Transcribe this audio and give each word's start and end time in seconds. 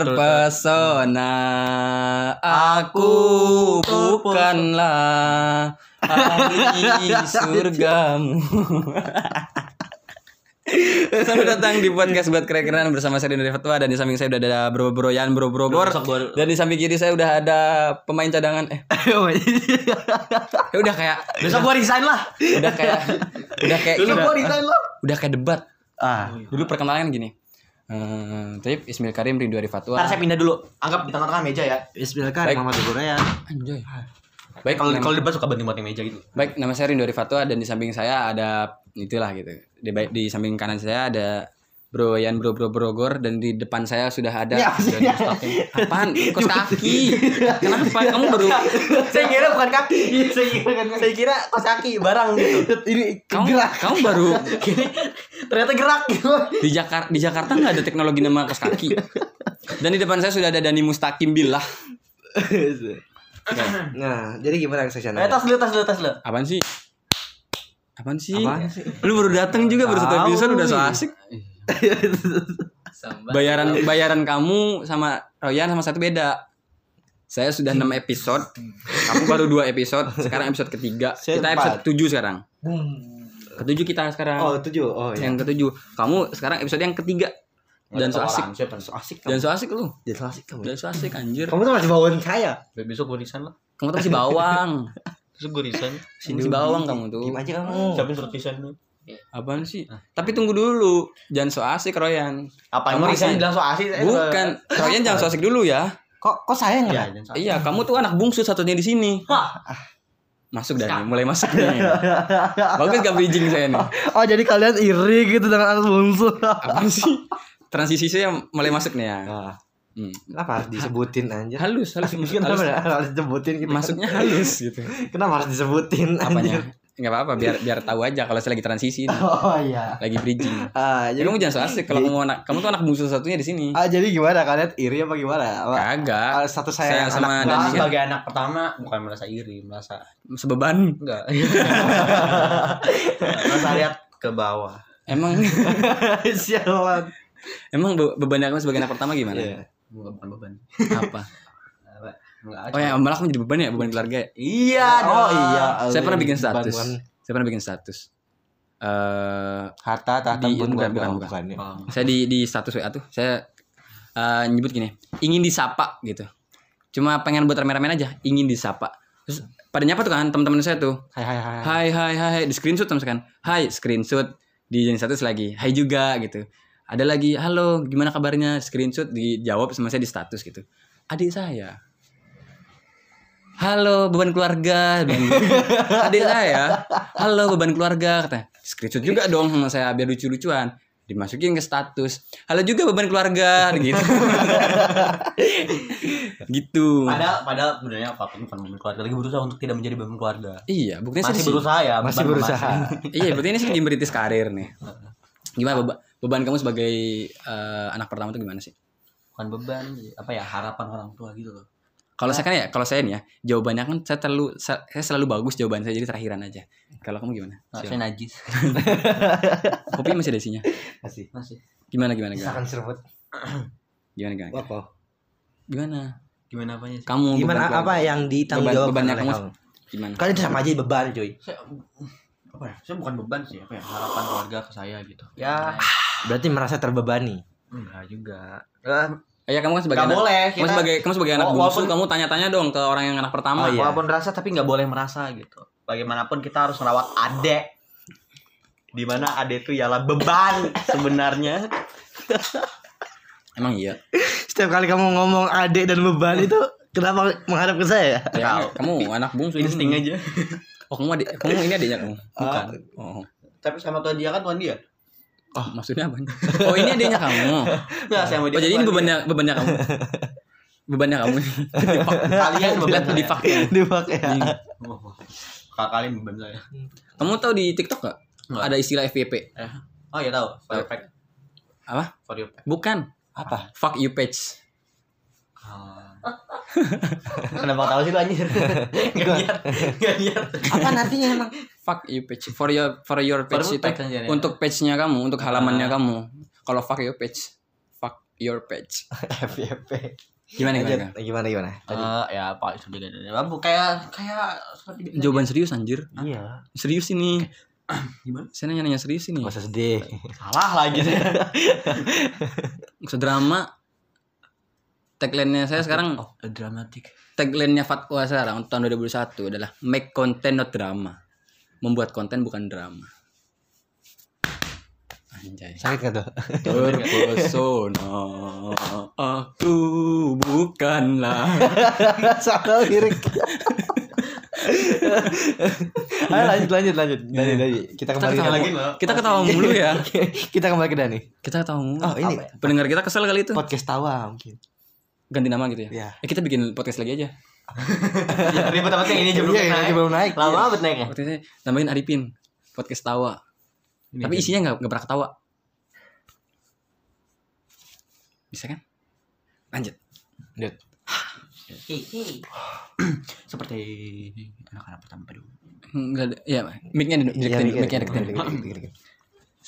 terpesona. 0.00 1.32
Aku 2.80 3.12
bukanlah 3.84 5.76
ahli 6.00 7.12
surgamu. 7.28 8.40
Selamat 11.10 11.58
datang 11.58 11.82
di 11.82 11.90
podcast 11.90 12.30
buat 12.30 12.46
keren-kerenan 12.46 12.94
bersama 12.94 13.18
saya 13.18 13.34
Dino 13.34 13.42
Fatwa. 13.50 13.76
Dan 13.76 13.90
di 13.90 13.98
samping 13.98 14.14
saya 14.14 14.30
udah 14.30 14.38
ada 14.38 14.60
bro 14.70 14.94
bro 14.94 15.10
Yan 15.10 15.34
bro 15.34 15.50
bro 15.50 15.66
gua- 15.66 15.90
dan 16.32 16.46
di 16.46 16.54
samping 16.54 16.78
kiri 16.78 16.94
saya 16.94 17.10
udah 17.12 17.42
ada 17.42 17.58
pemain 18.06 18.30
cadangan. 18.30 18.70
Eh. 18.70 18.80
Ya 20.70 20.78
udah 20.78 20.94
kayak 20.94 21.18
Besok 21.42 21.60
gua 21.60 21.74
resign 21.74 22.06
lah. 22.06 22.20
udah 22.38 22.72
kayak 22.72 22.98
udah 23.60 23.78
kayak 23.82 23.96
Besok 23.98 24.14
udah, 24.14 24.24
gua 24.24 24.34
resign 24.38 24.64
lah. 24.64 24.80
udah 25.02 25.16
kayak 25.18 25.32
debat. 25.34 25.60
Ah, 26.00 26.32
dulu 26.48 26.64
perkenalan 26.64 27.10
gini 27.12 27.36
Eh, 27.90 28.50
Taib 28.62 28.86
Ismail 28.86 29.10
Karim 29.10 29.34
Rindu 29.34 29.58
Ari 29.58 29.66
Fatwa 29.66 29.98
Ntar 29.98 30.06
saya 30.06 30.22
pindah 30.22 30.38
dulu. 30.38 30.62
Anggap 30.78 31.00
di 31.04 31.10
tengah-tengah 31.10 31.42
meja 31.42 31.62
ya. 31.66 31.78
Bismillahirrahmanirrahim 31.90 32.46
Baik. 32.46 32.56
Muhammad 32.62 32.86
Guraya. 32.86 33.16
Anjay. 33.44 33.80
Baik, 34.60 34.76
Kalau 34.76 34.90
kalau 34.94 35.14
debat 35.14 35.32
suka 35.32 35.46
banting-banting 35.46 35.82
meja 35.84 36.02
gitu. 36.02 36.18
baik 36.30 36.54
nama 36.54 36.70
saya 36.70 36.90
Rindu 36.90 37.02
Ari 37.02 37.10
Fatwa 37.10 37.42
dan 37.42 37.56
di 37.56 37.66
samping 37.66 37.90
saya 37.90 38.30
ada 38.30 38.48
itulah 38.92 39.30
gitu. 39.32 39.50
Di, 39.74 39.90
baik- 39.90 40.10
di 40.10 40.30
samping 40.30 40.54
kanan 40.54 40.78
saya 40.78 41.10
ada 41.10 41.50
Bro 41.90 42.14
Yan 42.14 42.38
Bro 42.38 42.54
Bro 42.54 42.70
Bro 42.70 42.94
Gor 42.94 43.18
dan 43.18 43.42
di 43.42 43.58
depan 43.58 43.82
saya 43.82 44.06
sudah 44.14 44.30
ada 44.30 44.54
Ini 44.54 44.62
apa 44.62 44.78
sih? 44.78 44.94
Doni 44.94 45.10
Mustaqim. 45.10 45.50
Apaan? 45.74 46.08
Kos 46.38 46.46
kaki. 46.46 46.96
Kenapa? 47.58 47.98
Kamu 48.06 48.24
baru 48.30 48.46
saya 49.10 49.26
kira 49.26 49.46
bukan 49.50 49.70
kaki. 49.74 50.00
saya 50.30 50.46
kira 50.46 50.70
saya 50.86 51.12
kira 51.18 51.34
kos 51.50 51.66
kaki 51.66 51.98
barang 51.98 52.38
gitu. 52.38 52.74
Ini 52.86 53.26
kamu 53.26 53.44
gerak. 53.50 53.70
kamu 53.82 53.96
baru 54.06 54.28
Ternyata 55.50 55.72
gerak 55.74 56.02
gitu. 56.06 56.30
di 56.62 56.70
Jakarta 56.70 57.10
di 57.10 57.18
Jakarta 57.18 57.50
nggak 57.58 57.72
ada 57.74 57.82
teknologi 57.82 58.22
nama 58.22 58.46
kos 58.46 58.62
kaki. 58.62 58.94
Dan 59.82 59.90
di 59.90 59.98
depan 59.98 60.22
saya 60.22 60.30
sudah 60.30 60.54
ada 60.54 60.62
Dani 60.62 60.86
Mustaqim 60.86 61.34
Billah. 61.34 61.62
Nah, 63.98 64.38
jadi 64.38 64.62
gimana 64.62 64.86
kesaksian 64.86 65.18
Eh, 65.18 65.26
tas 65.26 65.42
dulu, 65.42 65.58
tas 65.58 65.74
dulu, 65.74 65.82
tas 65.82 65.98
dulu. 65.98 66.12
Apaan 66.22 66.46
sih? 66.46 66.62
Apaan 67.98 68.14
sih? 68.14 68.38
Apaan 68.38 68.70
sih? 68.70 68.86
Lu 69.02 69.18
baru 69.18 69.34
datang 69.34 69.66
juga 69.66 69.90
baru 69.90 69.98
satu 69.98 70.16
episode 70.22 70.54
udah 70.54 70.66
so 70.70 70.78
asik. 70.78 71.10
Bayaran 73.32 73.80
bayaran 73.86 74.22
kamu 74.26 74.84
sama 74.84 75.20
Royan 75.40 75.70
sama 75.72 75.82
satu 75.84 75.98
beda. 76.02 76.50
Saya 77.30 77.54
sudah 77.54 77.70
6 77.70 77.86
episode. 77.94 78.42
Kamu 78.82 79.22
baru 79.30 79.46
dua 79.46 79.70
episode. 79.70 80.10
Sekarang 80.18 80.50
episode 80.50 80.66
ketiga. 80.66 81.14
Saya 81.14 81.38
kita 81.38 81.48
empat. 81.54 81.86
episode 81.86 81.94
7 81.94 82.10
sekarang. 82.10 82.36
Ketujuh 83.60 83.84
kita 83.86 84.02
sekarang. 84.10 84.38
Oh, 84.42 84.58
tujuh. 84.58 84.88
Oh, 84.90 85.14
iya. 85.14 85.30
Yang 85.30 85.46
ketujuh. 85.46 85.70
Kamu 85.94 86.34
sekarang 86.34 86.58
episode 86.64 86.82
yang 86.82 86.94
ketiga. 86.98 87.30
Dan 87.90 88.10
so 88.10 88.22
asik. 88.22 88.50
Siapa? 88.54 88.78
So 88.78 88.94
asik 88.94 89.22
Dan 89.26 89.38
so 89.42 89.50
asik 89.50 89.70
lu. 89.74 89.90
Jadi 90.06 90.14
so 90.18 90.24
asik 90.26 90.44
kamu. 90.46 90.62
Dan 90.62 90.74
so 90.78 90.86
asik 90.90 91.12
anjir. 91.14 91.46
Kamu 91.50 91.62
tuh 91.66 91.74
masih 91.74 91.90
bawaan 91.90 92.18
saya. 92.22 92.52
Besok 92.74 93.14
gua 93.14 93.18
resign 93.18 93.42
lah. 93.46 93.54
Kamu 93.78 93.94
tuh 93.94 93.98
masih 93.98 94.14
bawang. 94.14 94.70
Besok 95.34 95.50
gua 95.54 95.62
resign. 95.66 95.94
Sini 96.22 96.38
masih 96.38 96.50
bawang 96.54 96.82
kamu 96.86 97.02
tuh. 97.10 97.22
Gim 97.26 97.34
aja 97.38 97.52
kamu. 97.62 97.82
Siapa 97.94 98.10
yang 98.10 98.58
lu? 98.62 98.70
Apaan 99.30 99.62
sih? 99.62 99.86
Tapi 100.10 100.30
tunggu 100.30 100.50
dulu. 100.50 101.08
Jangan 101.28 101.48
so 101.48 101.60
asik 101.60 101.94
Royan. 101.94 102.46
Apa 102.68 102.94
Kamu 102.94 103.08
resign. 103.08 103.36
bilang 103.36 103.50
so 103.50 103.58
asik? 103.58 103.88
saya 103.88 104.02
Bukan. 104.02 104.46
Royan 104.70 105.00
jangan 105.00 105.18
so 105.18 105.26
asik 105.26 105.40
dulu 105.40 105.62
ya. 105.62 105.88
Kok 106.16 106.44
kok 106.44 106.54
saya 106.54 106.76
Ya, 106.76 106.84
enggak? 106.84 107.06
jangan 107.12 107.24
so. 107.24 107.32
Iya, 107.34 107.54
kamu 107.58 107.80
tuh 107.82 107.96
anak 107.96 108.12
bungsu 108.14 108.40
satunya 108.40 108.72
di 108.72 108.82
sini. 108.82 109.24
Hah. 109.24 109.48
Masuk 110.50 110.76
Dani, 110.76 111.06
mulai 111.06 111.22
masuk 111.22 111.46
nih. 111.48 111.78
Bagus 112.82 112.98
gak 113.00 113.14
bridging 113.14 113.46
saya 113.48 113.70
nih. 113.70 113.86
Oh, 114.12 114.24
jadi 114.24 114.42
kalian 114.42 114.76
iri 114.76 115.30
gitu 115.30 115.46
dengan 115.46 115.78
anak 115.78 115.86
bungsu. 115.86 116.26
Apaan 116.36 116.86
sih? 116.86 117.06
Transisi 117.68 118.10
saya 118.10 118.34
mulai 118.50 118.68
masuk 118.68 118.94
nih 118.94 119.06
ya. 119.06 119.18
Nah, 119.24 119.54
Hmm. 119.90 120.14
kenapa 120.22 120.50
harus 120.54 120.68
disebutin 120.70 121.26
anjir? 121.28 121.58
Halus, 121.58 121.98
halus, 121.98 122.14
halus, 122.14 122.30
Kenapa 122.30 122.94
harus 122.94 123.10
disebutin 123.10 123.54
gitu? 123.58 123.70
Masuknya 123.70 124.06
halus 124.08 124.50
gitu. 124.62 124.80
Kenapa 125.10 125.32
harus 125.42 125.48
disebutin 125.50 126.14
Apanya? 126.14 126.62
Enggak 127.00 127.12
apa-apa, 127.16 127.32
biar 127.34 127.56
biar 127.58 127.80
tahu 127.88 128.04
aja 128.04 128.28
kalau 128.28 128.36
saya 128.36 128.52
lagi 128.52 128.60
transisi 128.60 129.08
nih. 129.08 129.16
Oh 129.18 129.56
iya. 129.56 129.96
Lagi 129.96 130.20
bridging. 130.20 130.68
Ah, 130.70 131.08
Jadi 131.08 131.24
kamu 131.24 131.40
jangan 131.40 131.54
so 131.56 131.60
asik 131.64 131.88
kalau 131.88 132.04
kamu 132.04 132.28
anak 132.28 132.44
kamu 132.44 132.60
tuh 132.60 132.68
anak 132.68 132.82
bungsu 132.84 133.08
satunya 133.08 133.34
di 133.34 133.46
sini. 133.46 133.72
Ah, 133.72 133.88
jadi 133.88 134.04
gimana 134.06 134.44
kalian 134.44 134.76
iri 134.76 135.00
apa 135.00 135.16
gimana? 135.16 135.64
Kagak. 135.64 136.30
Ah, 136.36 136.44
satu 136.44 136.68
saya, 136.68 137.08
Saya 137.08 137.16
sama 137.16 137.40
anak 137.40 137.72
sebagai 137.72 138.00
anak 138.04 138.20
pertama 138.22 138.76
bukan 138.76 138.98
merasa 139.00 139.24
iri, 139.24 139.64
merasa 139.64 139.96
Sebeban. 140.36 140.92
enggak. 140.94 141.24
merasa 143.48 143.68
lihat 143.74 143.94
ke 144.16 144.28
bawah. 144.28 144.76
Emang 145.08 145.40
Sialan. 146.44 147.08
emang 147.72 147.96
be 147.96 148.04
beban 148.20 148.44
kamu 148.44 148.60
sebagai 148.60 148.84
anak 148.84 148.92
pertama 148.92 149.16
gimana? 149.16 149.40
Iya. 149.40 149.64
Bukan 149.88 150.20
beban. 150.28 150.52
Apa? 150.76 151.24
Enggak. 152.40 152.62
Oh 152.70 152.78
ya, 152.78 152.96
malah 152.96 153.16
kamu 153.16 153.28
jadi 153.28 153.40
beban 153.40 153.58
ya, 153.58 153.70
beban 153.70 153.88
keluarga 153.88 154.16
ya? 154.16 154.26
Iya, 154.32 154.90
Oh 155.02 155.06
dong. 155.06 155.30
iya. 155.36 155.64
Saya 155.86 156.00
pernah 156.00 156.14
Alin. 156.14 156.24
bikin 156.24 156.36
status. 156.36 156.72
Bantuan 156.72 156.88
Saya 157.20 157.32
pernah 157.34 157.46
bikin 157.46 157.60
status. 157.60 157.98
Eh 158.80 159.64
harta 159.78 160.14
tahta 160.18 160.40
Di- 160.40 160.56
bukan, 160.56 160.72
bukan 160.72 160.90
bukan, 160.90 161.08
bukan, 161.12 161.20
bukan, 161.20 161.42
ya. 161.46 161.56
Oh. 161.58 161.76
saya 161.88 162.00
di 162.02 162.24
di 162.24 162.42
status 162.42 162.72
WA 162.74 162.88
tuh 162.88 163.04
saya 163.08 163.44
eh, 164.10 164.44
nyebut 164.48 164.72
gini 164.72 164.88
ingin 165.20 165.38
disapa 165.38 166.00
gitu 166.00 166.24
cuma 166.90 167.20
pengen 167.20 167.44
buat 167.44 167.54
rame-rame 167.54 167.92
aja 167.92 168.16
ingin 168.22 168.48
disapa 168.48 168.88
terus 169.22 169.44
pada 169.68 169.84
nyapa 169.84 170.00
tuh 170.00 170.10
kan 170.10 170.32
teman-teman 170.32 170.58
saya 170.58 170.80
tuh 170.80 170.96
Hai 171.12 171.22
hai 171.22 171.36
hai. 171.36 171.58
hai 171.60 171.86
hai 171.86 172.12
hai 172.16 172.30
hai. 172.32 172.42
di 172.42 172.54
screenshot 172.56 172.88
misalkan 172.88 173.20
hai 173.42 173.68
screenshot 173.68 174.32
di 174.64 174.88
yang 174.88 174.96
status 174.96 175.20
lagi 175.20 175.52
hai 175.52 175.70
juga 175.70 176.16
gitu 176.16 176.48
ada 176.86 177.04
lagi 177.04 177.36
halo 177.36 177.84
gimana 177.84 178.08
kabarnya 178.08 178.58
screenshot 178.58 179.12
dijawab 179.12 179.70
sama 179.70 179.86
saya 179.86 180.00
di 180.00 180.08
status 180.08 180.40
gitu 180.40 180.64
adik 181.06 181.28
saya 181.28 181.76
halo 183.60 184.08
beban 184.08 184.32
keluarga. 184.32 185.04
Dan 185.04 185.20
adik 186.02 186.22
saya 186.22 186.84
halo 187.14 187.52
beban 187.52 187.72
keluarga 187.72 188.24
kata 188.24 188.48
screenshot 188.60 189.02
juga 189.02 189.26
dong 189.26 189.50
sama 189.50 189.68
saya 189.68 189.92
biar 189.92 190.08
lucu-lucuan. 190.08 190.72
Dimasukin 191.04 191.52
ke 191.52 191.60
status. 191.60 192.22
Halo 192.46 192.62
juga 192.62 192.86
beban 192.86 193.06
keluarga 193.06 193.74
gitu. 193.76 193.98
Gitu. 196.40 196.88
Padahal 197.04 197.44
padahal 197.44 197.70
sebenarnya 197.78 198.08
apa 198.10 198.24
pun 198.26 198.46
bukan 198.46 198.56
beban 198.60 198.78
keluarga. 198.78 199.00
Lagi 199.02 199.14
berusaha 199.14 199.40
untuk 199.40 199.58
tidak 199.58 199.76
menjadi 199.76 199.94
beban 199.94 200.16
keluarga. 200.16 200.52
iya 200.64 200.98
buktinya 200.98 201.30
Masih 201.30 201.42
sini. 201.42 201.50
berusaha 201.50 201.78
ya, 201.82 201.94
Masih 202.00 202.16
beban 202.16 202.30
berusaha. 202.32 202.70
iya 203.18 203.30
berarti 203.34 203.48
ini 203.50 203.58
sih 203.58 203.70
di 203.70 203.80
merintis 203.82 204.10
karir 204.10 204.48
nih. 204.48 204.68
Gimana 205.58 205.74
beba- 205.82 205.98
beban 206.18 206.42
kamu 206.42 206.56
sebagai 206.56 206.92
eh, 207.28 207.88
anak 207.90 208.06
pertama 208.06 208.30
tuh 208.30 208.38
gimana 208.38 208.62
sih? 208.62 208.70
Bukan 209.34 209.46
beban, 209.50 209.84
apa 210.14 210.30
ya 210.30 210.42
harapan 210.42 210.86
orang 210.90 211.10
tua 211.14 211.34
gitu 211.34 211.50
loh. 211.50 211.66
Kalau 212.20 212.30
saya 212.30 212.44
kan 212.44 212.52
ya 212.52 212.66
kalau 212.68 212.84
saya 212.84 213.00
nih 213.00 213.12
ya 213.12 213.20
jawabannya 213.46 213.82
kan 213.82 213.96
saya 214.02 214.18
terlalu 214.18 214.52
saya 214.54 214.76
selalu 214.92 215.24
bagus 215.30 215.56
jawaban 215.56 215.80
saya 215.80 215.94
jadi 215.94 216.04
terakhiran 216.04 216.36
aja 216.38 216.68
kalau 217.00 217.16
kamu 217.16 217.32
gimana 217.34 217.56
saya 217.70 217.96
najis. 217.96 218.36
kopi 219.96 220.12
masih 220.12 220.30
ada 220.30 220.38
isinya 220.38 220.60
Masih. 221.00 221.24
Masih. 221.30 221.56
gimana 221.88 222.12
gimana 222.12 222.32
gimana 222.32 222.52
Misalkan 222.52 222.66
seruput. 222.66 222.98
gimana 224.12 224.34
gimana 224.36 224.52
Apa? 224.54 224.80
gimana 225.66 226.00
Gimana 226.46 226.70
apanya 226.76 226.98
sih? 226.98 227.06
kamu 227.06 227.28
Gimana 227.38 227.60
beban 227.64 227.78
apa 227.78 227.94
yang 228.00 228.20
ditanggung 228.26 228.66
Beban- 228.66 228.74
jawab 228.76 228.88
bebannya 228.90 229.14
kamu- 229.14 229.30
kamu? 229.32 229.48
gimana 229.88 230.12
Kan 230.14 230.26
itu 230.28 230.40
sama 230.40 230.58
aja 230.58 230.70
beban, 230.76 231.04
cuy. 231.08 231.30
Saya 231.38 231.56
apa 232.50 232.64
ya? 232.64 232.74
Saya 232.80 232.94
bukan 232.96 233.14
beban 233.16 233.40
sih, 233.40 233.58
apa 233.58 233.72
ya? 233.72 233.80
Harapan 233.80 234.22
keluarga 234.24 234.58
ke 234.60 234.72
saya 234.72 234.96
gitu. 235.00 235.22
Ya, 235.34 235.78
Berarti 236.26 236.46
merasa 236.48 236.76
terbebani. 236.76 237.38
enggak 237.68 238.02
juga. 238.04 238.58
Eh, 238.82 239.06
ya 239.50 239.60
kamu 239.60 239.72
kan 239.74 239.82
sebagai 239.82 239.98
Nggak 239.98 240.08
anak, 240.08 240.18
boleh, 240.18 240.42
kamu 240.46 240.54
kita- 240.56 240.72
sebagai 240.72 240.94
kamu 241.00 241.12
sebagai 241.12 241.34
anak 241.34 241.44
Wa- 241.44 241.52
bungsu 241.52 241.66
walaupun- 241.76 241.88
kamu 241.88 242.02
tanya-tanya 242.06 242.48
dong 242.48 242.68
ke 242.68 242.80
orang 242.80 243.04
yang 243.04 243.16
anak 243.16 243.30
pertama 243.30 243.60
Oh, 243.60 243.68
iya. 243.68 243.78
Walaupun 243.80 244.06
rasa 244.06 244.30
tapi 244.30 244.48
nggak 244.50 244.64
boleh 244.64 244.84
merasa 244.84 245.26
gitu. 245.30 245.58
Bagaimanapun 245.82 246.38
kita 246.38 246.64
harus 246.64 246.76
merawat 246.76 247.06
adek. 247.12 247.64
Di 248.88 249.02
mana 249.02 249.34
adek 249.36 249.64
itu 249.64 249.72
ialah 249.72 250.00
beban 250.00 250.54
sebenarnya. 250.84 251.66
emang 253.52 253.74
iya 253.74 253.98
Setiap 254.46 254.70
kali 254.70 254.86
kamu 254.86 255.06
ngomong 255.10 255.46
adik 255.46 255.84
dan 255.84 255.98
beban 256.00 256.38
itu 256.38 256.56
kenapa 256.90 257.28
menghadap 257.44 257.76
ke 257.76 257.84
saya? 257.84 258.22
ya, 258.32 258.66
kamu 258.72 259.10
anak 259.10 259.30
bungsu 259.32 259.58
Insting 259.58 259.90
aja. 259.92 260.14
oh 260.86 260.96
kamu 260.96 261.10
adik 261.14 261.26
kamu 261.36 261.60
ini 261.60 261.74
adiknya 261.74 261.98
kamu 261.98 262.14
bukan 262.32 262.64
Ah. 262.66 262.66
oh 262.96 263.22
Tapi 263.58 263.76
sama 263.76 264.00
tuan 264.00 264.16
dia 264.16 264.30
kan 264.30 264.40
tuan 264.40 264.56
dia. 264.56 264.78
Oh 265.50 265.66
maksudnya 265.74 266.06
apa 266.06 266.16
oh 266.62 266.74
ini 266.74 266.90
adiknya 266.94 267.18
kamu 267.18 267.40
Enggak, 268.06 268.22
saya 268.26 268.38
sama 268.38 268.46
oh 268.46 268.60
jadi 268.60 268.74
ini 268.74 268.84
bebannya 268.86 269.16
bebannya 269.26 269.54
kamu 269.56 269.68
bebannya 270.90 271.16
kamu 271.22 271.36
kalian 272.28 272.72
beban 272.82 272.90
lihat 272.90 273.04
di 273.08 273.22
saya. 273.22 273.30
faknya 273.30 273.58
Dipakai 273.70 274.16
ya. 274.18 274.30
Ini. 274.36 274.50
Oh, 274.84 274.98
Kakak 275.70 275.88
kalian 275.92 276.12
beban 276.18 276.34
saya. 276.36 276.58
kamu 277.14 277.32
tahu 277.38 277.52
di 277.54 277.64
TikTok 277.72 277.98
gak 278.00 278.16
Nggak. 278.50 278.62
ada 278.66 278.76
istilah 278.76 279.06
FYP 279.06 279.54
Eh. 279.54 279.70
Oh 280.10 280.18
iya 280.18 280.30
tahu. 280.30 280.46
For 280.66 280.74
your 280.76 280.86
fact. 280.86 281.04
apa 281.86 282.04
For 282.22 282.34
your 282.34 282.50
bukan 282.62 283.10
Apa? 283.32 283.70
fuck 283.72 283.94
you 283.96 284.10
page 284.10 284.59
Kenapa 287.50 287.82
tahu 287.88 288.00
sih 288.06 288.12
lu 288.14 288.18
anjir? 288.18 288.46
Enggak 289.18 289.36
niat. 289.42 289.58
Enggak 289.98 290.14
niat. 290.22 290.44
Apa 290.70 290.88
nantinya 290.94 291.28
emang? 291.34 291.50
fuck 291.80 292.06
you 292.06 292.22
page 292.22 292.46
for 292.54 292.70
your 292.70 293.02
for 293.02 293.18
your 293.18 293.48
page 293.50 293.66
For 293.66 293.74
itu 293.74 293.82
page 293.82 293.98
aja 294.04 294.22
ya. 294.22 294.28
untuk 294.30 294.60
page-nya 294.62 294.94
kamu 294.94 295.26
untuk 295.26 295.40
halamannya 295.42 295.90
Ah. 295.90 295.98
kamu 295.98 296.16
kalau 296.62 296.84
fuck 296.86 297.02
you 297.02 297.10
page 297.18 297.56
fuck 297.98 298.22
your 298.38 298.62
page. 298.68 299.10
FYP. 299.50 300.14
Gimana 300.50 300.82
gimana? 300.82 301.10
Gimana 301.14 301.46
gimana? 301.46 301.70
Tadi. 301.86 302.02
Eh, 302.02 302.24
ya 302.34 302.54
Pak 302.58 302.70
itu 302.78 302.86
juga 302.90 303.06
apa 303.38 303.54
kayak 303.58 303.90
kayak. 304.10 304.48
Jawaban 305.18 305.46
serius 305.46 305.70
anjir. 305.70 306.06
Iya. 306.14 306.62
Serius 306.74 307.10
ini. 307.10 307.42
Gimana? 308.26 308.46
Saya 308.54 308.70
nanya-nanya 308.70 308.98
serius 309.02 309.26
ini. 309.30 309.42
Gak 309.42 309.50
usah 309.50 309.66
sedih. 309.66 309.98
salah 310.34 310.86
lagi 310.86 311.02
sih. 311.02 311.14
Gak 313.02 313.18
drama. 313.18 313.66
Tagline-nya 315.20 315.68
saya 315.68 315.84
sekarang 315.84 316.16
oh, 316.16 316.32
dramatik. 316.40 317.12
tagline-nya 317.36 317.84
Fatwa 317.84 318.24
sekarang 318.24 318.64
tahun 318.72 318.88
2021 318.88 319.52
adalah 319.52 319.68
make 319.84 320.16
content 320.16 320.56
not 320.64 320.72
drama. 320.72 321.12
Membuat 321.84 322.16
konten 322.16 322.40
bukan 322.40 322.72
drama. 322.72 323.04
Anjay. 325.44 325.76
Sakit 325.76 326.08
gak 326.08 326.12
tuh? 326.16 326.26
Terpesona 326.64 328.12
aku 329.16 329.76
bukanlah 330.40 331.52
Salah 332.44 332.80
lirik. 332.88 333.20
Ayo 336.32 336.44
lanjut 336.48 336.70
lanjut 336.72 336.94
lanjut. 336.96 337.20
Lanjut 337.28 337.56
lanjut. 337.60 337.84
Kita 337.96 338.10
kembali 338.16 338.36
ke 338.40 338.52
lagi 338.52 338.70
kita 338.96 339.12
ketawa 339.16 339.40
mulu 339.44 339.68
ya 339.68 340.00
Kita 340.56 340.72
kembali 340.72 340.88
ke 340.88 340.96
Dani. 340.96 341.18
kita 341.44 341.60
ketawa 341.60 341.80
mulu 341.84 342.04
Oh, 342.04 342.16
ini 342.16 342.40
pendengar 342.56 342.88
kita 342.88 343.04
kesel 343.04 343.28
kali 343.28 343.44
itu 343.44 343.52
podcast 343.52 343.84
tawa 343.84 344.28
mungkin. 344.32 344.56
Ganti 345.30 345.46
nama 345.46 345.64
gitu 345.66 345.86
ya 345.86 345.90
Iya. 345.90 346.08
eh, 346.18 346.26
kita 346.26 346.40
bikin 346.40 346.74
podcast 346.74 346.98
lagi 346.98 347.14
aja 347.16 347.28
Ya, 348.50 348.66
ribet 348.68 348.90
amat 348.90 349.06
yang 349.06 349.20
ini 349.20 349.30
aja 349.30 349.40
belum 349.40 349.54
Iya, 349.54 349.62
naik. 349.64 349.84
ini 349.84 349.94
belum 349.94 350.10
naik. 350.10 350.32
Lama 350.34 350.58
amat 350.66 350.80
naiknya. 350.80 351.06
podcastnya 351.06 351.38
tambahin 351.62 351.86
Arifin 351.86 352.20
podcast 352.72 353.02
tawa 353.02 353.38
Ini 354.10 354.26
tapi 354.26 354.34
aja. 354.34 354.42
isinya 354.42 354.58
nggak 354.60 354.74
nggak 354.76 354.90
pernah 354.90 355.04
ketawa 355.06 355.26
bisa 358.48 358.64
kan 358.66 358.78
lanjut 359.70 359.94
Lanjut. 360.58 360.74
Seperti 363.46 363.78
anak-anak 364.66 364.98
pertama 365.00 365.22
pada 365.22 365.38
umumnya. 365.38 365.70
nggak 365.90 366.24
ada 366.26 366.36
ya 366.44 366.60
mic-nya 366.90 367.16
Iya, 367.22 367.58
dikit, 367.62 367.78
mic-nya 367.78 368.90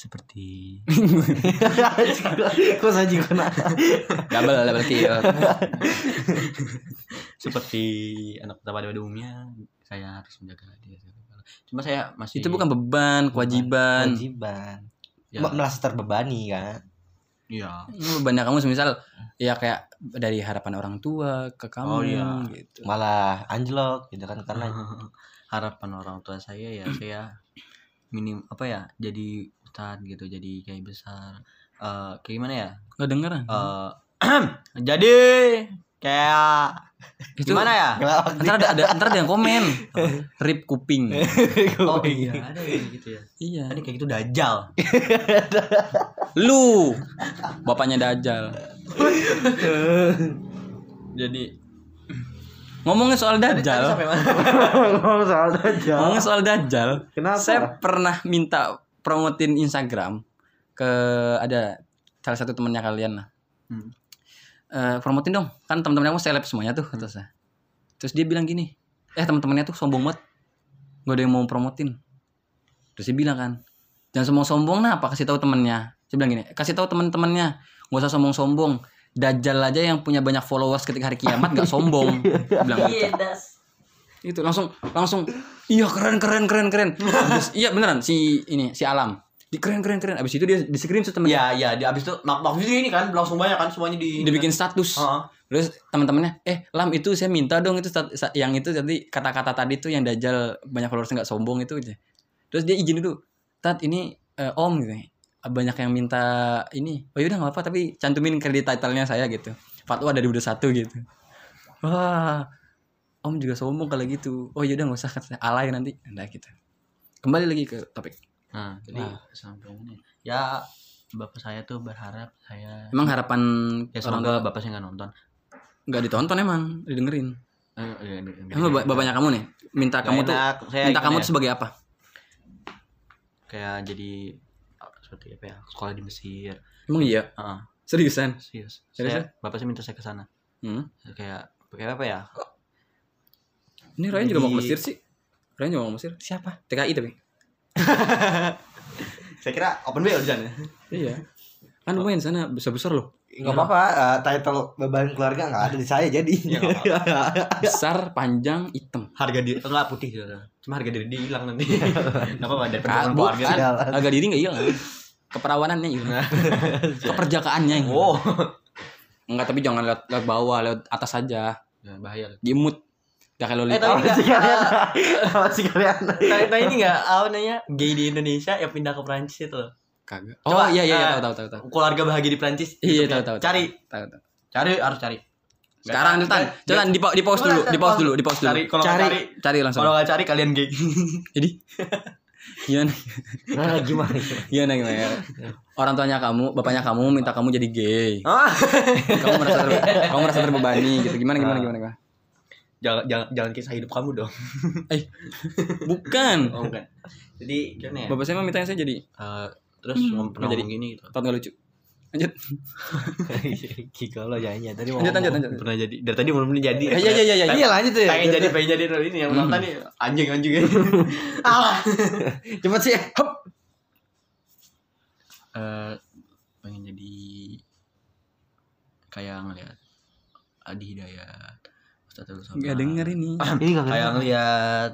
Seperti 0.02 0.82
Kok 2.82 2.90
saja 2.90 3.16
kena? 3.22 3.46
double 4.26 4.66
double 4.66 4.82
kill 4.82 5.14
seperti 7.38 7.84
anak 8.38 8.58
pertama 8.58 8.82
pada 8.82 8.98
umumnya 8.98 9.30
saya 9.82 10.18
harus 10.18 10.34
menjaga 10.40 10.66
dia. 10.80 10.98
Cuma 11.66 11.82
saya 11.82 12.14
masih 12.14 12.40
itu 12.40 12.48
bukan 12.48 12.66
beban 12.66 13.22
kewajiban 13.30 14.14
Kewajiban. 14.14 14.78
ya, 15.28 15.38
Merasa 15.42 15.78
terbebani 15.80 16.50
kan? 16.50 16.80
iya. 17.46 17.84
bebannya 17.92 18.42
kamu 18.42 18.58
semisal 18.58 18.96
ya 19.36 19.52
kayak 19.54 19.84
dari 20.00 20.40
harapan 20.40 20.72
orang 20.72 20.96
tua 20.98 21.52
ke 21.52 21.68
kamu 21.68 21.90
Oh, 21.90 22.00
iya. 22.00 22.40
gitu 22.48 22.80
Malah 22.82 23.44
anjlok 23.44 24.08
gitu 24.08 24.24
kan 24.24 24.40
karena 24.42 24.72
harapan 25.52 25.90
orang 25.92 26.24
tua 26.24 26.40
saya 26.40 26.72
ya 26.72 26.88
saya 26.90 27.36
minim 28.08 28.40
apa 28.48 28.64
ya 28.64 28.80
jadi 28.96 29.52
ustad 29.72 30.04
gitu 30.04 30.28
jadi 30.28 30.52
kayak 30.68 30.84
besar. 30.84 31.40
Eh 31.80 32.12
kayak 32.20 32.36
gimana 32.36 32.52
ya? 32.52 32.68
Nggak 33.00 33.08
denger 33.08 33.30
ah? 33.32 33.42
Eh 34.20 34.42
jadi 34.92 35.16
kayak 35.96 36.92
itu 37.40 37.56
gimana 37.56 37.72
ya? 37.72 37.90
Ntar 38.36 38.54
ada, 38.60 38.66
ada 38.76 38.82
ntar 38.92 39.06
ada 39.08 39.18
yang 39.24 39.30
komen. 39.32 39.64
Rip 40.44 40.68
kuping. 40.68 41.16
Oh 41.80 42.04
iya 42.04 42.52
ada 42.52 42.60
yang 42.60 42.84
gitu 42.92 43.16
ya? 43.16 43.22
Iya. 43.40 43.64
Tadi 43.72 43.80
kayak 43.80 43.96
gitu 43.96 44.06
dajal. 44.12 44.54
Lu 46.44 46.92
bapaknya 47.64 47.96
dajal. 47.96 48.52
Jadi 51.16 51.64
ngomongin 52.84 53.16
soal 53.16 53.40
dajal. 53.40 53.96
sampai 53.96 54.04
mana? 54.04 54.20
Ngomong 55.00 55.24
soal 55.24 55.48
aja. 55.54 55.94
ngomongin 55.96 56.22
soal 56.22 56.40
dajal. 56.44 56.90
Kenapa? 57.14 57.40
saya 57.40 57.78
pernah 57.78 58.20
minta 58.28 58.82
promotin 59.02 59.58
Instagram 59.58 60.22
ke 60.72 60.90
ada 61.42 61.82
salah 62.22 62.38
satu 62.38 62.54
temennya 62.54 62.80
kalian 62.80 63.12
lah. 63.18 63.26
Hmm. 63.68 63.90
Eh, 64.72 64.96
promotin 65.04 65.36
dong. 65.36 65.46
Kan 65.68 65.84
teman-teman 65.84 66.16
aku 66.16 66.22
seleb 66.22 66.46
semuanya 66.48 66.72
tuh 66.72 66.86
kata 66.88 67.10
saya. 67.10 67.28
Terus 68.00 68.16
dia 68.16 68.24
bilang 68.24 68.48
gini 68.48 68.72
eh 69.12 69.26
teman-temannya 69.28 69.68
tuh 69.68 69.76
sombong 69.76 70.08
banget. 70.08 70.18
Gak 71.04 71.14
ada 71.18 71.22
yang 71.22 71.32
mau 71.34 71.44
promotin. 71.44 72.00
Terus 72.96 73.12
dia 73.12 73.16
bilang 73.16 73.36
kan 73.36 73.52
jangan 74.16 74.26
sombong 74.32 74.46
sombong 74.48 74.78
nah 74.80 74.96
apa 74.96 75.12
kasih 75.12 75.28
tahu 75.28 75.36
temennya? 75.42 75.98
Saya 76.08 76.16
bilang 76.16 76.30
gini 76.32 76.44
kasih 76.56 76.72
tahu 76.72 76.88
teman-temannya 76.88 77.60
gak 77.92 78.00
usah 78.00 78.08
sombong 78.08 78.32
sombong 78.32 78.72
dajal 79.12 79.60
aja 79.60 79.84
yang 79.92 80.00
punya 80.00 80.24
banyak 80.24 80.40
followers 80.40 80.88
ketika 80.88 81.12
hari 81.12 81.20
kiamat 81.20 81.52
gak 81.52 81.68
sombong. 81.68 82.24
Dia 82.48 82.64
bilang 82.64 82.88
gitu 82.88 83.51
itu 84.22 84.40
langsung 84.40 84.70
langsung 84.94 85.26
iya 85.66 85.86
keren 85.90 86.22
keren 86.22 86.46
keren 86.46 86.68
keren. 86.70 86.90
Abis- 86.98 87.52
iya 87.58 87.74
beneran 87.74 87.98
si 87.98 88.42
ini 88.46 88.70
si 88.72 88.86
alam. 88.86 89.18
Di 89.52 89.60
keren 89.60 89.82
keren 89.84 90.00
keren. 90.00 90.16
Abis 90.16 90.38
itu 90.38 90.46
dia 90.48 90.62
di 90.62 90.78
screenshot 90.78 91.12
temennya 91.12 91.52
ya 91.52 91.54
ya 91.58 91.70
di 91.76 91.84
abis 91.84 92.06
itu 92.06 92.14
mak 92.24 92.40
maksudnya 92.40 92.78
ini 92.80 92.88
kan 92.88 93.10
langsung 93.12 93.36
banyak 93.36 93.58
kan 93.58 93.68
semuanya 93.68 93.98
di 93.98 94.22
dia 94.22 94.32
bikin 94.32 94.54
status. 94.54 94.96
Heeh. 94.98 95.20
terus 95.52 95.68
teman-temannya 95.92 96.40
eh 96.48 96.64
lam 96.72 96.88
itu 96.96 97.12
saya 97.12 97.28
minta 97.28 97.60
dong 97.60 97.76
itu 97.76 97.92
yang 98.32 98.56
itu 98.56 98.72
tadi 98.72 99.04
kata-kata 99.12 99.52
tadi 99.52 99.76
tuh 99.76 99.92
yang 99.92 100.00
dajal 100.00 100.56
banyak 100.64 100.88
followers 100.88 101.12
nggak 101.12 101.28
sombong 101.28 101.60
itu 101.60 101.76
aja 101.76 101.92
terus 102.48 102.64
dia 102.64 102.72
izin 102.72 103.04
dulu 103.04 103.20
tat 103.60 103.84
ini 103.84 104.16
eh, 104.40 104.52
om 104.56 104.80
gitu. 104.80 104.96
Banyak 105.42 105.74
yang 105.74 105.90
minta 105.90 106.22
ini. 106.70 107.02
Oh 107.12 107.18
yaudah 107.18 107.34
nggak 107.34 107.52
apa 107.52 107.60
tapi 107.66 107.98
cantumin 107.98 108.38
kredit 108.38 108.62
title-nya 108.62 109.02
saya 109.04 109.26
gitu. 109.26 109.50
Fatwa 109.82 110.14
dari 110.14 110.30
udah 110.30 110.38
satu 110.38 110.70
gitu. 110.70 111.02
Wah 111.82 112.46
om 113.22 113.38
juga 113.38 113.54
sombong 113.54 113.86
kalau 113.86 114.02
gitu. 114.04 114.50
Oh 114.52 114.66
yaudah 114.66 114.84
nggak 114.86 114.98
usah 114.98 115.10
kata 115.10 115.38
alay 115.38 115.70
nanti. 115.70 115.94
Nah 116.10 116.26
gitu. 116.26 116.46
Kembali 117.22 117.46
lagi 117.46 117.64
ke 117.66 117.78
topik. 117.94 118.18
Nah, 118.52 118.76
jadi 118.82 118.98
Nah. 118.98 119.16
ini 119.70 119.94
ya? 120.22 120.60
Bapak 121.12 121.38
saya 121.38 121.60
tuh 121.62 121.76
berharap 121.84 122.32
saya 122.40 122.88
emang 122.88 123.04
harapan 123.04 123.40
ya 123.92 124.00
orang 124.00 124.24
semoga 124.24 124.32
tua? 124.32 124.44
bapak 124.48 124.58
saya 124.64 124.70
nggak 124.76 124.86
nonton. 124.88 125.08
nggak 125.82 126.02
ditonton 126.08 126.36
emang 126.40 126.62
didengerin. 126.88 127.28
Eh, 127.76 128.20
emang 128.48 128.70
bap- 128.72 128.86
bapaknya 128.88 129.12
kamu 129.12 129.28
nih 129.36 129.42
minta 129.72 130.00
nggak 130.00 130.08
kamu 130.08 130.20
tuh 130.24 130.36
saya 130.72 130.84
minta 130.88 131.00
kamu 131.04 131.16
ya, 131.16 131.20
tuh 131.20 131.28
sebagai 131.28 131.50
apa? 131.52 131.66
Kayak 133.48 133.76
jadi 133.84 134.12
ah, 134.80 134.92
seperti 135.04 135.26
apa 135.36 135.44
ya 135.44 135.56
sekolah 135.68 135.92
di 135.92 136.02
Mesir. 136.02 136.54
emang 136.88 137.04
iya? 137.04 137.22
Heeh, 137.36 137.58
seriusan? 137.84 138.40
Serius. 138.40 138.80
Serius 138.88 139.12
Saya, 139.20 139.36
bapak 139.44 139.56
saya 139.60 139.68
minta 139.68 139.84
saya 139.84 139.96
ke 139.96 140.04
sana. 140.04 140.24
hmm. 140.64 140.88
Kayak 141.12 141.52
kayak 141.68 141.92
apa 142.00 142.04
ya? 142.08 142.20
Ini 143.98 144.06
Ryan 144.08 144.26
juga 144.28 144.40
mau 144.40 144.50
ke 144.52 144.58
Mesir 144.64 144.78
sih. 144.80 144.96
Ryan 145.58 145.70
juga 145.72 145.82
mau 145.84 145.90
ke 145.92 145.96
Mesir. 146.00 146.12
Siapa? 146.16 146.50
TKI 146.68 146.92
tapi. 146.96 147.10
Saya 149.42 149.52
kira 149.52 149.70
open 149.90 150.06
BO 150.06 150.18
di 150.22 150.28
sana. 150.28 150.48
Iya. 150.88 151.14
Kan 151.82 151.98
lumayan 151.98 152.22
di 152.22 152.26
sana 152.30 152.46
besar-besar 152.46 152.94
loh. 152.94 153.18
Enggak 153.32 153.58
apa-apa, 153.58 153.82
eh, 153.90 154.16
title 154.22 154.76
beban 154.76 155.08
keluarga 155.16 155.48
enggak 155.48 155.64
ada 155.72 155.76
di 155.80 155.86
saya 155.88 156.06
jadi. 156.12 156.34
Ya, 156.44 156.60
nggak 156.60 157.58
Besar, 157.64 158.12
panjang, 158.12 158.68
hitam. 158.76 159.08
Harga 159.16 159.40
diri 159.40 159.58
enggak 159.58 159.88
putih 159.88 160.08
gitu. 160.12 160.24
Cuma 160.62 160.78
harga 160.78 160.90
diri 160.92 161.08
dia 161.08 161.20
hilang 161.26 161.48
nanti. 161.48 161.64
Enggak 162.38 162.44
apa-apa 162.46 162.64
dari 162.70 162.82
perjuangan 162.84 163.14
keluarga. 163.16 163.46
Harga 163.88 164.10
diri 164.12 164.24
nggak 164.30 164.42
hilang. 164.46 164.56
Keperawanannya 165.32 165.88
hilang. 165.90 166.26
Keperjakaannya 167.00 167.76
hilang. 167.82 167.96
Oh. 167.96 168.20
Enggak, 169.26 169.48
tapi 169.48 169.58
jangan 169.64 169.82
lewat, 169.82 170.00
lewat 170.12 170.24
bawah, 170.28 170.58
lewat 170.60 170.80
atas 170.92 171.12
aja. 171.16 171.56
Ya, 171.82 171.94
bahaya. 171.98 172.36
Diemut. 172.44 172.84
Gak 173.42 173.48
kayak 173.48 173.58
Eh, 173.58 173.58
Lolita. 173.58 173.82
tapi 173.82 173.98
Apa 173.98 174.14
sih 174.14 174.24
kalian? 174.24 174.58
Apa 175.28 175.48
sih 175.50 175.64
kalian? 175.66 175.96
Tapi 176.06 176.24
tapi 176.46 176.62
ini 176.62 176.74
enggak 176.78 176.98
apa 177.02 177.26
namanya? 177.26 177.56
Gay 177.68 177.92
di 177.92 178.04
Indonesia 178.08 178.54
yang 178.54 178.70
pindah 178.70 178.92
ke 178.92 179.02
Prancis 179.02 179.38
itu 179.42 179.52
loh. 179.52 179.74
Kagak. 180.02 180.38
Oh 180.42 180.52
Coba, 180.52 180.70
iya 180.70 180.82
iya, 180.82 180.94
iya 180.94 181.06
eh, 181.08 181.10
tahu 181.12 181.22
tahu 181.24 181.34
tahu 181.34 181.48
tahu. 181.48 181.62
Keluarga 181.68 182.02
bahagia 182.04 182.30
di 182.30 182.36
Prancis. 182.36 182.70
Iya 182.76 183.02
YouTube-nya. 183.02 183.10
tahu 183.10 183.22
tahu. 183.24 183.36
Cari, 183.40 183.64
Tahu 183.82 184.04
tahu. 184.08 184.20
cari 184.48 184.72
harus 184.76 184.98
cari. 184.98 185.18
Sekarang 185.80 186.14
Nggak- 186.16 186.30
Tan, 186.30 186.40
nggak- 186.40 186.54
jalan 186.64 186.86
di 186.86 186.98
di 187.02 187.22
pause 187.22 187.42
dulu, 187.42 187.60
di 187.64 187.74
pause 187.76 187.98
dulu, 187.98 188.12
di 188.12 188.22
pause 188.22 188.38
dulu. 188.38 188.48
Cari, 188.48 188.62
kalau 188.64 188.82
Cari. 188.84 189.06
cari, 189.36 189.58
langsung. 189.60 189.80
kalau 189.80 189.92
nggak 189.92 190.06
cari 190.06 190.22
kalian 190.22 190.50
gay. 190.52 190.68
Jadi 191.34 191.48
gimana? 192.62 192.92
Nah, 193.48 193.78
gimana? 193.80 194.18
Gimana 194.46 194.72
gimana? 194.76 195.18
Orang 195.72 195.94
tuanya 195.94 196.18
kamu, 196.18 196.52
bapaknya 196.52 196.82
kamu 196.82 197.02
minta 197.12 197.30
kamu 197.30 197.48
jadi 197.50 197.68
gay. 197.68 198.12
Ah. 198.22 198.50
kamu 199.08 199.34
merasa 199.38 199.58
ter- 199.64 200.02
kamu 200.04 200.20
merasa 200.20 200.40
terbebani 200.40 200.92
gitu. 201.00 201.16
Gimana 201.16 201.38
gimana 201.38 201.58
gimana? 201.58 201.78
gimana? 201.80 201.94
Jangan 202.82 203.04
jangan 203.06 203.26
jangan 203.30 203.50
kisah 203.52 203.72
hidup 203.72 203.88
kamu 203.88 204.10
dong. 204.14 204.32
Eh, 204.92 205.06
bukan. 205.82 206.38
Oh 206.50 206.66
bukan. 206.66 206.84
Jadi 207.38 207.58
gimana 207.78 207.98
ya? 208.02 208.06
Bapak 208.06 208.24
saya 208.24 208.34
mah 208.36 208.44
mintanya 208.44 208.66
saya 208.66 208.78
jadi 208.78 208.96
Eh, 209.00 209.46
terus 209.78 209.98
Hmm. 210.04 210.30
pernah 210.30 210.50
Jadi- 210.50 210.66
gini 210.68 210.86
gitu. 210.94 211.06
tot 211.08 211.22
nggak 211.22 211.34
lucu. 211.34 211.50
Lanjut. 212.12 212.32
Kiko 213.88 214.28
lo 214.28 214.36
jadinya 214.36 214.76
tadi 214.76 214.92
mau 214.92 215.00
Lanjut 215.00 215.14
lanjut 215.16 215.32
lanjut. 215.32 215.50
Pernah 215.56 215.76
jadi 215.78 215.96
dari 216.02 216.16
tadi 216.18 216.28
belum 216.28 216.50
jadi. 216.54 216.84
Eh, 216.84 216.98
Iya 216.98 217.10
iya 217.10 217.22
iya 217.24 217.34
iya. 217.40 217.46
Iya 217.56 217.66
lanjut 217.70 217.94
ya. 217.96 218.08
Pengen 218.10 218.28
jadi 218.30 218.46
pengen 218.50 218.68
jadi 218.68 218.84
ini 219.00 219.18
yang 219.18 219.32
Hmm. 219.32 219.48
nonton 219.48 219.58
nih 219.58 219.72
anjing 219.96 220.28
anjing. 220.28 220.52
Alah. 221.40 221.80
Cepet 222.62 222.80
sih. 222.84 222.94
Hop. 223.16 223.28
Eh 225.52 225.92
pengen 226.60 226.82
jadi 226.84 227.12
kayak 229.08 229.36
ngelihat 229.42 229.76
Adi 230.62 230.84
Hidayat 230.92 231.61
Ustadz 232.12 232.28
Abdul 232.28 232.44
Somad 232.44 232.60
Gak 232.60 232.76
denger 232.76 233.06
ini. 233.08 233.30
Ini 233.56 233.68
gak 233.72 233.86
kayak 233.88 233.88
kenal. 233.88 234.12
ngelihat 234.14 234.90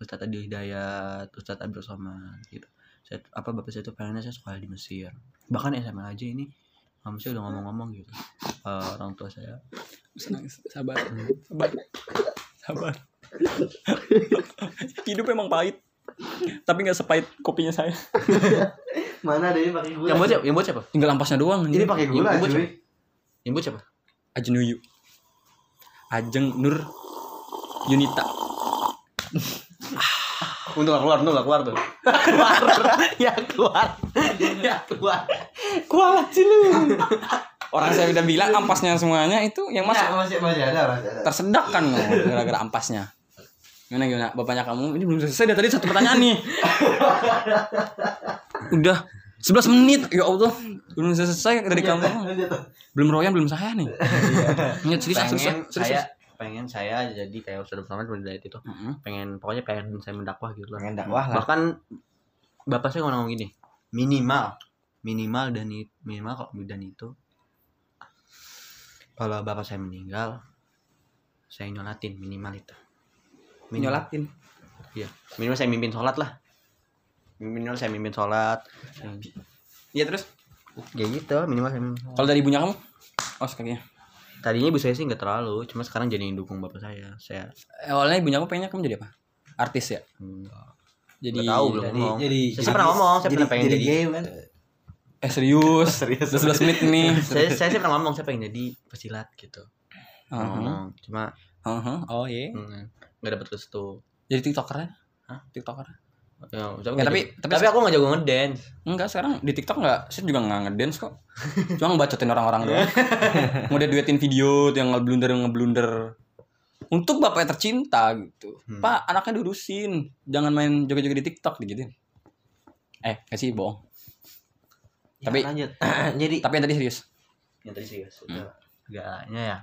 Ustadz 0.00 0.24
Adi 0.24 0.38
Hidayat 0.42 1.28
Ustadz 1.30 1.60
Abdul 1.60 1.84
Somad 1.84 2.40
gitu 2.48 2.64
saya, 3.02 3.20
apa 3.30 3.48
bapak 3.50 3.68
saya 3.68 3.82
tuh 3.82 3.92
pengennya 3.92 4.22
saya 4.22 4.32
sekolah 4.32 4.56
di 4.56 4.66
Mesir 4.66 5.12
bahkan 5.46 5.74
SMA 5.74 6.06
aja 6.06 6.24
ini 6.24 6.48
mama 7.02 7.18
saya 7.18 7.34
udah 7.34 7.44
ngomong-ngomong 7.44 7.92
gitu 7.92 8.14
Eh, 8.62 8.88
orang 8.94 9.12
tua 9.12 9.26
saya 9.26 9.58
Senang, 10.14 10.46
sabar. 10.70 10.94
Sabar. 11.42 11.66
Sabar. 12.54 12.94
Hidup 15.08 15.26
emang 15.26 15.50
pahit. 15.50 15.82
Tapi 16.62 16.78
nggak 16.78 16.94
sepahit 16.94 17.26
kopinya 17.42 17.74
saya. 17.74 17.90
Mana 19.26 19.50
ada 19.50 19.58
ini 19.58 19.74
pakai 19.74 19.94
gula? 19.94 20.08
yang 20.10 20.18
buat 20.18 20.30
siapa 20.30 20.44
yang 20.46 20.54
buat 20.54 20.66
siapa 20.66 20.82
Tinggal 20.90 21.10
ampasnya 21.10 21.38
doang. 21.38 21.66
Ini 21.66 21.82
pakai 21.82 22.06
gula, 22.06 22.38
cuy. 22.38 22.46
siapa? 22.46 22.70
yang 23.42 23.52
buat 23.52 23.64
siapa 23.66 23.80
Ajeng 24.32 24.54
Nuyu. 24.54 24.76
Ajeng 26.12 26.60
Nur 26.60 26.76
Yunita. 27.88 28.20
untuk 30.72 30.92
keluar 30.92 31.20
untuk 31.20 31.36
keluar 31.40 31.60
tuh 31.64 31.76
ya 33.24 33.32
keluar. 33.48 33.96
ya 34.68 34.76
keluar. 34.84 35.24
Kualat 35.88 36.28
sih 36.32 36.44
lu. 36.44 36.96
Orang 37.72 37.92
saya 37.96 38.12
udah 38.12 38.24
bilang 38.28 38.52
ampasnya 38.52 39.00
semuanya 39.00 39.40
itu 39.40 39.72
yang 39.72 39.88
masuk 39.88 40.04
masih 40.12 40.36
masih 40.44 40.62
ada, 40.68 40.92
masih 40.92 41.08
ada. 41.08 41.20
tersedak 41.24 41.66
kan 41.72 41.84
gara-gara 42.28 42.58
ampasnya. 42.60 43.08
Gimana 43.88 44.04
gimana? 44.08 44.28
Bapaknya 44.36 44.64
kamu 44.68 44.96
ini 45.00 45.04
belum 45.04 45.20
selesai 45.24 45.52
dari 45.52 45.56
tadi 45.56 45.68
satu 45.72 45.86
pertanyaan 45.88 46.20
nih. 46.20 46.36
Udah 48.76 49.04
11 49.42 49.74
menit. 49.74 50.00
Ya 50.14 50.22
Allah. 50.22 50.54
Belum 50.94 51.10
selesai 51.10 51.66
dari 51.66 51.82
kamu. 51.82 52.06
belum 52.94 53.08
Royan 53.10 53.34
belum 53.34 53.50
saya 53.50 53.74
nih. 53.74 53.90
Ingat 54.86 55.00
serius 55.02 55.18
saya 55.74 56.06
pengen 56.42 56.66
saya 56.66 57.06
jadi 57.14 57.38
kayak 57.38 57.62
Ustadz 57.62 57.86
Abdul 57.86 57.90
Somad 57.90 58.06
seperti 58.06 58.50
itu. 58.50 58.58
Pengen 59.02 59.38
pokoknya 59.42 59.62
pengen 59.66 59.94
saya 59.98 60.14
mendakwah 60.14 60.54
gitu 60.54 60.70
lah. 60.70 60.78
Pengen 60.82 60.94
dakwah 60.98 61.24
lah. 61.26 61.34
bahkan 61.42 61.60
bapak 62.66 62.94
saya 62.94 63.02
ngomong 63.06 63.26
gini 63.34 63.50
minimal 63.90 64.54
minimal 65.02 65.50
dan 65.50 65.66
minimal 66.06 66.46
kok 66.46 66.50
dan 66.62 66.78
itu 66.78 67.10
kalau 69.18 69.42
bapak 69.42 69.66
saya 69.66 69.82
meninggal 69.82 70.40
saya 71.52 71.68
nyolatin 71.68 72.16
minimal 72.16 72.56
itu. 72.56 72.74
Minimal. 73.68 73.92
nyolatin? 73.92 74.22
Iya. 74.96 75.08
Minimal 75.36 75.56
saya 75.58 75.68
mimpin 75.68 75.92
sholat 75.92 76.16
lah 76.16 76.41
minimal 77.42 77.74
saya 77.74 77.90
mimpin 77.90 78.10
sholat. 78.10 78.62
Iya 79.90 80.04
terus? 80.06 80.22
Ya 80.94 81.04
gitu 81.04 81.36
minimal 81.44 81.68
saya 81.68 81.82
mimpin 81.82 82.02
kalau 82.14 82.24
dari 82.24 82.40
ibunya 82.40 82.58
kamu? 82.58 82.74
Oh 83.38 83.46
kakinya. 83.46 83.82
Tadinya 84.40 84.68
ibu 84.68 84.78
saya 84.78 84.90
sih 84.92 85.02
nggak 85.02 85.18
terlalu 85.18 85.66
cuma 85.66 85.82
sekarang 85.82 86.06
jadi 86.06 86.24
dukung 86.30 86.58
bapak 86.58 86.80
saya. 86.80 87.14
Saya 87.16 87.50
awalnya 87.86 88.18
ibunya 88.18 88.38
kamu 88.38 88.48
pengennya 88.48 88.70
kamu 88.70 88.82
jadi 88.84 88.96
apa? 88.96 89.08
Artis 89.54 89.86
ya? 89.90 90.00
Enggak. 90.16 90.68
Jadi 91.18 91.38
Nggak 91.38 91.52
tahu 91.52 91.66
belum 91.68 91.82
Jadi 91.84 91.98
ngomong. 92.00 92.18
jadi 92.18 92.40
saya 92.50 92.62
sih 92.62 92.72
pernah 92.72 92.86
ngomong 92.88 93.16
saya 93.18 93.30
pernah 93.30 93.46
pengen 93.46 93.64
jadi, 93.68 93.78
gay, 93.78 94.02
man. 94.06 94.24
eh 95.22 95.30
serius? 95.30 95.90
Serius. 96.02 96.28
udah 96.34 96.50
11 96.50 96.62
menit 96.66 96.78
nih 96.82 97.06
saya 97.30 97.46
saya 97.52 97.68
sih 97.70 97.78
pernah 97.78 97.94
ngomong 97.94 98.12
saya 98.12 98.26
pengen 98.26 98.50
jadi 98.50 98.64
pesilat 98.86 99.28
gitu. 99.36 99.62
Pernah 100.26 100.42
Uh-huh. 100.42 100.56
ngomong 100.56 100.82
cuma 100.98 101.22
Uh-huh. 101.62 101.98
oh 102.10 102.26
iya. 102.26 102.50
Hmm, 102.50 102.90
nggak 103.22 103.32
dapet 103.38 103.46
restu. 103.54 104.02
Jadi 104.26 104.40
tiktoker 104.42 104.82
ya 104.82 104.88
Hah? 105.30 105.40
tiktoker 105.54 105.86
Ya, 106.50 106.74
Ya, 106.74 106.90
nggak 106.90 107.06
tapi- 107.06 107.24
tapi- 107.38 107.54
tapi 107.54 107.64
aku 107.64 107.78
nggak 107.78 107.94
jago 107.94 108.06
ngedance. 108.10 108.60
Enggak, 108.82 109.08
sekarang 109.08 109.32
di 109.38 109.52
TikTok 109.52 109.78
enggak. 109.78 110.00
Saya 110.08 110.22
juga 110.24 110.40
enggak 110.40 110.60
ngedance 110.66 110.96
kok. 110.98 111.12
Cuma 111.76 111.94
ngebacotin 111.94 112.28
orang-orang 112.28 112.62
doang. 112.66 112.88
Mau 113.70 113.78
dia 113.78 113.86
duetin 113.86 114.18
video 114.18 114.70
yang 114.70 114.90
ngeblunder 114.90 115.30
ngeblunder. 115.30 115.88
Untuk 116.88 117.22
bapak 117.22 117.46
yang 117.46 117.50
tercinta 117.50 118.10
gitu. 118.12 118.58
Hmm. 118.66 118.80
Pak, 118.80 119.06
anaknya 119.06 119.38
diurusin. 119.38 120.10
Jangan 120.24 120.50
main 120.50 120.72
joget-joget 120.84 121.18
di 121.20 121.26
TikTok 121.30 121.56
digituin. 121.56 121.88
Eh, 123.00 123.22
kasih 123.24 123.54
bohong. 123.54 123.80
Ya, 125.18 125.30
Tapi- 125.30 125.42
lanjut. 125.42 125.70
jadi 126.20 126.36
Tapi 126.42 126.52
yang 126.52 126.64
tadi 126.66 126.74
serius. 126.76 126.96
Yang 127.62 127.74
tadi 127.78 127.86
sih 127.86 127.98
ya, 128.00 128.08
sudah. 128.10 128.44
Agaknya 128.84 129.42
ya. 129.46 129.58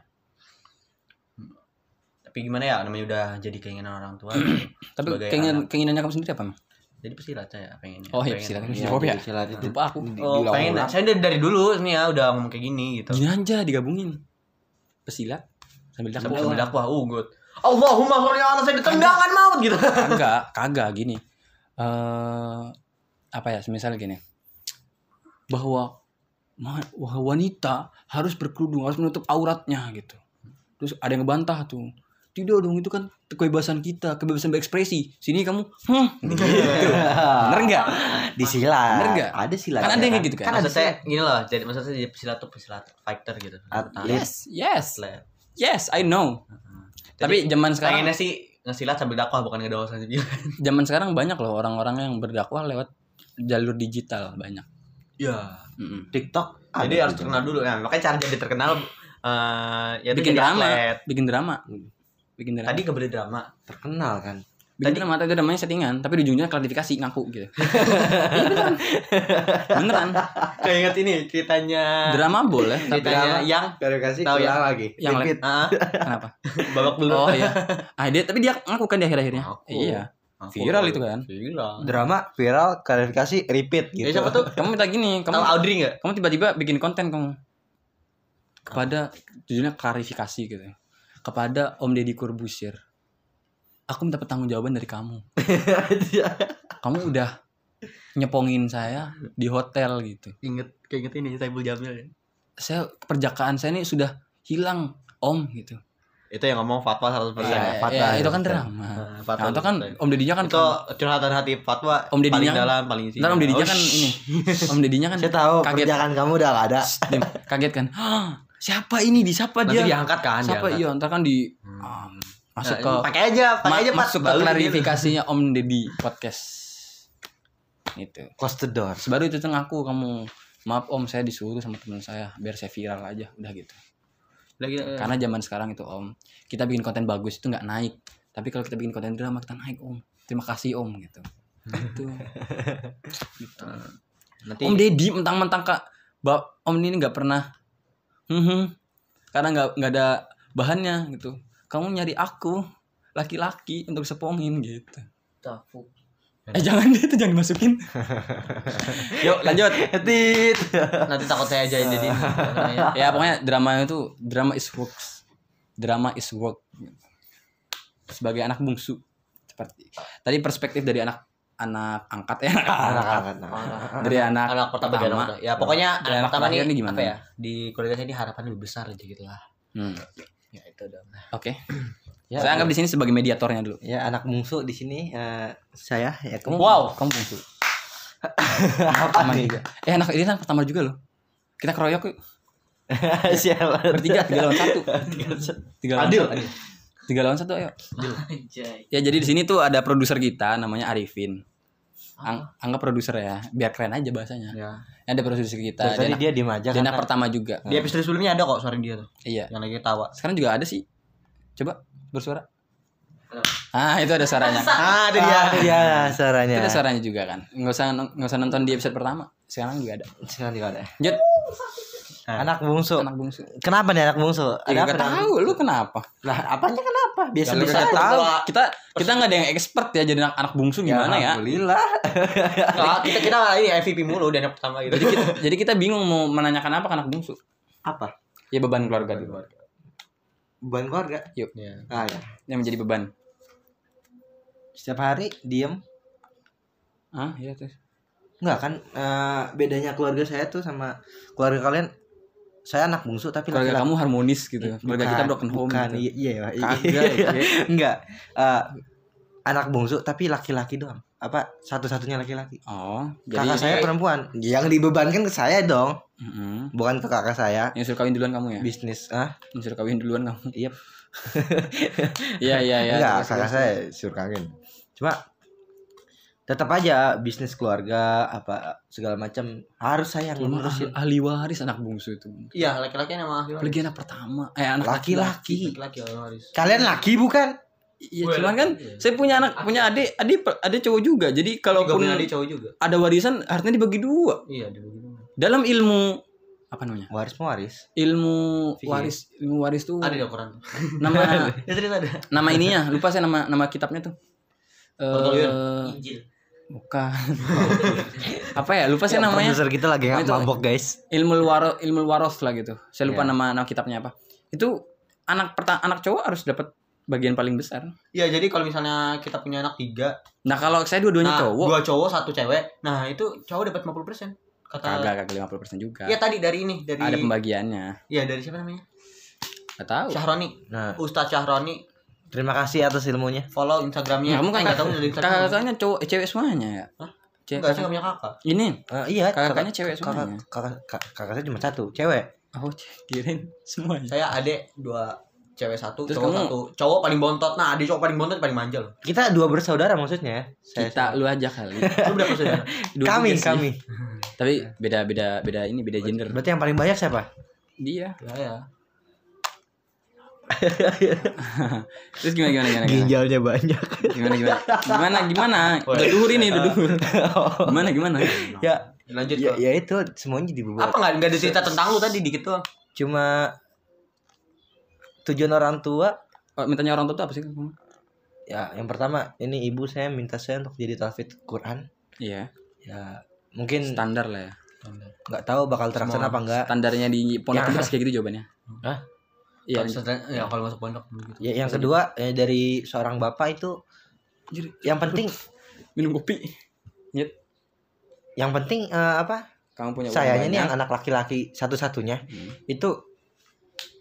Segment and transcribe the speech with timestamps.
[2.23, 4.33] Tapi gimana ya, namanya udah jadi keinginan orang tua.
[4.97, 5.69] Tapi keinginan anak.
[5.69, 6.53] keinginannya kamu sendiri apa, Mam?
[6.99, 8.11] Jadi pesilat saya pengennya.
[8.11, 8.61] Oh, iya, Pengen- pesilat.
[8.67, 8.85] Iya.
[8.91, 9.15] Jawab ya?
[9.15, 9.65] silat itu.
[9.71, 9.99] Lupa aku.
[10.19, 10.75] Oh, pengen.
[10.83, 13.15] Saya dari, dari dulu nih ya udah ngomong kayak gini gitu.
[13.15, 14.19] Gini aja digabungin.
[15.07, 15.47] Pesilat
[15.95, 16.39] sambil dakwah.
[16.39, 17.27] sambil dakwah, uh good.
[17.59, 19.75] Allahumma sholli ala sayyidina tendangan maut gitu.
[20.15, 21.15] Kagak, kagak gini.
[21.75, 22.63] Eh
[23.29, 24.15] apa ya, semisal gini.
[25.47, 25.99] Bahwa
[27.03, 30.15] wanita harus berkerudung, harus menutup auratnya gitu.
[30.79, 31.91] Terus ada yang ngebantah tuh.
[32.39, 35.15] Tidak dong, itu kan kebebasan kita, kebebasan berekspresi.
[35.19, 36.43] Sini kamu, hmm, gitu.
[37.51, 37.85] Bener nggak?
[38.39, 38.95] Disilat.
[38.99, 39.31] Bener nggak?
[39.35, 39.81] Ada silat.
[39.83, 40.45] Kan ada yang kayak gitu kan?
[40.47, 43.57] Kan maksud saya gini loh, jadi maksud saya jadi pesilat tuh pesilat fighter gitu.
[43.67, 44.07] Atlet.
[44.07, 44.97] Yes, yes,
[45.59, 46.47] yes, I know.
[47.19, 50.19] Tapi zaman sekarang, Pengennya sih ngesilat sambil dakwah bukan ngedakwah sambil
[50.65, 52.91] zaman sekarang banyak loh orang-orang yang berdakwah lewat
[53.39, 54.63] jalur digital banyak.
[55.19, 55.59] Ya.
[55.79, 56.11] Mm-mm.
[56.11, 56.59] TikTok.
[56.69, 57.59] Jadi ada harus terkenal dulu.
[57.63, 58.71] Nah, makanya cara jadi terkenal
[59.19, 60.97] eh ya bikin drama, atlet.
[61.03, 61.59] bikin drama,
[62.39, 62.69] bikin drama.
[62.69, 63.41] Tadi kebelet drama.
[63.61, 64.37] terkenal kan.
[64.73, 67.47] Bikin drama itu namanya settingan, tapi di ujungnya klarifikasi ngaku gitu.
[67.51, 67.67] Iya,
[68.47, 68.73] beneran.
[69.69, 70.09] beneran.
[70.57, 74.47] Kayak inget ini ceritanya Drama boleh, tapi ceritanya yang Verifikasi Tahu ya?
[74.47, 74.87] ulang lagi.
[74.95, 75.37] Yang Repeat.
[75.41, 75.67] ah,
[75.99, 76.27] kenapa?
[76.75, 77.15] babak belur.
[77.17, 77.51] Oh iya.
[77.93, 79.43] Ah, dia tapi dia ngaku kan di akhir-akhirnya.
[79.43, 79.67] Ngaku.
[79.67, 80.01] Iya.
[80.39, 81.19] Aku- Viral itu kan.
[81.21, 81.75] Viral.
[81.83, 84.15] Drama viral klarifikasi repeat Ya gitu.
[84.15, 84.47] siapa tuh?
[84.47, 85.93] Kamu minta gini, Tahu kamu Audrey enggak?
[85.99, 87.35] kamu tiba-tiba bikin konten kamu
[88.61, 89.11] kepada
[89.43, 90.63] judulnya klarifikasi gitu.
[91.19, 92.75] Kepada Om Deddy Corbuzier.
[93.85, 95.17] Aku minta pertanggungjawaban dari kamu.
[96.79, 97.29] Kamu udah
[98.15, 100.29] nyepongin saya di hotel gitu.
[100.39, 102.05] Inget kayak inget ini Saiful Jamil ya.
[102.53, 105.75] Saya perjakaan saya ini sudah hilang, Om gitu.
[106.29, 107.41] Itu yang ngomong fatwa 100%.
[107.41, 107.73] Iya, ya.
[107.79, 108.53] Fatwa, iya, itu ya, kan betul.
[108.53, 108.85] drama.
[108.85, 109.97] Nah, fatwa Nah, itu kan 100%.
[109.97, 110.63] Om Dedinya kan itu
[110.95, 113.05] curhatan hati fatwa Om Dedinya paling kan- dalam paling.
[113.11, 114.09] Ntar Om Dedinya Oh, kan ini.
[114.69, 115.77] Om Dedinya kan Saya tahu kaget.
[115.81, 116.81] kerjaan kamu udah gak ada.
[117.45, 117.85] Kaget kan.
[118.59, 119.23] "Hah, siapa ini?
[119.23, 119.83] Di siapa Nanti dia?
[119.87, 120.67] diangkat kan Siapa?
[120.67, 120.77] diangkat.
[120.77, 121.79] Iya, ntar kan di Hmm.
[121.79, 122.11] um,
[122.51, 126.43] masuk Nah, ke pakai aja, pakai ma- aja masuk ke klarifikasinya Om Deddy podcast.
[127.95, 128.27] Itu.
[128.35, 128.95] Close the door.
[129.07, 130.09] Baru itu tuh ngaku kamu
[130.65, 133.75] maaf Om saya disuruh sama teman saya biar saya viral aja udah gitu.
[134.59, 136.11] Lagi Karena zaman sekarang itu Om,
[136.45, 137.95] kita bikin konten bagus itu nggak naik.
[138.29, 139.95] Tapi kalau kita bikin konten drama kita naik Om.
[140.25, 141.21] Terima kasih Om gitu.
[141.65, 142.05] Gitu.
[143.41, 143.65] gitu.
[144.41, 145.81] nanti Om Deddy mentang-mentang kak,
[146.61, 147.51] Om ini nggak pernah,
[148.29, 148.63] hmm,
[149.33, 150.07] karena nggak nggak ada
[150.53, 151.37] bahannya gitu.
[151.69, 152.65] Kamu nyari aku
[153.13, 155.01] laki-laki untuk sepongin gitu.
[155.41, 155.85] Tafu.
[156.49, 157.77] Eh jangan itu jangan dimasukin.
[159.25, 159.71] Yuk lanjut.
[160.01, 160.57] Tit.
[161.05, 162.09] Nanti takut saya ajain jadi.
[162.99, 165.25] ya pokoknya drama itu drama is works.
[165.77, 166.65] Drama is work.
[168.09, 168.97] Sebagai anak bungsu
[169.59, 169.91] seperti
[170.23, 171.28] tadi perspektif dari anak
[171.59, 172.51] anak angkat ya.
[173.99, 175.43] Dari anak, anak pertama dari anak pertama.
[175.43, 176.95] Ya pokoknya Dari anak anak pertama nih gimana?
[176.95, 177.15] apa ya?
[177.35, 179.39] Di keluarga saya ini harapan lebih besar aja gitu lah.
[179.75, 179.93] Hmm,
[180.49, 181.05] Ya itu dong.
[181.29, 181.51] oke.
[182.29, 183.77] Ya, saya anggap di sini sebagai mediatornya dulu.
[183.81, 186.93] Ya anak bungsu di sini eh, saya ya kamu Wow.
[186.95, 187.37] kamu bungsu.
[189.19, 189.59] Apa juga.
[189.83, 190.95] Eh anak ini anak pertama juga loh.
[191.55, 192.17] Kita keroyok yuk.
[193.41, 193.85] Siapa?
[193.93, 194.81] bertiga tiga lawan satu.
[195.77, 196.23] Tiga lawan Adil.
[196.25, 196.41] satu.
[197.05, 197.69] Tiga lawan satu ayo.
[198.89, 201.41] Ya jadi di sini tuh ada produser kita namanya Arifin
[202.19, 204.51] Ang- anggap produser ya biar keren aja bahasanya.
[204.51, 204.71] Ya.
[205.09, 207.63] ada produser kita Dari dia diem aja dia anak karena- pertama juga.
[207.65, 209.49] Di episode sebelumnya ada kok suara dia tuh iya.
[209.49, 210.11] yang lagi tawa.
[210.13, 210.85] sekarang juga ada sih.
[211.57, 211.81] Coba
[212.13, 212.45] bersuara.
[213.73, 214.61] Ah itu ada suaranya.
[214.69, 215.79] Ah, ada dia, ada dia
[216.13, 216.55] suaranya.
[216.57, 217.39] itu ada suaranya juga kan.
[217.53, 219.29] Nggak usah nggak usah nonton di episode pertama.
[219.45, 220.05] Sekarang juga ada.
[220.25, 220.81] Sekarang juga ada.
[220.97, 221.15] Lanjut
[222.31, 222.95] Anak bungsu.
[222.95, 224.45] anak bungsu Kenapa nih anak bungsu?
[224.61, 227.21] ya, Ada gak tahu lu kenapa Lah, apanya kenapa?
[227.29, 228.19] Biasa biasa tahu.
[228.45, 231.83] kita kita nggak ada yang expert ya jadi anak, anak bungsu gimana ya, Alhamdulillah.
[232.79, 234.93] Nah, kita kita ini MVP mulu dan yang pertama gitu.
[234.93, 237.33] jadi kita, jadi kita bingung mau menanyakan apa ke anak bungsu
[237.81, 238.13] Apa?
[238.47, 239.41] ya beban keluarga dulu
[240.59, 241.23] Beban keluarga.
[241.33, 241.81] yuk Ya.
[241.87, 242.19] Ah ya.
[242.45, 243.09] yang menjadi beban
[244.71, 245.81] Setiap hari diem.
[247.09, 247.73] ah iya terus
[248.39, 251.87] Enggak kan eh, bedanya keluarga saya tuh sama keluarga kalian
[252.69, 253.81] saya anak bungsu tapi keluarga laki-laki.
[253.81, 256.13] kamu harmonis gitu keluarga kita broken home bukan, gitu.
[256.13, 256.67] iya, iya, iya.
[256.69, 257.29] Kagak, ya.
[257.73, 257.95] Enggak.
[258.37, 258.61] Eh,
[259.49, 261.01] anak bungsu tapi laki-laki doang.
[261.17, 262.61] Apa satu-satunya laki-laki.
[262.69, 264.29] oh jadi Kakak saya perempuan.
[264.37, 266.69] Yang dibebankan ke saya dong, Mm-mm.
[266.77, 267.73] bukan ke kakak saya.
[267.73, 269.33] yang suruh kawin duluan kamu ya Bisnis ah.
[269.57, 270.69] yang suruh kawin duluan kamu Iya.
[272.45, 274.45] iya iya iya kakak saya suruh kawin.
[274.93, 275.17] Cuma
[276.49, 280.89] tetap aja bisnis keluarga apa segala macam harus saya yang ngurusin.
[280.89, 282.25] ahli, ahli waris anak bungsu itu
[282.57, 283.61] Iya, laki-laki nama ahli waris.
[283.61, 285.77] apalagi anak pertama eh anak Laki-laki.
[285.77, 286.43] Laki-laki ahli waris.
[286.57, 287.53] Kalian laki bukan?
[287.99, 288.95] Iya, cuman kan iya.
[288.97, 291.27] saya punya anak, punya adik, adik adik cowok juga.
[291.29, 292.69] Jadi kalaupun punya adik cowok juga.
[292.81, 294.47] ada warisan hartanya dibagi dua.
[294.49, 295.05] Iya, dia begitu.
[295.37, 296.17] Dalam ilmu
[296.71, 297.11] apa namanya?
[297.13, 297.75] Waris pewaris.
[297.93, 298.37] Ilmu
[298.79, 298.89] Fikih.
[298.89, 300.49] waris, ilmu waris tuh Ada di Al-Quran.
[300.97, 301.17] nama
[301.69, 302.09] Ya ada.
[302.33, 304.15] nama ininya, lupa saya nama nama kitabnya tuh.
[304.99, 306.28] Eh, Injil.
[306.69, 307.11] Bukan.
[308.59, 308.85] apa ya?
[308.87, 309.51] Lupa saya namanya.
[309.51, 311.01] Produser kita lagi Itu- mabok guys.
[311.09, 312.77] Ilmu waro, ilmu waros lah gitu.
[312.93, 313.33] Saya lupa Iya.
[313.33, 314.13] nama nama kitabnya apa.
[314.53, 314.85] Itu
[315.25, 316.73] anak perta anak cowok harus dapat
[317.09, 317.89] bagian paling besar.
[318.13, 321.81] Iya, jadi kalau misalnya kita punya anak tiga, Nah, kalau saya dua-duanya nah, cowok, dua
[321.81, 322.79] cowok, satu cewek.
[322.85, 324.37] Nah, itu cowok dapat 50%.
[324.69, 326.05] Kata kagak kagak 50% juga.
[326.05, 328.05] Iya tadi dari ini, dari Ada pembagiannya.
[328.05, 328.85] Iya, dari siapa namanya?
[329.81, 330.07] Gak tahu.
[330.13, 330.47] Syahroni.
[330.69, 331.88] Nah, Ustadz Syahroni.
[332.29, 333.43] Terima kasih atas ilmunya.
[333.47, 334.35] Follow Instagramnya.
[334.35, 335.29] Kamu kan nggak tahu dari Instagram.
[335.29, 336.85] kakak-kakaknya cowok eh, cewek semuanya ya?
[336.97, 337.11] Hah?
[337.43, 337.59] Cewek.
[337.59, 338.33] Enggak, saya nggak punya kakak.
[338.43, 340.37] Ini Eh, iya, Kakak-kakaknya kakak- cewek kakak, semuanya.
[340.45, 342.23] kakak, kakak, kakak saya cuma satu, cewek.
[342.51, 342.71] oh
[343.05, 344.07] kirain semuanya.
[344.07, 345.13] Saya adik dua
[345.53, 346.59] cewek satu, Terus cowok kamu- satu.
[346.75, 347.53] Cowok paling bontot.
[347.53, 348.91] Nah, adik cowok paling bontot paling manja loh.
[348.99, 350.49] Kita dua bersaudara maksudnya.
[350.59, 351.77] Saya Kita lu aja kali.
[352.07, 352.63] Lu berapa saudara?
[352.97, 353.69] Dua kami, kami.
[354.39, 356.31] Tapi beda beda beda ini beda gender.
[356.31, 357.27] Berarti yang paling banyak siapa?
[357.75, 358.15] Dia.
[358.19, 358.55] Ya, ya.
[362.15, 362.85] Terus gimana gimana gimana?
[362.85, 363.81] Gimana Ginjalnya banyak.
[364.09, 364.59] gimana gimana?
[364.81, 365.59] Gimana gimana?
[365.81, 366.89] Udah duhur ini udah duhur.
[367.69, 368.17] Gimana gimana?
[368.59, 368.75] ya,
[369.09, 370.85] Lanjut ya, ya itu semuanya dibuat.
[370.85, 373.49] apa nggak nggak ada cerita tentang lu tadi dikit doang Cuma
[375.23, 376.13] tujuan orang tua
[376.53, 377.43] Oh, mintanya orang tua tuh apa sih?
[378.43, 383.85] ya yang pertama ini ibu saya minta saya untuk jadi tahfidz Quran Iya, ya mungkin
[383.87, 384.53] standar lah ya.
[385.23, 387.79] nggak tahu bakal terlaksana apa enggak Standarnya di pondok Ya.
[387.79, 388.43] kayak gitu jawabannya.
[388.81, 388.97] Hah?
[389.69, 389.85] Iya.
[390.27, 391.31] ya kalau masuk pondok gitu.
[391.39, 393.85] Ya yang kedua ya, dari seorang bapak itu
[394.81, 395.29] yang penting
[395.93, 396.41] minum kopi.
[397.11, 397.37] Nyet.
[398.33, 399.45] yang penting eh, apa?
[399.71, 402.49] Kamu punya sayanya nih yang anak laki-laki satu-satunya Hmm.
[402.65, 402.89] itu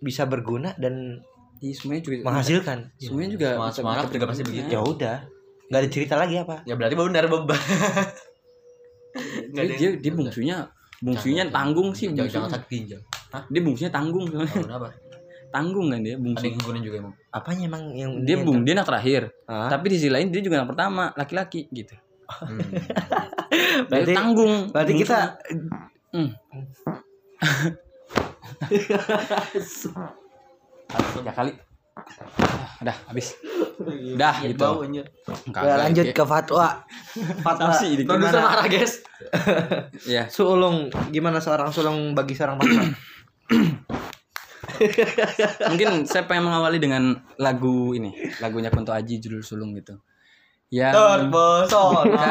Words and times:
bisa 0.01 0.25
berguna 0.25 0.73
dan 0.75 1.21
Iya, 1.59 1.75
semuanya 1.75 2.03
juga 2.03 2.17
menghasilkan. 2.25 2.79
Semuanya 2.97 3.31
juga 3.35 3.49
Semangat- 3.69 4.09
juga 4.09 4.27
pasti 4.27 4.43
begitu. 4.43 4.69
ya 4.69 4.79
udah. 4.79 5.17
Nggak 5.69 5.81
ada 5.81 5.91
cerita 5.91 6.15
lagi 6.15 6.35
apa? 6.39 6.63
Ya 6.65 6.75
berarti 6.75 6.95
benar 6.95 7.27
beban 7.27 7.59
Dia, 9.51 9.65
dia, 9.67 9.91
dia 9.99 10.13
bungsunya 10.13 10.57
bungsunya 10.99 11.47
tanggung 11.49 11.91
sih 11.93 12.11
jangan 12.11 12.31
jangan 12.31 12.51
sakit 12.55 12.69
ginjal. 12.69 13.01
Dia 13.51 13.61
bungsunya 13.61 13.91
tanggung. 13.91 14.25
Kenapa 14.31 14.95
Tanggung 15.49 15.89
kan 15.89 16.01
dia 16.01 16.13
ada 16.13 16.21
bungsu. 16.21 16.45
yang 16.45 16.57
gugurin 16.57 16.83
juga 16.83 16.97
emang 16.99 17.15
apanya 17.31 17.63
emang 17.67 17.83
yang 17.93 18.11
Dia 18.21 18.35
yang 18.35 18.45
bung, 18.45 18.59
ter- 18.59 18.65
dia 18.65 18.75
anak 18.77 18.87
terakhir. 18.87 19.23
Hah? 19.45 19.69
Tapi 19.69 19.85
di 19.89 19.97
sisi 19.97 20.09
lain 20.09 20.29
dia 20.29 20.41
juga 20.41 20.55
anak 20.61 20.69
pertama, 20.71 21.05
laki-laki 21.15 21.61
gitu. 21.69 21.95
Hmm. 22.29 22.61
Berarti- 23.89 24.13
tanggung. 24.15 24.55
berarti 24.69 24.93
kita 24.95 25.19
Hmm. 26.09 26.33
ya 31.19 31.33
kali. 31.33 31.53
Ah, 31.99 32.79
Udah 32.81 32.97
habis. 33.07 33.35
Udah 34.15 34.35
gitu. 34.41 34.69
anjir 34.81 35.07
ya, 35.51 35.75
lanjut 35.77 36.07
ke 36.11 36.23
fatwa 36.25 36.83
fatwa 37.43 37.71
sih 37.73 37.95
Gimana? 37.99 38.31
marah 38.35 38.67
guys 38.67 39.03
Ya, 40.15 40.27
sulung 40.27 40.91
gimana 41.11 41.39
seorang 41.39 41.71
sulung 41.71 42.11
bagi 42.11 42.35
seorang 42.35 42.59
fatwa 42.59 42.83
mungkin 45.71 46.07
saya 46.07 46.25
pengen 46.27 46.49
mengawali 46.49 46.79
dengan 46.79 47.19
lagu 47.37 47.93
ini, 47.95 48.15
lagunya 48.39 48.71
Kunto 48.71 48.95
Aji 48.95 49.19
judul 49.19 49.43
Sulung 49.43 49.75
gitu. 49.75 49.99
yang 50.69 50.93
terpesona 50.93 52.29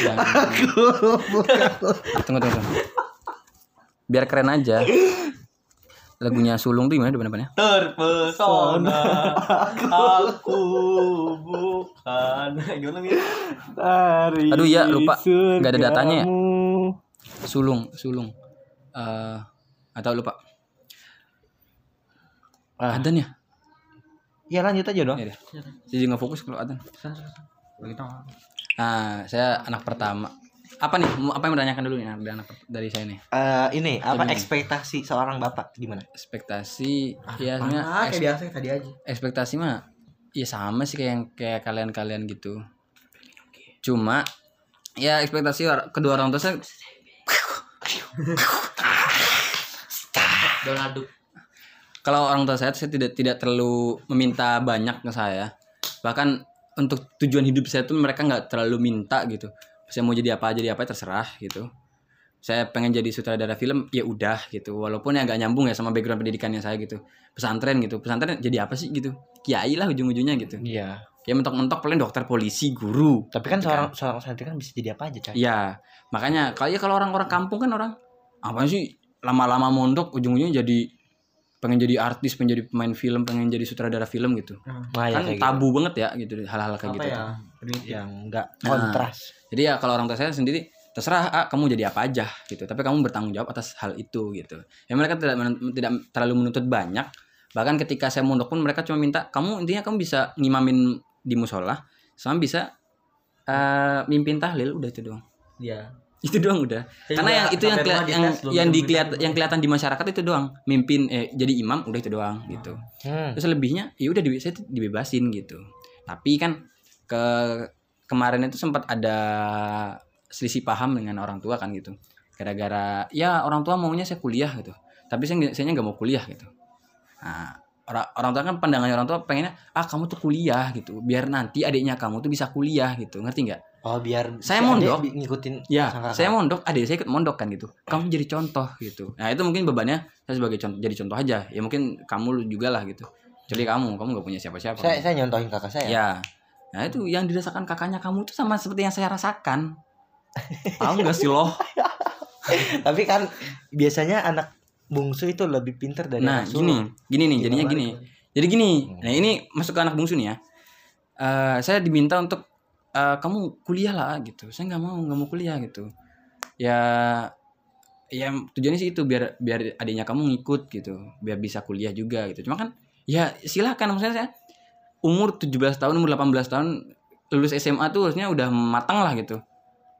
yang 0.00 0.16
tunggu 2.24 2.40
tunggu 2.40 2.40
tunggu. 2.40 2.72
Biar 4.08 4.24
keren 4.24 4.48
aja. 4.48 4.80
Lagunya 6.22 6.54
sulung 6.54 6.86
tuh 6.86 6.96
gimana 6.96 7.12
depan-depannya? 7.12 7.52
Terpesona. 7.52 9.00
Aku 9.90 10.60
bukan. 11.44 12.50
Gimana 12.56 12.98
nih 13.04 13.20
Aduh, 14.54 14.64
ya, 14.64 14.86
lupa. 14.86 15.18
Nggak 15.26 15.70
ada 15.76 15.80
datanya 15.92 16.24
ya? 16.24 16.26
sulung 17.44 17.92
sulung. 17.92 18.32
Eh 18.96 19.38
atau 19.92 20.16
lupa 20.16 20.32
Ah. 22.82 22.98
adan 22.98 23.14
ya? 23.22 23.26
Ya 24.50 24.60
lanjut 24.60 24.84
aja 24.84 25.02
dong. 25.06 25.16
ya 25.16 25.30
jadi 25.86 26.02
nggak 26.10 26.18
fokus 26.18 26.42
kalau 26.42 26.58
adan. 26.58 26.76
Nah 28.76 29.22
saya 29.24 29.62
anak 29.62 29.86
pertama. 29.86 30.28
Apa 30.80 30.96
nih? 30.96 31.06
Mau- 31.20 31.30
apa 31.30 31.46
yang 31.46 31.54
menanyakan 31.54 31.84
dulu 31.84 31.96
nih 31.96 32.08
dari 32.16 32.32
anak 32.32 32.46
dari 32.66 32.88
saya 32.88 33.04
nih? 33.06 33.18
Eh, 33.28 33.68
ini 33.76 33.94
apa 34.00 34.24
Gimana? 34.24 34.32
ekspektasi 34.32 34.98
seorang 35.04 35.36
bapak 35.38 35.76
gimana? 35.76 36.00
ekspektasi 36.10 37.16
ya 37.38 37.60
ah 37.60 37.60
sebenarnya 37.60 37.82
kayak 38.08 38.20
biasa 38.20 38.42
tadi 38.50 38.68
aja. 38.72 38.88
ekspektasi 39.04 39.54
mah 39.56 39.84
ya 40.32 40.46
sama 40.48 40.82
sih 40.82 40.96
kayak 40.96 41.10
yang 41.12 41.22
kayak 41.32 41.60
kalian-kalian 41.62 42.24
gitu. 42.26 42.58
Cuma 43.80 44.24
ya 44.96 45.20
ekspektasi 45.20 45.64
kedua 45.92 46.16
orang 46.16 46.32
tua 46.32 46.40
saya 46.40 46.56
Donald 50.64 50.92
Duck 50.94 51.21
kalau 52.02 52.26
orang 52.26 52.42
tua 52.42 52.58
saya 52.58 52.74
saya 52.74 52.90
tidak 52.90 53.14
tidak 53.14 53.38
terlalu 53.38 53.94
meminta 54.10 54.58
banyak 54.58 55.06
ke 55.06 55.10
saya. 55.14 55.54
Bahkan 56.02 56.28
untuk 56.82 57.14
tujuan 57.22 57.46
hidup 57.46 57.70
saya 57.70 57.86
tuh 57.86 57.94
mereka 57.94 58.26
nggak 58.26 58.50
terlalu 58.50 58.76
minta 58.82 59.22
gitu. 59.30 59.46
Saya 59.86 60.02
mau 60.02 60.10
jadi 60.10 60.34
apa 60.34 60.50
jadi 60.50 60.74
apa 60.74 60.82
terserah 60.82 61.38
gitu. 61.38 61.70
Saya 62.42 62.66
pengen 62.74 62.90
jadi 62.90 63.06
sutradara 63.14 63.54
film 63.54 63.86
ya 63.94 64.02
udah 64.02 64.50
gitu. 64.50 64.74
Walaupun 64.82 65.14
ya 65.14 65.22
nggak 65.22 65.38
nyambung 65.46 65.70
ya 65.70 65.78
sama 65.78 65.94
background 65.94 66.26
pendidikannya 66.26 66.58
saya 66.58 66.74
gitu. 66.74 66.98
Pesantren 67.38 67.78
gitu. 67.78 68.02
Pesantren 68.02 68.42
jadi 68.42 68.66
apa 68.66 68.74
sih 68.74 68.90
gitu? 68.90 69.14
Kiai 69.46 69.78
lah 69.78 69.86
ujung-ujungnya 69.86 70.34
gitu. 70.42 70.58
Iya. 70.58 71.06
ya 71.22 71.38
mentok-mentok 71.38 71.86
paling 71.86 72.02
dokter 72.02 72.26
polisi 72.26 72.74
guru. 72.74 73.30
Tapi 73.30 73.46
kan 73.46 73.62
Gitu 73.62 73.70
seorang 73.70 73.94
seorang 73.94 74.18
santri 74.18 74.42
kan 74.42 74.58
bisa 74.58 74.74
jadi 74.74 74.98
apa 74.98 75.06
aja, 75.06 75.18
Cak. 75.30 75.34
Iya, 75.38 75.78
makanya 76.10 76.50
kalau 76.50 76.74
ya 76.74 76.82
kalau 76.82 76.98
orang-orang 76.98 77.30
kampung 77.30 77.62
kan 77.62 77.70
orang 77.70 77.94
apa 78.42 78.66
sih? 78.66 78.98
Lama-lama 79.22 79.70
mondok 79.70 80.18
ujung-ujungnya 80.18 80.66
jadi 80.66 80.78
pengen 81.62 81.78
jadi 81.78 81.94
artis, 82.02 82.34
pengen 82.34 82.58
jadi 82.58 82.62
pemain 82.66 82.90
film, 82.90 83.22
pengen 83.22 83.46
jadi 83.46 83.62
sutradara 83.62 84.02
film 84.02 84.34
gitu. 84.34 84.58
Nah, 84.66 85.06
ya, 85.06 85.22
kan 85.22 85.22
kayak 85.30 85.38
tabu 85.38 85.70
banget 85.70 85.94
ya 85.94 86.08
gitu 86.18 86.42
hal-hal 86.42 86.74
kayak 86.74 86.90
apa 86.90 86.98
gitu. 86.98 87.06
ya 87.08 87.22
tuh. 87.22 87.66
gitu. 87.70 87.72
yang 87.86 88.08
enggak 88.26 88.46
Nah. 88.66 88.68
kontras. 88.74 89.30
Jadi 89.46 89.62
ya 89.70 89.78
kalau 89.78 89.94
orang 89.94 90.10
tua 90.10 90.18
saya 90.18 90.34
sendiri 90.34 90.66
terserah 90.90 91.30
ah, 91.30 91.46
kamu 91.46 91.78
jadi 91.78 91.94
apa 91.94 92.10
aja 92.10 92.26
gitu, 92.50 92.66
tapi 92.66 92.82
kamu 92.82 93.06
bertanggung 93.06 93.30
jawab 93.30 93.54
atas 93.54 93.78
hal 93.78 93.94
itu 93.94 94.34
gitu. 94.34 94.58
Ya 94.90 94.98
mereka 94.98 95.14
tidak 95.14 95.38
tidak 95.70 95.92
terlalu 96.10 96.34
menuntut 96.42 96.66
banyak. 96.66 97.06
Bahkan 97.54 97.78
ketika 97.86 98.10
saya 98.10 98.26
mondok 98.26 98.50
pun 98.50 98.58
mereka 98.58 98.82
cuma 98.82 98.98
minta 98.98 99.30
kamu 99.30 99.62
intinya 99.62 99.86
kamu 99.86 100.02
bisa 100.02 100.34
ngimamin 100.34 100.98
di 101.22 101.38
musola, 101.38 101.78
sama 102.18 102.42
bisa 102.42 102.74
eh, 103.46 104.02
mimpin 104.10 104.42
tahlil 104.42 104.74
udah 104.74 104.88
itu 104.90 105.00
doang. 105.06 105.22
Iya 105.62 106.01
Itu 106.22 106.38
doang 106.38 106.62
udah. 106.62 106.86
Karena 107.10 107.30
yang 107.34 107.46
itu 107.50 107.64
yang 107.66 107.76
sampai 107.76 107.84
keli- 107.90 107.98
rumah 107.98 108.06
yang 108.06 108.24
yang 108.54 108.68
dikelihat 108.70 109.08
yang 109.18 109.32
kelihatan 109.34 109.58
di 109.58 109.68
masyarakat 109.68 110.04
itu 110.06 110.20
doang, 110.22 110.54
mimpin 110.70 111.10
eh 111.10 111.34
jadi 111.34 111.52
imam 111.58 111.82
udah 111.90 111.98
itu 111.98 112.10
doang 112.14 112.46
gitu. 112.46 112.78
Hmm. 113.02 113.34
Terus 113.34 113.50
lebihnya 113.50 113.90
ya 113.98 114.08
udah 114.14 114.22
di, 114.22 114.38
saya 114.38 114.54
dibebasin 114.54 115.34
gitu. 115.34 115.58
Tapi 116.06 116.38
kan 116.38 116.62
ke 117.10 117.22
kemarin 118.06 118.46
itu 118.46 118.54
sempat 118.54 118.86
ada 118.86 119.18
selisih 120.30 120.62
paham 120.62 120.94
dengan 120.94 121.18
orang 121.18 121.42
tua 121.42 121.58
kan 121.58 121.74
gitu. 121.74 121.98
Gara-gara 122.38 123.10
ya 123.10 123.42
orang 123.42 123.66
tua 123.66 123.74
maunya 123.74 124.06
saya 124.06 124.22
kuliah 124.22 124.54
gitu. 124.62 124.70
Tapi 125.10 125.26
saya 125.26 125.50
saya 125.50 125.66
nggak 125.74 125.84
mau 125.84 125.98
kuliah 125.98 126.22
gitu. 126.24 126.46
Nah, 127.18 127.58
orang 127.90 128.06
orang 128.14 128.30
tua 128.30 128.42
kan 128.46 128.56
pandangannya 128.62 128.94
orang 128.94 129.08
tua 129.10 129.18
pengennya 129.26 129.58
ah 129.74 129.84
kamu 129.84 130.06
tuh 130.06 130.22
kuliah 130.22 130.70
gitu. 130.70 131.02
Biar 131.02 131.26
nanti 131.26 131.66
adiknya 131.66 131.98
kamu 131.98 132.22
tuh 132.22 132.30
bisa 132.30 132.46
kuliah 132.54 132.94
gitu. 132.94 133.18
Ngerti 133.18 133.50
nggak? 133.50 133.60
Oh, 133.82 133.98
biar 133.98 134.38
Saya 134.38 134.62
si 134.62 134.66
mondok. 134.70 135.02
ngikutin 135.02 135.66
Ya, 135.66 135.90
kakak. 135.90 136.14
saya 136.14 136.30
mondok, 136.30 136.62
adik 136.62 136.86
saya 136.86 137.02
ikut 137.02 137.10
mondok 137.10 137.34
kan 137.34 137.50
gitu. 137.50 137.66
Kamu 137.82 138.06
jadi 138.06 138.26
contoh 138.30 138.66
gitu. 138.78 139.10
Nah, 139.18 139.34
itu 139.34 139.42
mungkin 139.42 139.66
bebannya 139.66 140.06
saya 140.22 140.38
sebagai 140.38 140.54
contoh 140.62 140.78
jadi 140.78 140.94
contoh 141.02 141.16
aja. 141.18 141.38
Ya 141.50 141.60
mungkin 141.60 141.98
kamu 142.06 142.46
juga 142.46 142.70
lah 142.70 142.86
gitu. 142.86 143.02
Jadi 143.50 143.66
kamu, 143.66 143.98
kamu 143.98 144.08
gak 144.22 144.26
punya 144.26 144.38
siapa-siapa. 144.38 144.78
Saya 144.78 145.02
saya 145.02 145.18
nyontohin 145.18 145.50
kakak 145.50 145.70
saya. 145.74 145.86
Ya. 145.90 146.06
Nah, 146.72 146.86
itu 146.86 147.10
yang 147.10 147.26
dirasakan 147.26 147.66
kakaknya 147.66 147.98
kamu 147.98 148.22
itu 148.22 148.32
sama 148.32 148.54
seperti 148.54 148.86
yang 148.86 148.94
saya 148.94 149.10
rasakan. 149.10 149.74
Tahu 150.80 151.02
nggak 151.02 151.16
sih 151.18 151.26
loh? 151.26 151.50
Tapi 152.86 153.02
kan 153.02 153.26
biasanya 153.68 154.22
anak 154.24 154.54
bungsu 154.86 155.26
itu 155.26 155.42
lebih 155.44 155.74
pinter 155.74 156.06
dari 156.06 156.22
Nah, 156.22 156.46
anak 156.46 156.54
gini, 156.54 156.76
gini 157.10 157.24
nih, 157.28 157.38
jadinya 157.50 157.66
gini. 157.66 157.86
Jadi 158.32 158.46
gini. 158.46 158.70
Nah, 159.02 159.10
ini 159.10 159.30
masuk 159.52 159.74
ke 159.74 159.80
anak 159.82 159.98
bungsu 159.98 160.14
nih 160.14 160.32
ya. 160.32 160.36
Eh, 161.18 161.58
saya 161.60 161.82
diminta 161.82 162.16
untuk 162.16 162.51
eh, 162.92 163.16
kamu 163.22 163.64
kuliah 163.64 163.94
lah 163.96 164.20
gitu. 164.24 164.48
Saya 164.54 164.74
nggak 164.74 164.82
mau, 164.82 164.96
nggak 165.00 165.18
mau 165.18 165.28
kuliah 165.28 165.56
gitu. 165.60 165.88
Ya 166.60 166.78
ya 168.12 168.28
tujuannya 168.28 168.76
sih 168.80 168.92
itu 168.92 169.08
biar 169.08 169.40
biar 169.40 169.80
adiknya 169.80 170.04
kamu 170.04 170.20
ngikut 170.36 170.68
gitu. 170.68 171.00
Biar 171.24 171.38
bisa 171.40 171.64
kuliah 171.64 171.90
juga 171.96 172.28
gitu. 172.30 172.44
Cuma 172.46 172.56
kan 172.60 172.68
ya 173.08 173.32
silakan 173.42 173.96
maksudnya 173.96 174.14
saya 174.14 174.28
umur 175.02 175.40
17 175.40 175.80
tahun 175.80 175.94
umur 175.98 176.14
18 176.14 176.52
tahun 176.52 176.68
lulus 177.32 177.56
SMA 177.56 177.88
tuh 177.90 178.12
harusnya 178.12 178.28
udah 178.28 178.48
matang 178.52 179.00
lah 179.02 179.16
gitu. 179.16 179.40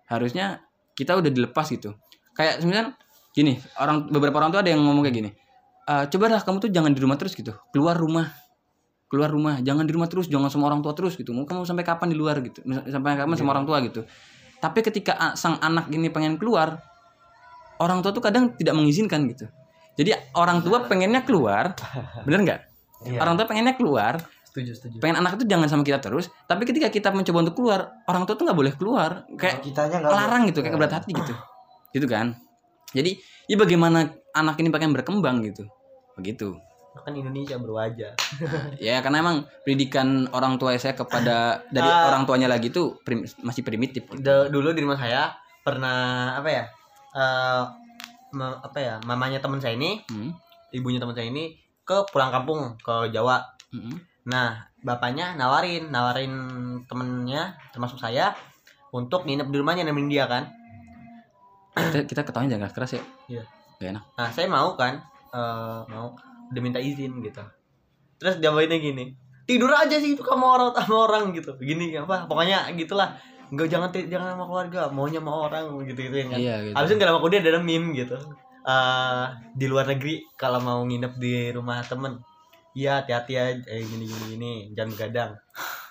Harusnya 0.06 0.60
kita 0.92 1.16
udah 1.16 1.32
dilepas 1.32 1.66
gitu. 1.72 1.96
Kayak 2.36 2.60
sebenarnya 2.60 2.86
gini 3.32 3.56
orang 3.80 4.12
beberapa 4.12 4.36
orang 4.44 4.52
tuh 4.52 4.60
ada 4.60 4.70
yang 4.76 4.84
ngomong 4.84 5.08
kayak 5.08 5.16
gini 5.16 5.30
"Eh, 5.88 6.04
coba 6.12 6.24
dah 6.36 6.40
kamu 6.44 6.68
tuh 6.68 6.70
jangan 6.70 6.92
di 6.92 7.00
rumah 7.00 7.16
terus 7.16 7.32
gitu. 7.32 7.56
Keluar 7.72 7.96
rumah 7.96 8.28
keluar 9.12 9.28
rumah 9.28 9.60
jangan 9.60 9.84
di 9.84 9.92
rumah 9.92 10.08
terus 10.08 10.24
jangan 10.24 10.48
sama 10.48 10.72
orang 10.72 10.80
tua 10.80 10.96
terus 10.96 11.20
gitu. 11.20 11.36
Mau 11.36 11.44
kamu 11.44 11.68
sampai 11.68 11.84
kapan 11.84 12.08
di 12.08 12.16
luar? 12.16 12.40
gitu. 12.40 12.64
Sampai 12.64 13.20
kapan 13.20 13.36
sama 13.36 13.52
orang 13.52 13.68
tua 13.68 13.84
gitu. 13.84 14.08
Tapi 14.56 14.80
ketika 14.80 15.36
sang 15.36 15.60
anak 15.60 15.92
ini 15.92 16.08
pengen 16.08 16.40
keluar 16.40 16.80
orang 17.76 18.00
tua 18.00 18.16
tuh 18.16 18.24
kadang 18.24 18.56
tidak 18.56 18.72
mengizinkan 18.72 19.28
gitu. 19.28 19.44
Jadi 20.00 20.16
orang 20.32 20.64
tua 20.64 20.88
pengennya 20.88 21.28
keluar 21.28 21.76
bener 22.24 22.40
nggak? 22.40 22.60
Iya. 23.02 23.18
orang 23.20 23.36
tua 23.36 23.44
pengennya 23.44 23.76
keluar. 23.76 24.24
Setuju 24.48 24.72
setuju. 24.72 24.96
Pengen 25.04 25.20
anak 25.20 25.36
itu 25.36 25.44
jangan 25.44 25.68
sama 25.68 25.84
kita 25.84 26.00
terus 26.00 26.32
tapi 26.48 26.64
ketika 26.64 26.88
kita 26.88 27.12
mencoba 27.12 27.44
untuk 27.44 27.56
keluar 27.60 28.00
orang 28.08 28.24
tua 28.24 28.40
tuh 28.40 28.48
nggak 28.48 28.56
boleh 28.56 28.72
keluar. 28.80 29.28
Kayak 29.36 29.60
kitanya 29.60 30.00
nggak 30.00 30.12
larang 30.16 30.42
gitu 30.48 30.64
kayak 30.64 30.72
keberat 30.72 30.92
hati 30.96 31.12
gitu. 31.12 31.34
Gitu 31.92 32.06
kan. 32.08 32.32
Jadi 32.96 33.20
ya 33.44 33.60
bagaimana 33.60 34.08
anak 34.32 34.56
ini 34.56 34.72
pengen 34.72 34.96
berkembang 34.96 35.44
gitu. 35.44 35.68
Begitu 36.16 36.71
kan 36.94 37.10
Indonesia 37.10 37.56
berwajah 37.56 38.12
ya 38.84 39.00
karena 39.00 39.18
emang 39.18 39.36
pendidikan 39.60 40.08
orang 40.28 40.54
tua 40.54 40.76
saya 40.76 40.92
kepada 40.92 41.36
dari 41.74 41.84
Ah. 41.84 42.06
orang 42.06 42.22
tuanya 42.22 42.46
lagi 42.46 42.68
tuh 42.68 43.00
prim- 43.00 43.24
masih 43.40 43.60
primitif 43.60 44.04
gitu. 44.06 44.20
Dulu 44.46 44.70
di 44.70 44.80
rumah 44.80 44.96
saya 44.96 45.32
pernah 45.60 45.96
apa 46.34 46.48
ya 46.48 46.64
eh 47.12 47.62
me- 48.30 48.60
apa 48.60 48.76
ya 48.76 48.94
mamanya 49.02 49.38
teman 49.38 49.56
saya 49.56 49.72
ini 49.72 50.04
Hmm, 50.06 50.36
ibunya 50.70 50.96
teman 50.96 51.12
saya 51.12 51.26
ini 51.26 51.56
ke 51.82 51.96
pulang 52.08 52.28
kampung 52.28 52.76
ke 52.78 53.08
Jawa 53.08 53.40
hmm. 53.70 53.96
nah 54.24 54.54
bapaknya 54.78 55.32
nawarin 55.32 55.88
nawarin 55.88 56.32
temennya 56.84 57.54
termasuk 57.70 57.96
saya 57.96 58.36
untuk 58.90 59.24
nginep 59.24 59.46
di 59.46 59.56
rumahnya 59.56 59.82
nemenin 59.82 60.10
dia 60.10 60.24
kan 60.26 60.44
kita 61.72 62.04
kita 62.04 62.20
ketahuan 62.22 62.48
jangan 62.48 62.68
keras 62.68 62.92
ya 62.92 63.02
Iya. 63.28 63.42
gak 63.78 63.88
enak 63.90 64.04
nah 64.12 64.28
saya 64.28 64.46
mau 64.46 64.72
kan 64.74 65.00
eh 65.30 65.80
mau 65.86 66.12
udah 66.52 66.62
minta 66.62 66.78
izin 66.78 67.24
gitu. 67.24 67.42
Terus 68.20 68.38
jawabannya 68.38 68.78
gini 68.78 69.04
tidur 69.46 69.70
aja 69.74 69.96
sih 69.98 70.14
itu 70.14 70.22
kamu 70.22 70.44
orang 70.46 70.68
sama 70.74 70.96
orang 71.08 71.22
gitu. 71.34 71.52
Gini 71.58 71.94
apa 71.98 72.30
pokoknya 72.30 72.70
gitulah. 72.78 73.18
Enggak 73.52 73.68
jangan 73.68 73.88
jangan 73.92 74.28
sama 74.32 74.44
keluarga 74.48 74.80
maunya 74.88 75.20
sama 75.20 75.32
orang 75.50 75.64
gitu 75.84 76.00
gitu 76.08 76.16
kan. 76.32 76.38
Iya 76.40 76.54
gitu. 76.70 76.74
Habis 76.78 76.88
itu 76.88 76.96
gak 76.96 77.08
lama 77.10 77.18
kemudian 77.20 77.42
ada 77.44 77.60
meme 77.60 77.88
gitu. 77.92 78.16
Eh 78.62 79.26
di 79.58 79.66
luar 79.68 79.86
negeri 79.90 80.14
kalau 80.38 80.62
mau 80.62 80.80
nginep 80.86 81.12
di 81.18 81.34
rumah 81.52 81.82
temen, 81.84 82.22
iya 82.78 83.02
hati-hati 83.02 83.32
ya, 83.34 83.44
eh, 83.52 83.82
gini 83.82 84.06
gini 84.06 84.24
gini, 84.38 84.52
jangan 84.72 84.90
begadang. 84.94 85.32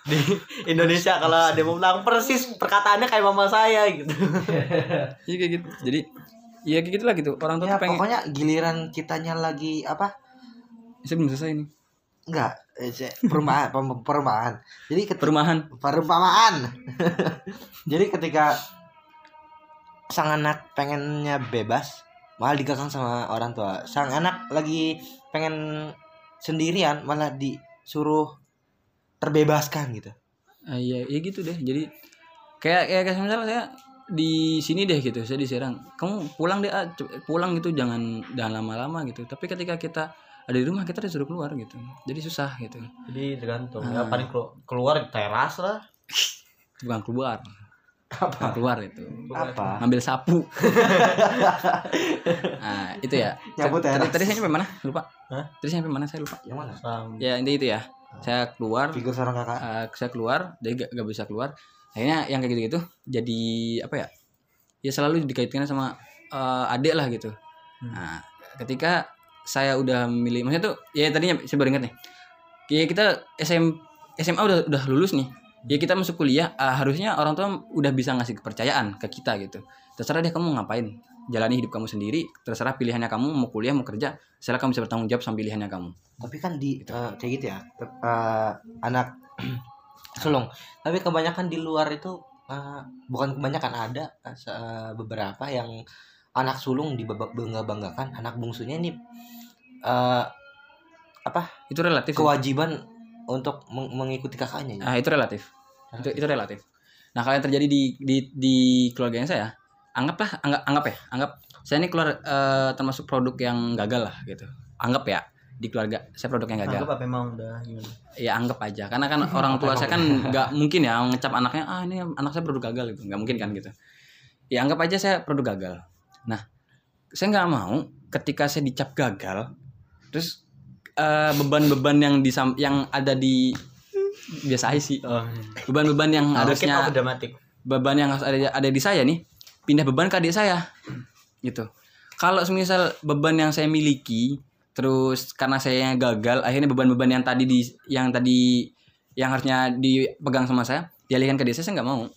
Di 0.01 0.17
Indonesia 0.65 1.21
kalau 1.21 1.53
ada 1.53 1.61
mau 1.61 1.77
pulang 1.77 2.01
persis 2.01 2.57
perkataannya 2.57 3.05
kayak 3.05 3.21
mama 3.21 3.45
saya 3.45 3.85
gitu. 3.93 4.09
iya 5.29 5.35
kayak 5.37 5.51
gitu. 5.61 5.67
Jadi 5.85 5.99
iya 6.65 6.81
kayak 6.81 6.93
gitulah 6.97 7.13
gitu. 7.13 7.37
Orang 7.37 7.61
tua 7.61 7.69
ya 7.69 7.77
tuh 7.77 7.85
pengen 7.85 8.01
pokoknya 8.01 8.19
giliran 8.33 8.77
kitanya 8.89 9.37
lagi 9.37 9.85
apa 9.85 10.17
saya 11.05 11.15
belum 11.19 11.29
selesai 11.29 11.51
ini. 11.53 11.65
Enggak 12.29 12.53
pem- 13.69 14.01
perumpamaan 14.01 14.63
jadi 14.89 15.01
ketika 15.05 15.21
perumahan. 15.21 15.57
perumpamaan. 15.77 16.53
Jadi 17.91 18.05
ketika 18.09 18.57
sang 20.11 20.29
anak 20.41 20.73
pengennya 20.75 21.39
bebas 21.39 22.03
malah 22.41 22.57
dikekang 22.57 22.89
sama 22.89 23.29
orang 23.29 23.53
tua. 23.53 23.85
Sang 23.85 24.09
anak 24.09 24.49
lagi 24.49 24.97
pengen 25.29 25.87
sendirian 26.41 27.05
malah 27.05 27.31
disuruh 27.37 28.33
terbebaskan 29.21 29.93
gitu. 29.93 30.11
Ah, 30.65 30.77
iya 30.77 31.05
iya 31.05 31.19
gitu 31.21 31.45
deh. 31.45 31.57
Jadi 31.57 31.85
kayak 32.61 32.89
kayak 32.89 33.03
kayak 33.05 33.17
misalnya 33.21 33.45
saya 33.45 33.63
di 34.11 34.59
sini 34.59 34.83
deh 34.89 34.99
gitu 34.99 35.21
saya 35.21 35.37
di 35.37 35.47
Serang. 35.47 35.77
Kamu 35.95 36.33
pulang 36.33 36.65
deh 36.65 36.73
ah, 36.73 36.89
pulang 37.29 37.53
gitu 37.61 37.71
jangan 37.77 38.25
jangan 38.33 38.61
lama-lama 38.61 39.05
gitu. 39.05 39.25
Tapi 39.29 39.45
ketika 39.45 39.77
kita 39.77 40.03
ada 40.41 40.57
di 40.57 40.65
rumah 40.65 40.83
kita 40.83 40.99
disuruh 41.01 41.25
keluar 41.25 41.53
gitu. 41.53 41.77
Jadi 42.05 42.19
susah 42.19 42.57
gitu. 42.57 42.81
Jadi 43.09 43.37
tergantung. 43.37 43.83
Ah. 43.85 44.01
ya 44.01 44.09
paling 44.09 44.27
kelu- 44.27 44.51
keluar 44.65 44.99
di 44.99 45.07
teras 45.09 45.61
lah. 45.61 45.79
Bukan 46.81 47.01
keluar. 47.05 47.37
Bukan 48.11 48.51
keluar 48.51 48.77
itu. 48.83 49.03
Apa? 49.31 49.79
ngambil 49.79 49.99
sapu. 50.03 50.43
Nah 52.61 52.97
itu 52.99 53.15
ya. 53.15 53.37
Nyapu 53.57 53.77
tadi, 53.79 53.95
teras. 53.97 54.11
tadi 54.11 54.23
saya 54.27 54.35
nyampe 54.39 54.51
mana? 54.51 54.65
Lupa. 54.83 55.01
Hah? 55.31 55.45
tadi 55.59 55.67
saya 55.71 55.79
nyampe 55.81 55.91
mana? 55.93 56.05
Saya 56.09 56.19
lupa. 56.25 56.37
Yang 56.43 56.57
mana? 56.57 56.71
Ya 57.17 57.33
intinya 57.39 57.57
itu 57.57 57.67
ya. 57.71 57.79
Saya 58.19 58.51
keluar. 58.51 58.91
Figur 58.91 59.15
seorang 59.15 59.35
kakak. 59.35 59.59
eh, 59.63 59.85
saya 59.95 60.09
keluar 60.11 60.39
jadi 60.59 60.73
gak, 60.85 60.89
gak 60.91 61.07
bisa 61.07 61.23
keluar. 61.23 61.49
Akhirnya 61.91 62.27
yang 62.27 62.39
kayak 62.43 62.51
gitu 62.51 62.61
gitu 62.67 62.79
jadi 63.07 63.41
apa 63.87 63.95
ya? 63.95 64.07
Ya 64.81 64.91
selalu 64.91 65.23
dikaitkan 65.27 65.63
sama 65.63 65.95
eh, 66.31 66.73
adik 66.75 66.93
lah 66.95 67.07
gitu. 67.07 67.31
Hmm. 67.81 67.97
nah 67.97 68.21
ketika 68.61 69.09
saya 69.51 69.75
udah 69.75 70.07
milih 70.07 70.47
maksudnya 70.47 70.71
tuh 70.71 70.75
ya 70.95 71.11
tadinya 71.11 71.35
saya 71.43 71.57
baru 71.59 71.75
ingat 71.75 71.83
nih. 71.91 71.93
Ya 72.71 72.87
kita 72.87 73.27
SM, 73.35 73.75
SMA 74.15 74.39
udah 74.39 74.57
udah 74.71 74.83
lulus 74.87 75.11
nih. 75.11 75.27
Ya 75.67 75.75
kita 75.75 75.91
masuk 75.91 76.23
kuliah 76.23 76.55
eh, 76.55 76.75
harusnya 76.79 77.19
orang 77.19 77.35
tua 77.35 77.59
udah 77.75 77.91
bisa 77.91 78.15
ngasih 78.15 78.39
kepercayaan 78.39 78.95
ke 78.95 79.11
kita 79.11 79.35
gitu. 79.43 79.59
Terserah 79.99 80.23
deh 80.23 80.31
kamu 80.31 80.55
ngapain. 80.55 80.87
Jalani 81.29 81.61
hidup 81.61 81.69
kamu 81.69 81.85
sendiri 81.85 82.25
terserah 82.41 82.79
pilihannya 82.79 83.05
kamu 83.05 83.29
mau 83.29 83.53
kuliah 83.53 83.77
mau 83.77 83.85
kerja 83.85 84.17
setelah 84.41 84.57
kamu 84.57 84.73
bisa 84.73 84.81
bertanggung 84.87 85.09
jawab 85.11 85.21
sama 85.21 85.35
pilihannya 85.37 85.67
kamu. 85.67 85.89
Tapi 86.17 86.37
kan 86.39 86.55
di 86.55 86.79
eh, 86.79 87.11
kayak 87.19 87.31
gitu 87.35 87.45
ya. 87.51 87.59
Eh, 87.83 88.51
anak 88.87 89.19
sulung. 90.23 90.47
Tapi 90.79 91.03
kebanyakan 91.03 91.51
di 91.51 91.59
luar 91.59 91.91
itu 91.91 92.15
eh, 92.47 92.81
bukan 93.11 93.35
kebanyakan 93.35 93.73
ada 93.75 94.03
eh, 94.23 94.91
beberapa 94.95 95.43
yang 95.51 95.83
anak 96.31 96.57
sulung 96.63 96.95
dibangga 96.95 97.61
banggakan 97.67 98.15
anak 98.15 98.39
bungsunya 98.39 98.79
ini 99.81 101.31
eh, 101.31 101.45
itu 101.71 101.81
relatif 101.81 102.13
sih. 102.13 102.19
kewajiban 102.21 102.85
untuk 103.29 103.65
meng- 103.69 103.93
mengikuti 103.93 104.35
kakaknya 104.35 104.81
ya. 104.81 104.83
Ah 104.85 104.95
itu 104.97 105.09
relatif. 105.09 105.41
Itu 105.93 106.09
itu 106.11 106.25
relatif. 106.25 106.59
Nah 107.15 107.21
kalau 107.23 107.35
yang 107.37 107.45
terjadi 107.45 107.65
di 107.67 107.81
di 107.99 108.17
di 108.33 108.55
keluarganya 108.95 109.27
saya, 109.27 109.47
anggaplah 109.93 110.39
anggap 110.41 110.61
anggap 110.67 110.83
ya, 110.87 110.95
anggap 111.11 111.31
saya 111.61 111.77
ini 111.83 111.87
keluar 111.91 112.19
eh, 112.23 112.71
termasuk 112.75 113.05
produk 113.05 113.35
yang 113.37 113.57
gagal 113.77 114.09
lah 114.09 114.15
gitu. 114.25 114.45
Anggap 114.81 115.03
ya 115.07 115.21
di 115.61 115.69
keluarga 115.69 116.09
saya 116.17 116.29
produk 116.33 116.49
yang 116.49 116.61
gagal. 116.65 116.81
anggap 116.81 116.89
apa 116.97 117.03
emang 117.05 117.23
udah 117.37 117.53
gimana 117.61 117.89
Ya 118.17 118.31
anggap 118.33 118.57
aja, 118.65 118.89
karena 118.89 119.05
kan 119.05 119.19
orang 119.39 119.53
tua 119.61 119.77
saya 119.77 119.93
kan 119.93 120.01
nggak 120.01 120.47
mungkin 120.57 120.81
ya 120.81 120.97
ngecap 121.05 121.31
anaknya 121.37 121.63
ah 121.69 121.81
ini 121.85 122.01
anak 122.01 122.31
saya 122.33 122.43
produk 122.43 122.73
gagal 122.73 122.97
gitu, 122.97 123.01
nggak 123.07 123.19
mungkin 123.21 123.37
kan 123.37 123.49
gitu. 123.53 123.69
Ya 124.49 124.65
anggap 124.65 124.81
aja 124.81 124.97
saya 124.97 125.15
produk 125.21 125.53
gagal. 125.55 125.73
Nah 126.25 126.49
saya 127.13 127.27
nggak 127.29 127.47
mau 127.47 127.85
ketika 128.09 128.49
saya 128.49 128.65
dicap 128.65 128.91
gagal, 128.97 129.53
terus 130.11 130.43
eh, 130.99 131.31
beban-beban 131.39 131.97
yang 131.97 132.15
disam 132.19 132.53
yang 132.59 132.85
ada 132.91 133.15
di 133.15 133.55
biasa 134.45 134.75
aja 134.75 134.81
sih. 134.81 134.99
Oh, 135.03 135.25
beban-beban 135.67 136.11
yang 136.11 136.27
harusnya 136.35 136.77
harusnya 136.83 136.95
dramatik. 136.95 137.31
beban 137.61 137.93
yang 137.93 138.09
harus 138.09 138.25
ada 138.25 138.37
ada 138.51 138.69
di 138.69 138.81
saya 138.81 139.05
nih 139.05 139.21
pindah 139.65 139.85
beban 139.87 140.11
ke 140.11 140.19
adik 140.19 140.35
saya. 140.35 140.69
Gitu. 141.41 141.65
Kalau 142.19 142.41
semisal 142.45 142.93
beban 143.01 143.33
yang 143.33 143.49
saya 143.49 143.65
miliki 143.65 144.37
terus 144.71 145.35
karena 145.35 145.59
saya 145.59 145.91
yang 145.91 145.99
gagal 145.99 146.45
akhirnya 146.47 146.69
beban-beban 146.71 147.19
yang 147.19 147.23
tadi 147.25 147.43
di 147.43 147.59
yang 147.91 148.07
tadi 148.13 148.71
yang 149.19 149.27
harusnya 149.35 149.67
dipegang 149.75 150.47
sama 150.47 150.63
saya 150.63 150.87
dialihkan 151.11 151.35
ke 151.35 151.43
dia 151.43 151.51
saya 151.51 151.67
saya 151.67 151.83
nggak 151.83 151.89
mau 151.91 152.07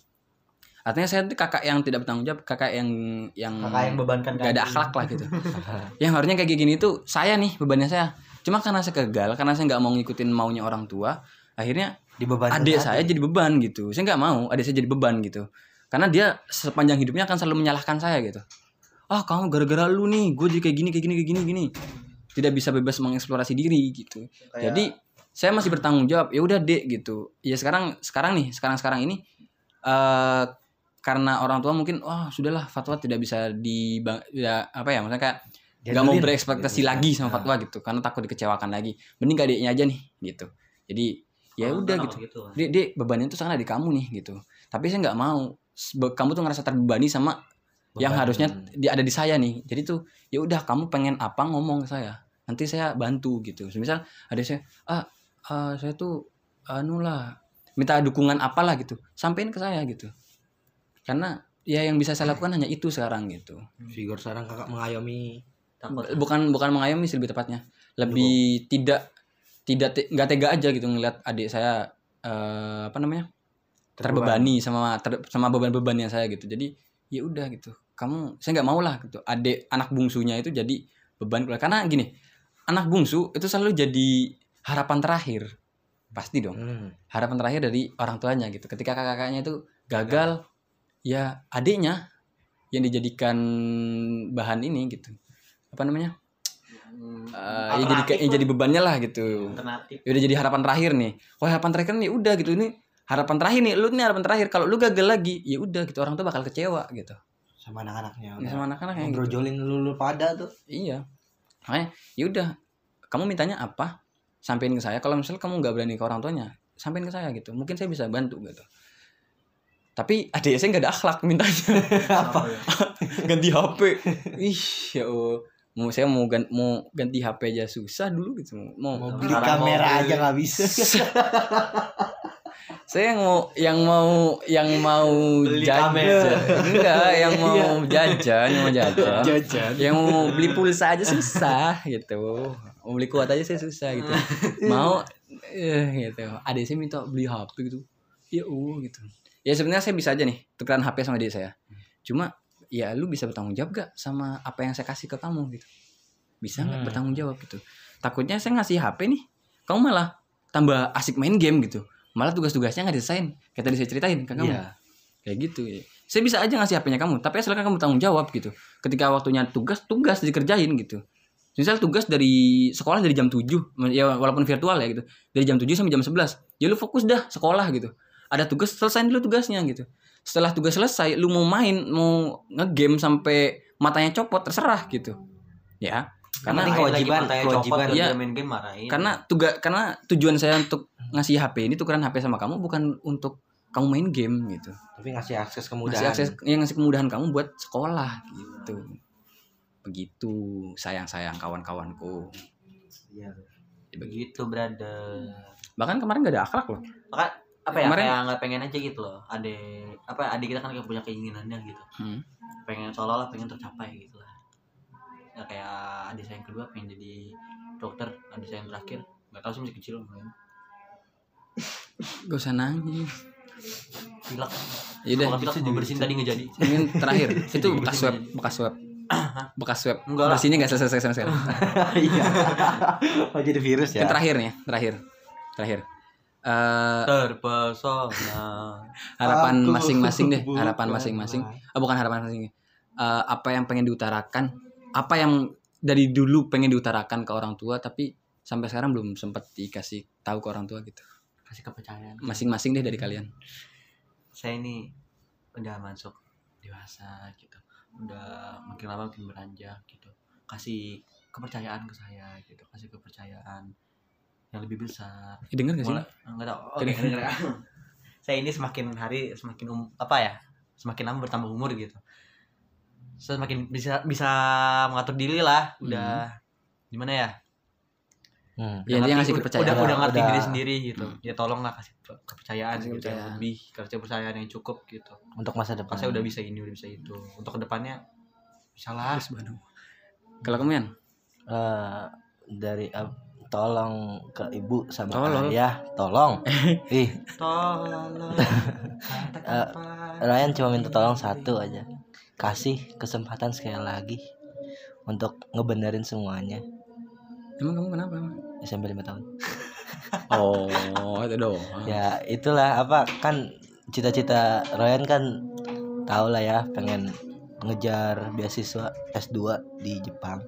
artinya 0.85 1.09
saya 1.09 1.25
tuh 1.25 1.33
kakak 1.33 1.65
yang 1.65 1.81
tidak 1.81 2.05
bertanggung 2.05 2.29
jawab 2.29 2.45
kakak 2.45 2.69
yang 2.77 2.85
yang 3.33 3.57
kakak 3.57 3.83
yang 3.89 3.97
bebankan 3.97 4.31
gak 4.37 4.53
ada 4.53 4.61
akhlak 4.69 4.93
lah 4.93 5.05
gitu. 5.09 5.25
Yang 6.05 6.11
harusnya 6.13 6.35
kayak 6.37 6.49
gini 6.53 6.73
tuh 6.77 7.01
saya 7.09 7.33
nih 7.41 7.57
bebannya 7.57 7.89
saya. 7.89 8.13
Cuma 8.45 8.61
karena 8.61 8.85
saya 8.85 8.93
gagal 9.01 9.33
karena 9.33 9.57
saya 9.57 9.65
nggak 9.65 9.81
mau 9.81 9.89
ngikutin 9.97 10.29
maunya 10.29 10.61
orang 10.61 10.85
tua 10.85 11.25
akhirnya 11.57 11.97
Dibebankan 12.21 12.61
adik 12.61 12.77
saya 12.77 13.01
jadi 13.01 13.17
beban 13.17 13.57
gitu. 13.57 13.89
Saya 13.89 14.13
nggak 14.13 14.21
mau 14.21 14.45
adik 14.53 14.61
saya 14.61 14.77
jadi 14.77 14.85
beban 14.85 15.25
gitu. 15.25 15.49
Karena 15.89 16.05
dia 16.05 16.37
sepanjang 16.45 17.01
hidupnya 17.01 17.25
akan 17.25 17.37
selalu 17.41 17.65
menyalahkan 17.65 17.97
saya 17.97 18.21
gitu. 18.21 18.45
Ah 19.09 19.25
kamu 19.25 19.49
gara-gara 19.49 19.89
lu 19.89 20.05
nih 20.05 20.37
gue 20.37 20.47
jadi 20.53 20.61
kayak 20.69 20.75
gini 20.77 20.89
kayak 20.93 21.03
gini 21.09 21.13
kayak 21.17 21.29
gini 21.33 21.39
gini. 21.41 21.65
Tidak 22.29 22.51
bisa 22.53 22.69
bebas 22.69 23.01
mengeksplorasi 23.01 23.57
diri 23.57 23.89
gitu. 23.89 24.29
Kayak- 24.53 24.69
jadi 24.69 24.83
saya 25.33 25.49
masih 25.49 25.73
bertanggung 25.73 26.05
jawab. 26.05 26.29
Ya 26.29 26.45
udah 26.45 26.61
dek 26.61 26.85
gitu. 26.85 27.33
Ya 27.41 27.57
sekarang 27.57 27.97
sekarang 28.05 28.37
nih 28.37 28.53
sekarang 28.53 28.77
sekarang 28.77 29.01
ini 29.01 29.25
eh 29.81 30.45
karena 31.05 31.45
orang 31.45 31.61
tua 31.61 31.69
mungkin 31.77 32.01
wah 32.01 32.33
sudahlah 32.33 32.65
fatwa 32.65 32.97
tidak 32.97 33.21
bisa 33.21 33.53
di 33.53 34.01
ya, 34.33 34.65
apa 34.73 34.89
ya 34.89 35.05
maksudnya 35.05 35.21
kayak 35.21 35.37
nggak 35.85 36.01
mau 36.01 36.17
berekspektasi 36.17 36.81
Diadilin. 36.81 36.89
lagi 36.97 37.09
sama 37.13 37.29
Ah. 37.29 37.33
fatwa 37.37 37.53
gitu 37.61 37.77
karena 37.85 38.01
takut 38.01 38.25
dikecewakan 38.25 38.73
lagi 38.73 38.97
mending 39.21 39.37
gak 39.37 39.47
adiknya 39.53 39.69
aja 39.69 39.83
nih 39.85 39.99
gitu 40.17 40.45
jadi 40.89 41.05
ya 41.55 41.67
Oh, 41.71 41.85
udah 41.85 41.95
gitu 42.09 42.15
gitu 42.25 42.39
Dek, 42.57 42.69
dek, 42.73 42.87
bebannya 42.97 43.29
itu 43.29 43.37
sangat 43.37 43.55
di 43.55 43.63
kamu 43.63 43.87
nih 43.95 44.05
gitu. 44.19 44.35
Tapi 44.67 44.91
saya 44.91 44.99
nggak 45.07 45.15
mau. 45.15 45.55
Kamu 45.95 46.35
tuh 46.35 46.43
ngerasa 46.43 46.67
terbebani 46.67 47.07
sama 47.07 47.31
yang 47.95 48.11
Beban. 48.11 48.27
harusnya 48.27 48.47
di 48.75 48.91
ada 48.91 48.99
di 48.99 49.07
saya 49.07 49.39
nih. 49.39 49.63
Jadi 49.63 49.81
tuh 49.87 50.03
ya 50.27 50.43
udah 50.43 50.67
kamu 50.67 50.91
pengen 50.91 51.15
apa 51.15 51.47
ngomong 51.47 51.87
ke 51.87 51.95
saya. 51.95 52.11
Nanti 52.43 52.67
saya 52.67 52.91
bantu 52.91 53.39
gitu. 53.39 53.71
Misal 53.79 54.03
ada 54.03 54.41
saya, 54.43 54.67
ah, 54.83 55.07
ah, 55.47 55.79
saya 55.79 55.95
tuh 55.95 56.27
anu 56.67 56.99
lah 56.99 57.39
minta 57.79 58.03
dukungan 58.03 58.35
apalah 58.43 58.75
gitu. 58.75 58.99
Sampein 59.15 59.47
ke 59.47 59.59
saya 59.63 59.79
gitu. 59.87 60.11
Karena 61.05 61.37
ya 61.63 61.85
yang 61.85 62.01
bisa 62.01 62.17
saya 62.17 62.33
lakukan 62.33 62.57
hanya 62.57 62.65
itu 62.65 62.89
sekarang 62.89 63.29
gitu. 63.29 63.61
Figur 63.93 64.17
seorang 64.17 64.49
kakak 64.49 64.67
mengayomi. 64.67 65.45
takut 65.77 66.09
Bukan 66.17 66.49
bukan 66.49 66.69
mengayomi 66.73 67.05
sih 67.05 67.21
lebih 67.21 67.31
tepatnya. 67.31 67.63
Lebih 67.95 68.65
tidak 68.67 69.13
tidak 69.65 69.89
te- 69.93 70.09
nggak 70.09 70.27
tega 70.27 70.47
aja 70.51 70.67
gitu 70.73 70.85
ngelihat 70.85 71.21
adik 71.21 71.47
saya 71.47 71.89
eh, 72.21 72.89
apa 72.89 72.97
namanya? 72.97 73.29
terbebani 73.95 74.59
sama 74.59 74.99
ter- 74.99 75.23
sama 75.31 75.47
beban-bebannya 75.47 76.11
saya 76.11 76.27
gitu 76.27 76.51
jadi 76.51 76.67
ya 77.07 77.23
udah 77.23 77.47
gitu 77.47 77.71
kamu 77.95 78.35
saya 78.43 78.59
nggak 78.59 78.67
mau 78.67 78.83
lah 78.83 78.99
gitu 78.99 79.23
adik 79.23 79.71
anak 79.71 79.87
bungsunya 79.87 80.35
itu 80.35 80.51
jadi 80.51 80.83
beban 81.15 81.47
keluarga 81.47 81.63
karena 81.63 81.87
gini 81.87 82.11
anak 82.67 82.91
bungsu 82.91 83.31
itu 83.31 83.47
selalu 83.47 83.71
jadi 83.71 84.09
harapan 84.67 84.99
terakhir 84.99 85.47
pasti 86.11 86.43
dong 86.43 86.59
Hmm. 86.59 86.91
harapan 87.07 87.39
terakhir 87.39 87.71
dari 87.71 87.87
orang 87.95 88.19
tuanya 88.19 88.51
gitu 88.51 88.67
ketika 88.67 88.91
kakak-kakaknya 88.91 89.47
itu 89.47 89.63
gagal 89.87 90.43
ya 91.05 91.45
adiknya 91.53 92.09
yang 92.73 92.81
dijadikan 92.81 93.37
bahan 94.33 94.65
ini 94.65 94.89
gitu. 94.89 95.13
Apa 95.69 95.85
namanya? 95.85 96.17
Eh, 97.29 97.69
ya 97.77 97.85
jadi 97.85 98.03
kayak- 98.09 98.21
yang 98.25 98.31
jadi 98.33 98.45
bebannya 98.49 98.81
lah 98.81 98.97
gitu. 98.97 99.53
Alternatif. 99.53 100.01
Ya 100.01 100.09
udah 100.09 100.23
jadi 100.25 100.35
harapan 100.41 100.61
terakhir 100.65 100.91
nih. 100.97 101.11
Wah 101.37 101.49
harapan 101.53 101.71
terakhir 101.77 101.93
nih 102.01 102.09
udah 102.09 102.33
gitu. 102.41 102.51
Ini 102.57 102.67
harapan 103.05 103.35
terakhir 103.37 103.61
nih. 103.61 103.73
Lu 103.77 103.87
nih 103.93 104.03
harapan 104.03 104.23
terakhir. 104.25 104.47
Kalau 104.49 104.65
lu 104.65 104.75
gagal 104.81 105.05
lagi 105.05 105.45
ya 105.45 105.61
udah 105.61 105.83
gitu. 105.85 105.99
Orang 106.01 106.17
tuh 106.17 106.25
bakal 106.25 106.41
kecewa 106.41 106.89
gitu. 106.89 107.13
Sama 107.61 107.85
anak-anaknya. 107.85 108.41
Ya, 108.41 108.47
sama 108.49 108.63
anak-anaknya 108.65 109.03
gitu. 109.05 109.09
Ngebrojolin 109.13 109.55
lu, 109.61 109.75
lu 109.85 109.93
pada 109.93 110.33
tuh. 110.33 110.49
iya. 110.65 111.05
Makanya 111.69 111.87
ya 112.17 112.25
udah. 112.25 112.47
Kamu 113.11 113.23
mintanya 113.29 113.61
apa? 113.61 114.01
Sampein 114.41 114.73
ke 114.73 114.81
saya. 114.81 114.97
Kalau 115.01 115.17
misalnya 115.19 115.41
kamu 115.41 115.61
nggak 115.61 115.73
berani 115.77 115.93
ke 115.97 116.03
orang 116.05 116.19
tuanya 116.21 116.57
sampein 116.75 117.05
ke 117.07 117.13
saya 117.13 117.29
gitu. 117.31 117.53
Mungkin 117.53 117.77
saya 117.77 117.87
bisa 117.87 118.09
bantu 118.09 118.41
gitu 118.41 118.63
tapi 119.95 120.27
adik 120.29 120.59
saya 120.59 120.69
nggak 120.69 120.83
ada 120.83 120.91
akhlak 120.91 121.17
mintanya. 121.23 121.71
Apa? 122.21 122.39
Ganti 123.23 123.47
HP 123.49 123.79
ih 124.37 124.61
ya 124.93 125.07
Allah. 125.07 125.39
Mau 125.73 125.87
saya 125.89 126.03
mau 126.05 126.23
ganti, 126.25 126.47
mau 126.51 126.87
ganti 126.91 127.19
HP 127.19 127.51
aja 127.51 127.63
susah 127.65 128.07
dulu 128.07 128.35
gitu. 128.37 128.55
Mau 128.75 128.95
Mau 128.95 129.15
beli 129.15 129.31
mau 129.31 129.39
kamera 129.41 129.87
beli- 129.99 129.99
aja 130.07 130.13
nggak 130.21 130.35
bisa. 130.35 130.63
saya 132.85 133.11
yang 133.11 133.19
mau 133.19 133.39
yang 133.57 133.77
mau 133.81 134.09
yang 134.45 134.69
mau 134.77 135.09
Beli 135.41 135.65
jajan. 135.65 135.89
kamera. 135.89 136.33
enggak 136.61 137.11
yang 137.13 137.33
mau 137.43 137.57
jajan 137.83 138.47
yang 138.47 138.61
mau 138.61 138.71
jajan. 138.71 139.21
Jajan. 139.25 139.71
yang 139.75 139.95
mau 139.97 140.29
beli 140.29 140.47
pulsa 140.51 140.93
aja 140.93 141.03
susah 141.03 141.81
gitu. 141.83 142.15
Mau 142.79 142.93
beli 142.93 143.07
kuat 143.07 143.27
aja 143.27 143.41
saya 143.41 143.57
susah 143.57 143.89
gitu. 143.95 144.11
Mau 144.63 145.01
eh 145.49 146.07
gitu. 146.07 146.23
Ada 146.39 146.59
saya 146.61 146.77
minta 146.77 147.03
beli 147.03 147.25
HP 147.25 147.55
gitu. 147.67 147.79
Ya 148.31 148.43
uh 148.43 148.75
gitu 148.79 148.99
ya 149.45 149.53
sebenarnya 149.53 149.83
saya 149.85 149.93
bisa 149.93 150.09
aja 150.11 150.25
nih 150.25 150.41
tukeran 150.57 150.81
HP 150.81 151.05
sama 151.05 151.21
dia 151.21 151.29
saya. 151.29 151.49
Cuma 152.01 152.33
ya 152.67 152.91
lu 152.91 153.05
bisa 153.05 153.29
bertanggung 153.29 153.53
jawab 153.53 153.69
gak 153.71 153.89
sama 153.93 154.41
apa 154.41 154.65
yang 154.65 154.73
saya 154.73 154.83
kasih 154.83 155.05
ke 155.05 155.15
kamu 155.15 155.53
gitu? 155.53 155.65
Bisa 156.41 156.65
nggak 156.65 156.81
Hmm. 156.81 156.85
bertanggung 156.89 157.13
jawab 157.13 157.37
gitu? 157.39 157.61
Takutnya 158.01 158.41
saya 158.41 158.57
ngasih 158.57 158.81
HP 158.81 159.05
nih 159.07 159.21
kamu 159.63 159.79
malah 159.85 160.17
tambah 160.49 160.89
asik 160.91 161.15
main 161.15 161.37
game 161.37 161.61
gitu. 161.61 161.85
Malah 162.13 162.33
tugas-tugasnya 162.33 162.89
nggak 162.89 162.97
diselesain 162.97 163.25
kayak 163.53 163.63
tadi 163.63 163.75
saya 163.77 163.87
ceritain 163.87 164.19
ke 164.25 164.33
kamu. 164.33 164.49
Iya. 164.49 164.73
kayak 165.21 165.37
gitu 165.41 165.61
ya. 165.65 165.81
saya 166.05 166.21
bisa 166.21 166.37
aja 166.37 166.53
ngasih 166.53 166.77
HP-nya 166.77 167.01
kamu 167.01 167.17
tapi 167.17 167.41
asalkan 167.41 167.65
kamu 167.65 167.81
tanggung 167.81 167.97
jawab 167.97 168.29
gitu. 168.29 168.53
Ketika 168.77 169.09
waktunya 169.09 169.41
tugas 169.49 169.81
tugas 169.85 170.21
dikerjain 170.21 170.69
gitu. 170.77 171.01
Misal 171.57 171.81
tugas 171.81 172.05
dari 172.05 172.69
sekolah 172.69 173.01
dari 173.01 173.17
jam 173.17 173.25
7 173.25 173.41
ya 173.89 174.13
walaupun 174.13 174.45
virtual 174.45 174.77
ya 174.77 174.85
gitu. 174.85 175.01
Dari 175.33 175.45
jam 175.45 175.57
7 175.57 175.65
sampai 175.73 175.89
jam 175.89 176.05
11 176.05 176.61
ya 176.61 176.69
lu 176.69 176.77
fokus 176.77 177.09
dah 177.09 177.25
sekolah 177.25 177.73
gitu 177.73 177.89
ada 178.29 178.43
tugas 178.49 178.73
selesai 178.73 179.05
dulu 179.07 179.21
tugasnya 179.25 179.61
gitu. 179.65 179.85
Setelah 180.25 180.51
tugas 180.51 180.73
selesai 180.73 181.13
lu 181.15 181.29
mau 181.29 181.45
main 181.45 181.85
mau 181.85 182.43
ngegame 182.49 182.97
sampai 182.97 183.61
matanya 183.77 184.11
copot 184.15 184.41
terserah 184.41 184.87
gitu. 184.89 185.13
Ya 185.77 186.09
karena 186.43 186.67
kewajiban- 186.67 187.29
kewajiban. 187.29 187.87
Iya. 187.95 188.05
udah 188.11 188.17
main 188.19 188.33
game 188.35 188.49
marahin. 188.49 188.89
Karena 188.91 189.11
tugas 189.25 189.55
karena 189.63 189.95
tujuan 190.09 190.35
saya 190.35 190.59
untuk 190.59 190.91
ngasih 191.15 191.39
HP 191.39 191.71
ini 191.71 191.75
tukeran 191.79 192.03
HP 192.03 192.19
sama 192.19 192.35
kamu 192.35 192.59
bukan 192.59 192.99
untuk 193.05 193.45
kamu 193.71 193.87
main 193.91 194.07
game 194.11 194.35
gitu. 194.51 194.71
Tapi 194.71 195.15
ngasih 195.15 195.35
akses 195.39 195.67
ngasih 195.67 195.71
kemudahan 195.71 196.11
akses 196.11 196.29
yang 196.43 196.59
ngasih 196.63 196.75
kemudahan 196.75 197.07
kamu 197.07 197.31
buat 197.31 197.55
sekolah 197.55 198.23
gitu. 198.35 198.75
Begitu 199.85 200.33
sayang 200.75 201.05
sayang 201.05 201.37
kawan-kawanku. 201.37 202.31
Iya. 203.13 203.31
begitu. 203.95 204.43
Brother. 204.51 205.23
Bahkan 205.79 206.03
kemarin 206.03 206.19
gak 206.27 206.35
ada 206.35 206.43
akhlak 206.43 206.67
loh. 206.67 206.81
Maka 207.07 207.31
apa 207.65 207.77
ya 207.81 207.89
Kemarin- 207.89 208.05
kayak 208.05 208.19
nggak 208.25 208.39
pengen 208.39 208.61
aja 208.61 208.77
gitu 208.77 208.99
loh. 209.01 209.19
Ade 209.25 209.55
apa 210.05 210.21
adik 210.31 210.47
kita 210.53 210.59
kan 210.61 210.69
kayak 210.69 210.85
punya 210.85 211.01
keinginannya 211.01 211.57
gitu. 211.65 211.83
Hmm. 211.97 212.19
pengen 212.65 212.89
seolah-olah 212.89 213.29
pengen 213.29 213.45
tercapai 213.45 213.93
gitu 213.93 214.17
lah. 214.17 214.33
Ya 215.37 215.43
kayak 215.45 215.73
adik 216.13 216.25
saya 216.25 216.41
yang 216.41 216.47
kedua 216.49 216.65
pengen 216.73 216.97
jadi 216.97 217.29
dokter 217.77 218.09
adik 218.33 218.47
saya 218.49 218.65
yang 218.65 218.69
terakhir. 218.73 218.99
Nggak 219.29 219.41
tahu 219.41 219.51
sih 219.53 219.61
masih 219.61 219.75
kecil 219.77 219.95
kan 220.01 220.25
gak 222.25 222.37
usah 222.37 222.51
nangis. 222.51 223.11
Pilek. 224.25 224.49
Yaudah, 225.05 225.25
kalau 225.29 225.39
pilek 225.39 225.55
gue 225.61 225.73
bersihin 225.77 225.99
tadi 226.01 226.11
nggak 226.17 226.27
jadi. 226.33 226.43
Mungkin 226.49 226.81
terakhir. 226.97 227.29
Itu 227.61 227.67
bekas 227.77 227.99
web, 228.01 228.15
bekas 228.33 228.55
web, 228.59 228.73
bekas 229.61 229.79
web. 229.85 229.97
Enggak 230.09 230.25
lah. 230.25 230.35
Bersihnya 230.35 230.57
nggak 230.59 230.71
selesai 230.73 230.99
sama 230.99 231.13
sekali. 231.13 231.31
iya. 232.09 232.23
Oh 233.31 233.41
jadi 233.45 233.59
virus 233.61 233.93
ya? 233.93 234.03
Yang 234.03 234.09
terakhir 234.11 234.33
nih, 234.35 234.45
ya, 234.49 234.53
terakhir, 234.65 234.93
terakhir. 235.55 235.79
Eh, 236.45 237.03
terpesona 237.09 238.77
harapan 239.21 239.65
masing-masing 239.65 240.29
deh, 240.29 240.41
harapan 240.53 240.87
masing-masing. 240.93 241.41
Ah, 241.41 241.79
bukan 241.81 241.97
harapan 241.97 242.21
masing. 242.29 242.43
Eh, 242.95 243.23
apa 243.25 243.49
yang 243.49 243.65
pengen 243.65 243.89
diutarakan? 243.89 244.53
Apa 244.93 245.17
yang 245.17 245.49
dari 245.81 246.09
dulu 246.09 246.49
pengen 246.49 246.69
diutarakan 246.73 247.21
ke 247.25 247.31
orang 247.33 247.53
tua 247.53 247.77
tapi 247.77 248.13
sampai 248.41 248.69
sekarang 248.69 248.93
belum 248.93 249.17
sempat 249.17 249.49
dikasih 249.53 250.05
tahu 250.21 250.37
ke 250.41 250.47
orang 250.53 250.65
tua 250.69 250.81
gitu. 250.85 251.01
kasih 251.45 251.61
kepercayaan 251.61 252.17
Masing-masing 252.25 252.73
deh 252.73 252.81
dari 252.81 252.97
kalian. 252.97 253.29
saya 254.33 254.57
ini 254.57 254.89
udah 255.53 255.77
masuk 255.77 256.11
dewasa 256.57 257.29
gitu 257.37 257.55
udah 258.01 258.57
makin 258.65 258.89
lama 258.89 259.07
makin 259.07 259.29
beranjak 259.29 259.77
gitu 259.85 260.09
kasih 260.49 260.99
kepercayaan 261.29 261.85
ke 261.85 261.93
saya 261.93 262.35
gitu 262.43 262.65
kasih 262.67 262.89
kepercayaan 262.89 263.69
yang 264.55 264.61
lebih 264.61 264.79
besar 264.81 265.35
Eh, 265.43 265.53
denger 265.53 265.75
gak 265.75 265.85
sih? 265.85 265.95
enggak 266.25 266.47
tahu 266.47 266.59
oke 266.71 266.83
denger 266.83 267.19
ya. 267.19 267.29
saya 268.25 268.35
ini 268.37 268.49
semakin 268.49 268.85
hari 268.91 269.31
semakin 269.33 269.65
um, 269.67 269.91
apa 269.95 270.15
ya 270.17 270.33
semakin 270.73 271.03
lama 271.05 271.19
bertambah 271.21 271.45
umur 271.47 271.71
gitu 271.71 271.93
semakin 273.17 273.67
bisa 273.67 274.03
bisa 274.03 274.27
mengatur 274.87 275.15
diri 275.15 275.39
lah 275.39 275.75
udah 275.79 276.31
gimana 276.87 277.13
ya 277.13 277.29
Hmm. 278.55 278.87
Ya, 278.87 279.03
Udah 279.03 279.03
dia 279.03 279.15
ngasih 279.19 279.35
udah- 279.35 279.39
kepercayaan. 279.43 279.67
udah, 279.67 279.83
udah 279.83 279.97
ngerti 279.99 280.15
Udah. 280.15 280.27
diri 280.31 280.39
sendiri 280.41 280.75
gitu 280.81 281.05
Hmm. 281.05 281.19
ya 281.19 281.35
tolonglah 281.35 281.75
kasih 281.75 281.91
ke- 281.99 282.23
kepercayaan 282.23 282.71
Kasih 282.73 282.87
gitu 282.87 282.95
yang 282.95 283.03
kepercayaan. 283.11 283.35
lebih 283.35 283.55
kasih 283.67 283.91
kepercayaan 283.93 284.35
yang 284.37 284.47
cukup 284.49 284.77
gitu 284.87 285.13
untuk 285.33 285.53
masa 285.53 285.75
depan 285.75 285.91
saya 285.93 286.07
udah 286.07 286.23
bisa 286.23 286.39
ini 286.39 286.59
udah 286.61 286.71
bisa 286.71 286.87
itu 286.87 287.11
untuk 287.35 287.51
ke 287.51 287.59
depannya 287.59 287.99
bisa 288.71 288.95
lah. 288.95 289.19
Kalau 290.39 290.55
kamu 290.55 290.71
Yan? 290.71 290.85
Eh, 291.45 292.03
dari 292.55 292.87
ab- 292.89 293.24
tolong 293.55 293.95
ke 294.29 294.51
ibu 294.51 294.83
sama 294.91 295.15
Tolong. 295.15 295.47
ayah 295.47 295.79
tolong 295.95 296.43
ih 296.93 297.07
tolong 297.39 298.35
Eh, 299.45 299.67
Ryan 300.19 300.51
cuma 300.51 300.69
minta 300.69 300.89
tolong 300.89 301.15
satu 301.15 301.55
aja 301.55 301.85
kasih 302.35 302.81
kesempatan 302.95 303.53
sekali 303.53 303.77
lagi 303.77 304.17
untuk 305.03 305.39
ngebenerin 305.51 306.01
semuanya 306.01 306.59
Emang 307.55 307.77
kamu 307.77 307.87
kenapa? 307.89 308.13
Emang? 308.17 308.35
SMP 308.59 308.89
5 308.89 308.99
tahun 309.01 309.21
Oh, 310.33 311.21
itu 311.21 311.35
doang. 311.35 311.61
ya 311.85 312.19
itulah 312.25 312.81
apa 312.81 313.05
kan 313.21 313.51
cita-cita 313.87 314.65
Ryan 314.73 315.03
kan 315.03 315.23
tau 316.03 316.27
lah 316.27 316.41
ya 316.41 316.59
pengen 316.71 317.13
ngejar 317.61 318.33
beasiswa 318.33 318.89
S2 319.11 319.37
di 319.79 320.01
Jepang 320.01 320.41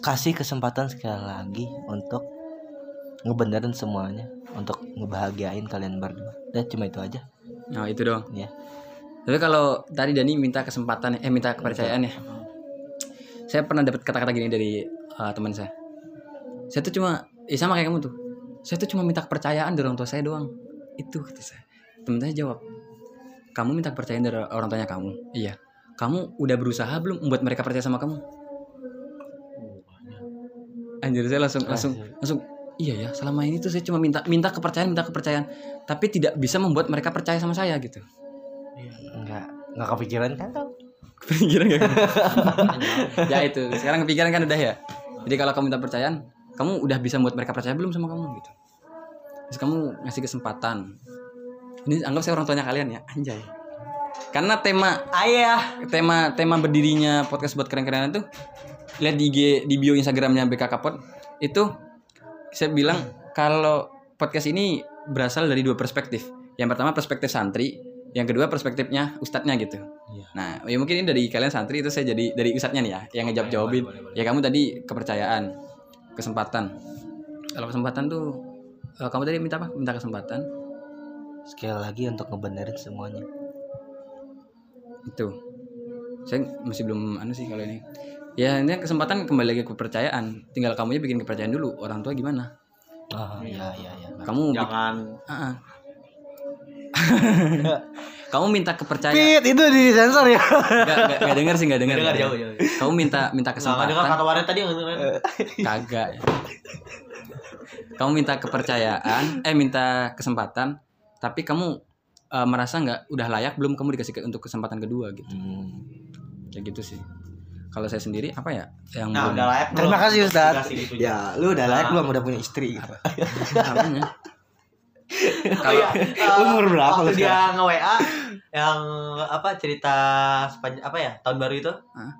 kasih 0.00 0.32
kesempatan 0.32 0.88
sekali 0.88 1.20
lagi 1.20 1.64
untuk 1.88 2.24
ngebenerin 3.24 3.76
semuanya 3.76 4.26
untuk 4.56 4.80
ngebahagiain 4.96 5.68
kalian 5.68 6.00
berdua 6.00 6.32
dan 6.50 6.64
cuma 6.66 6.88
itu 6.88 6.98
aja 6.98 7.20
Nah, 7.70 7.86
itu 7.86 8.02
doang. 8.02 8.26
ya 8.34 8.50
Tapi 9.22 9.36
kalau 9.38 9.86
tadi 9.94 10.10
Dani 10.10 10.34
minta 10.34 10.66
kesempatan, 10.66 11.22
eh 11.22 11.30
minta 11.30 11.54
kepercayaan 11.54 12.02
ya. 12.02 12.12
Saya 13.46 13.62
pernah 13.62 13.86
dapat 13.86 14.02
kata-kata 14.02 14.32
gini 14.32 14.48
dari 14.50 14.82
uh, 15.20 15.30
teman 15.30 15.54
saya. 15.54 15.70
Saya 16.72 16.82
tuh 16.82 16.98
cuma, 16.98 17.28
ya 17.46 17.58
sama 17.60 17.76
kayak 17.78 17.92
kamu 17.92 18.00
tuh. 18.00 18.14
Saya 18.64 18.80
tuh 18.80 18.88
cuma 18.90 19.04
minta 19.06 19.22
kepercayaan 19.22 19.76
dari 19.76 19.86
orang 19.86 19.98
tua 20.00 20.08
saya 20.08 20.24
doang. 20.24 20.50
Itu 20.96 21.20
kata 21.20 21.42
saya. 21.44 21.62
Temen 22.02 22.18
saya 22.18 22.32
jawab, 22.32 22.58
kamu 23.54 23.70
minta 23.76 23.92
kepercayaan 23.92 24.24
dari 24.24 24.40
orang 24.40 24.66
tuanya 24.72 24.88
kamu. 24.88 25.10
Iya. 25.36 25.54
Kamu 26.00 26.40
udah 26.40 26.56
berusaha 26.56 26.94
belum 26.98 27.20
membuat 27.22 27.44
mereka 27.44 27.60
percaya 27.60 27.84
sama 27.84 28.00
kamu? 28.00 28.16
Anjir 31.00 31.24
saya 31.26 31.40
langsung 31.40 31.64
langsung 31.64 31.92
langsung 32.20 32.38
iya 32.80 32.96
ya 32.96 33.08
selama 33.12 33.44
ini 33.44 33.60
tuh 33.60 33.68
saya 33.72 33.84
cuma 33.84 34.00
minta 34.00 34.24
minta 34.28 34.48
kepercayaan 34.48 34.88
minta 34.88 35.04
kepercayaan 35.04 35.44
tapi 35.84 36.08
tidak 36.08 36.36
bisa 36.36 36.56
membuat 36.56 36.88
mereka 36.88 37.12
percaya 37.12 37.40
sama 37.40 37.52
saya 37.56 37.76
gitu. 37.80 38.00
Nggak 39.20 39.46
nggak 39.76 39.88
kepikiran 39.96 40.30
kan 40.34 40.50
tau 40.50 40.68
kepikiran 41.20 41.68
gak 41.68 41.84
ya 43.32 43.44
itu 43.44 43.68
sekarang 43.76 44.08
kepikiran 44.08 44.32
kan 44.32 44.42
udah 44.48 44.58
ya. 44.58 44.74
Jadi 45.28 45.34
kalau 45.36 45.52
kamu 45.52 45.64
minta 45.68 45.80
percayaan 45.80 46.14
kamu 46.56 46.72
udah 46.84 46.98
bisa 47.00 47.20
membuat 47.20 47.36
mereka 47.36 47.52
percaya 47.52 47.76
belum 47.76 47.92
sama 47.92 48.08
kamu 48.08 48.40
gitu. 48.40 48.50
Terus 49.50 49.58
kamu 49.60 49.76
ngasih 50.06 50.22
kesempatan. 50.24 50.76
Ini 51.88 52.04
anggap 52.04 52.22
saya 52.24 52.32
orang 52.36 52.46
tuanya 52.48 52.64
kalian 52.64 52.88
ya 52.92 53.00
anjay. 53.12 53.40
Karena 54.30 54.60
tema 54.60 55.00
ayah. 55.16 55.80
tema 55.88 56.32
tema 56.36 56.60
berdirinya 56.60 57.24
podcast 57.26 57.56
buat 57.56 57.66
keren-kerenan 57.66 58.14
itu 58.14 58.22
lihat 59.00 59.16
di 59.16 59.32
IG 59.32 59.38
di 59.66 59.76
bio 59.80 59.96
Instagramnya 59.96 60.46
BKK 60.46 60.74
Pod 60.80 61.00
itu 61.40 61.62
saya 62.52 62.68
bilang 62.70 62.98
kalau 63.32 63.88
podcast 64.20 64.50
ini 64.50 64.84
berasal 65.08 65.48
dari 65.48 65.64
dua 65.64 65.74
perspektif. 65.74 66.28
Yang 66.60 66.76
pertama 66.76 66.92
perspektif 66.92 67.32
santri, 67.32 67.80
yang 68.12 68.28
kedua 68.28 68.50
perspektifnya 68.52 69.16
ustadznya 69.22 69.56
gitu. 69.56 69.80
Iya. 69.80 70.26
Nah, 70.36 70.48
ya 70.66 70.76
mungkin 70.76 71.00
ini 71.00 71.06
dari 71.08 71.22
kalian 71.32 71.48
santri 71.48 71.80
itu 71.80 71.88
saya 71.88 72.12
jadi 72.12 72.36
dari 72.36 72.52
ustadznya 72.52 72.82
nih 72.84 72.92
ya, 72.92 73.00
yang 73.16 73.24
ngejawab 73.30 73.48
jawabin. 73.48 73.82
boleh, 73.86 74.00
boleh, 74.04 74.14
Ya 74.18 74.22
kamu 74.28 74.44
tadi 74.44 74.62
kepercayaan, 74.84 75.56
kesempatan. 76.18 76.64
Kalau 77.54 77.66
kesempatan 77.70 78.04
tuh 78.10 78.24
eh, 79.00 79.08
kamu 79.08 79.22
tadi 79.24 79.38
minta 79.40 79.56
apa? 79.56 79.72
Minta 79.72 79.96
kesempatan. 79.96 80.40
sekali 81.40 81.72
lagi 81.72 82.04
untuk 82.04 82.28
ngebenerin 82.28 82.76
semuanya 82.76 83.24
Itu. 85.08 85.32
Saya 86.28 86.44
masih 86.62 86.84
belum 86.84 87.16
anu 87.16 87.32
sih 87.32 87.48
kalau 87.48 87.64
ini. 87.64 87.80
Ya 88.34 88.58
ini 88.58 88.72
kesempatan 88.76 89.26
kembali 89.26 89.48
lagi 89.48 89.62
ke 89.62 89.70
kepercayaan. 89.70 90.50
Tinggal 90.50 90.74
kamunya 90.74 90.98
bikin 90.98 91.18
kepercayaan 91.18 91.50
dulu. 91.50 91.76
Orang 91.76 92.00
tua 92.00 92.12
gimana? 92.12 92.56
oh 93.10 93.42
iya 93.42 93.74
iya 93.74 93.90
iya 93.98 94.06
Kamu 94.22 94.54
jangan 94.54 95.02
Ah, 95.26 95.50
ah. 95.50 95.54
kamu 98.32 98.46
minta 98.48 98.78
kepercayaan. 98.78 99.18
Pit 99.18 99.44
itu 99.48 99.64
di 99.66 99.90
sensor 99.90 100.30
ya 100.30 100.38
Gak, 100.38 100.86
gak, 100.86 101.18
gak 101.20 101.34
denger 101.34 101.54
sih 101.58 101.66
gak 101.66 101.82
denger. 101.82 101.98
dengar 101.98 102.14
jauh 102.14 102.38
jauh 102.38 102.54
Kamu 102.54 102.92
minta 102.94 103.34
minta 103.34 103.50
kesempatan. 103.50 103.98
kata 103.98 104.22
waret 104.22 104.46
tadi 104.46 104.62
Kagak. 105.58 106.22
Kamu 107.98 108.10
minta 108.14 108.38
kepercayaan, 108.38 109.42
eh 109.42 109.52
minta 109.52 110.14
kesempatan, 110.14 110.78
tapi 111.18 111.42
kamu 111.42 111.82
eh, 112.30 112.46
merasa 112.46 112.78
nggak 112.78 113.10
udah 113.10 113.26
layak 113.28 113.58
belum 113.58 113.74
kamu 113.74 113.98
dikasih 113.98 114.14
ke- 114.14 114.24
untuk 114.24 114.40
kesempatan 114.40 114.78
kedua 114.78 115.10
gitu. 115.12 115.26
Hmm. 115.28 115.82
Kayak 116.48 116.70
gitu 116.70 116.94
sih. 116.94 117.00
Kalau 117.70 117.86
saya 117.86 118.02
sendiri 118.02 118.34
apa 118.34 118.50
ya? 118.50 118.64
Yang 118.92 119.08
nah 119.14 119.30
belum 119.30 119.34
udah 119.38 119.46
layak 119.46 119.68
Terima 119.78 119.98
kasih 120.02 120.18
Ustaz. 120.26 120.54
Kasih. 120.66 120.98
Ya, 120.98 121.38
lu 121.38 121.54
udah 121.54 121.66
layak 121.70 121.86
belum 121.94 122.06
udah 122.10 122.22
punya 122.22 122.38
istri? 122.42 122.76
apanya? 123.54 124.02
Oh 125.66 125.72
iya, 125.74 125.88
Umur 126.46 126.70
berapa 126.70 127.02
lu 127.02 127.10
waktu 127.10 127.18
dia 127.18 127.50
nge 127.54 127.64
WA 127.66 127.96
yang 128.54 128.78
apa 129.26 129.58
cerita 129.58 129.94
sepanjang 130.50 130.82
apa 130.86 130.96
ya 130.98 131.12
tahun 131.22 131.38
baru 131.38 131.54
itu? 131.58 131.72
Hah? 131.94 132.12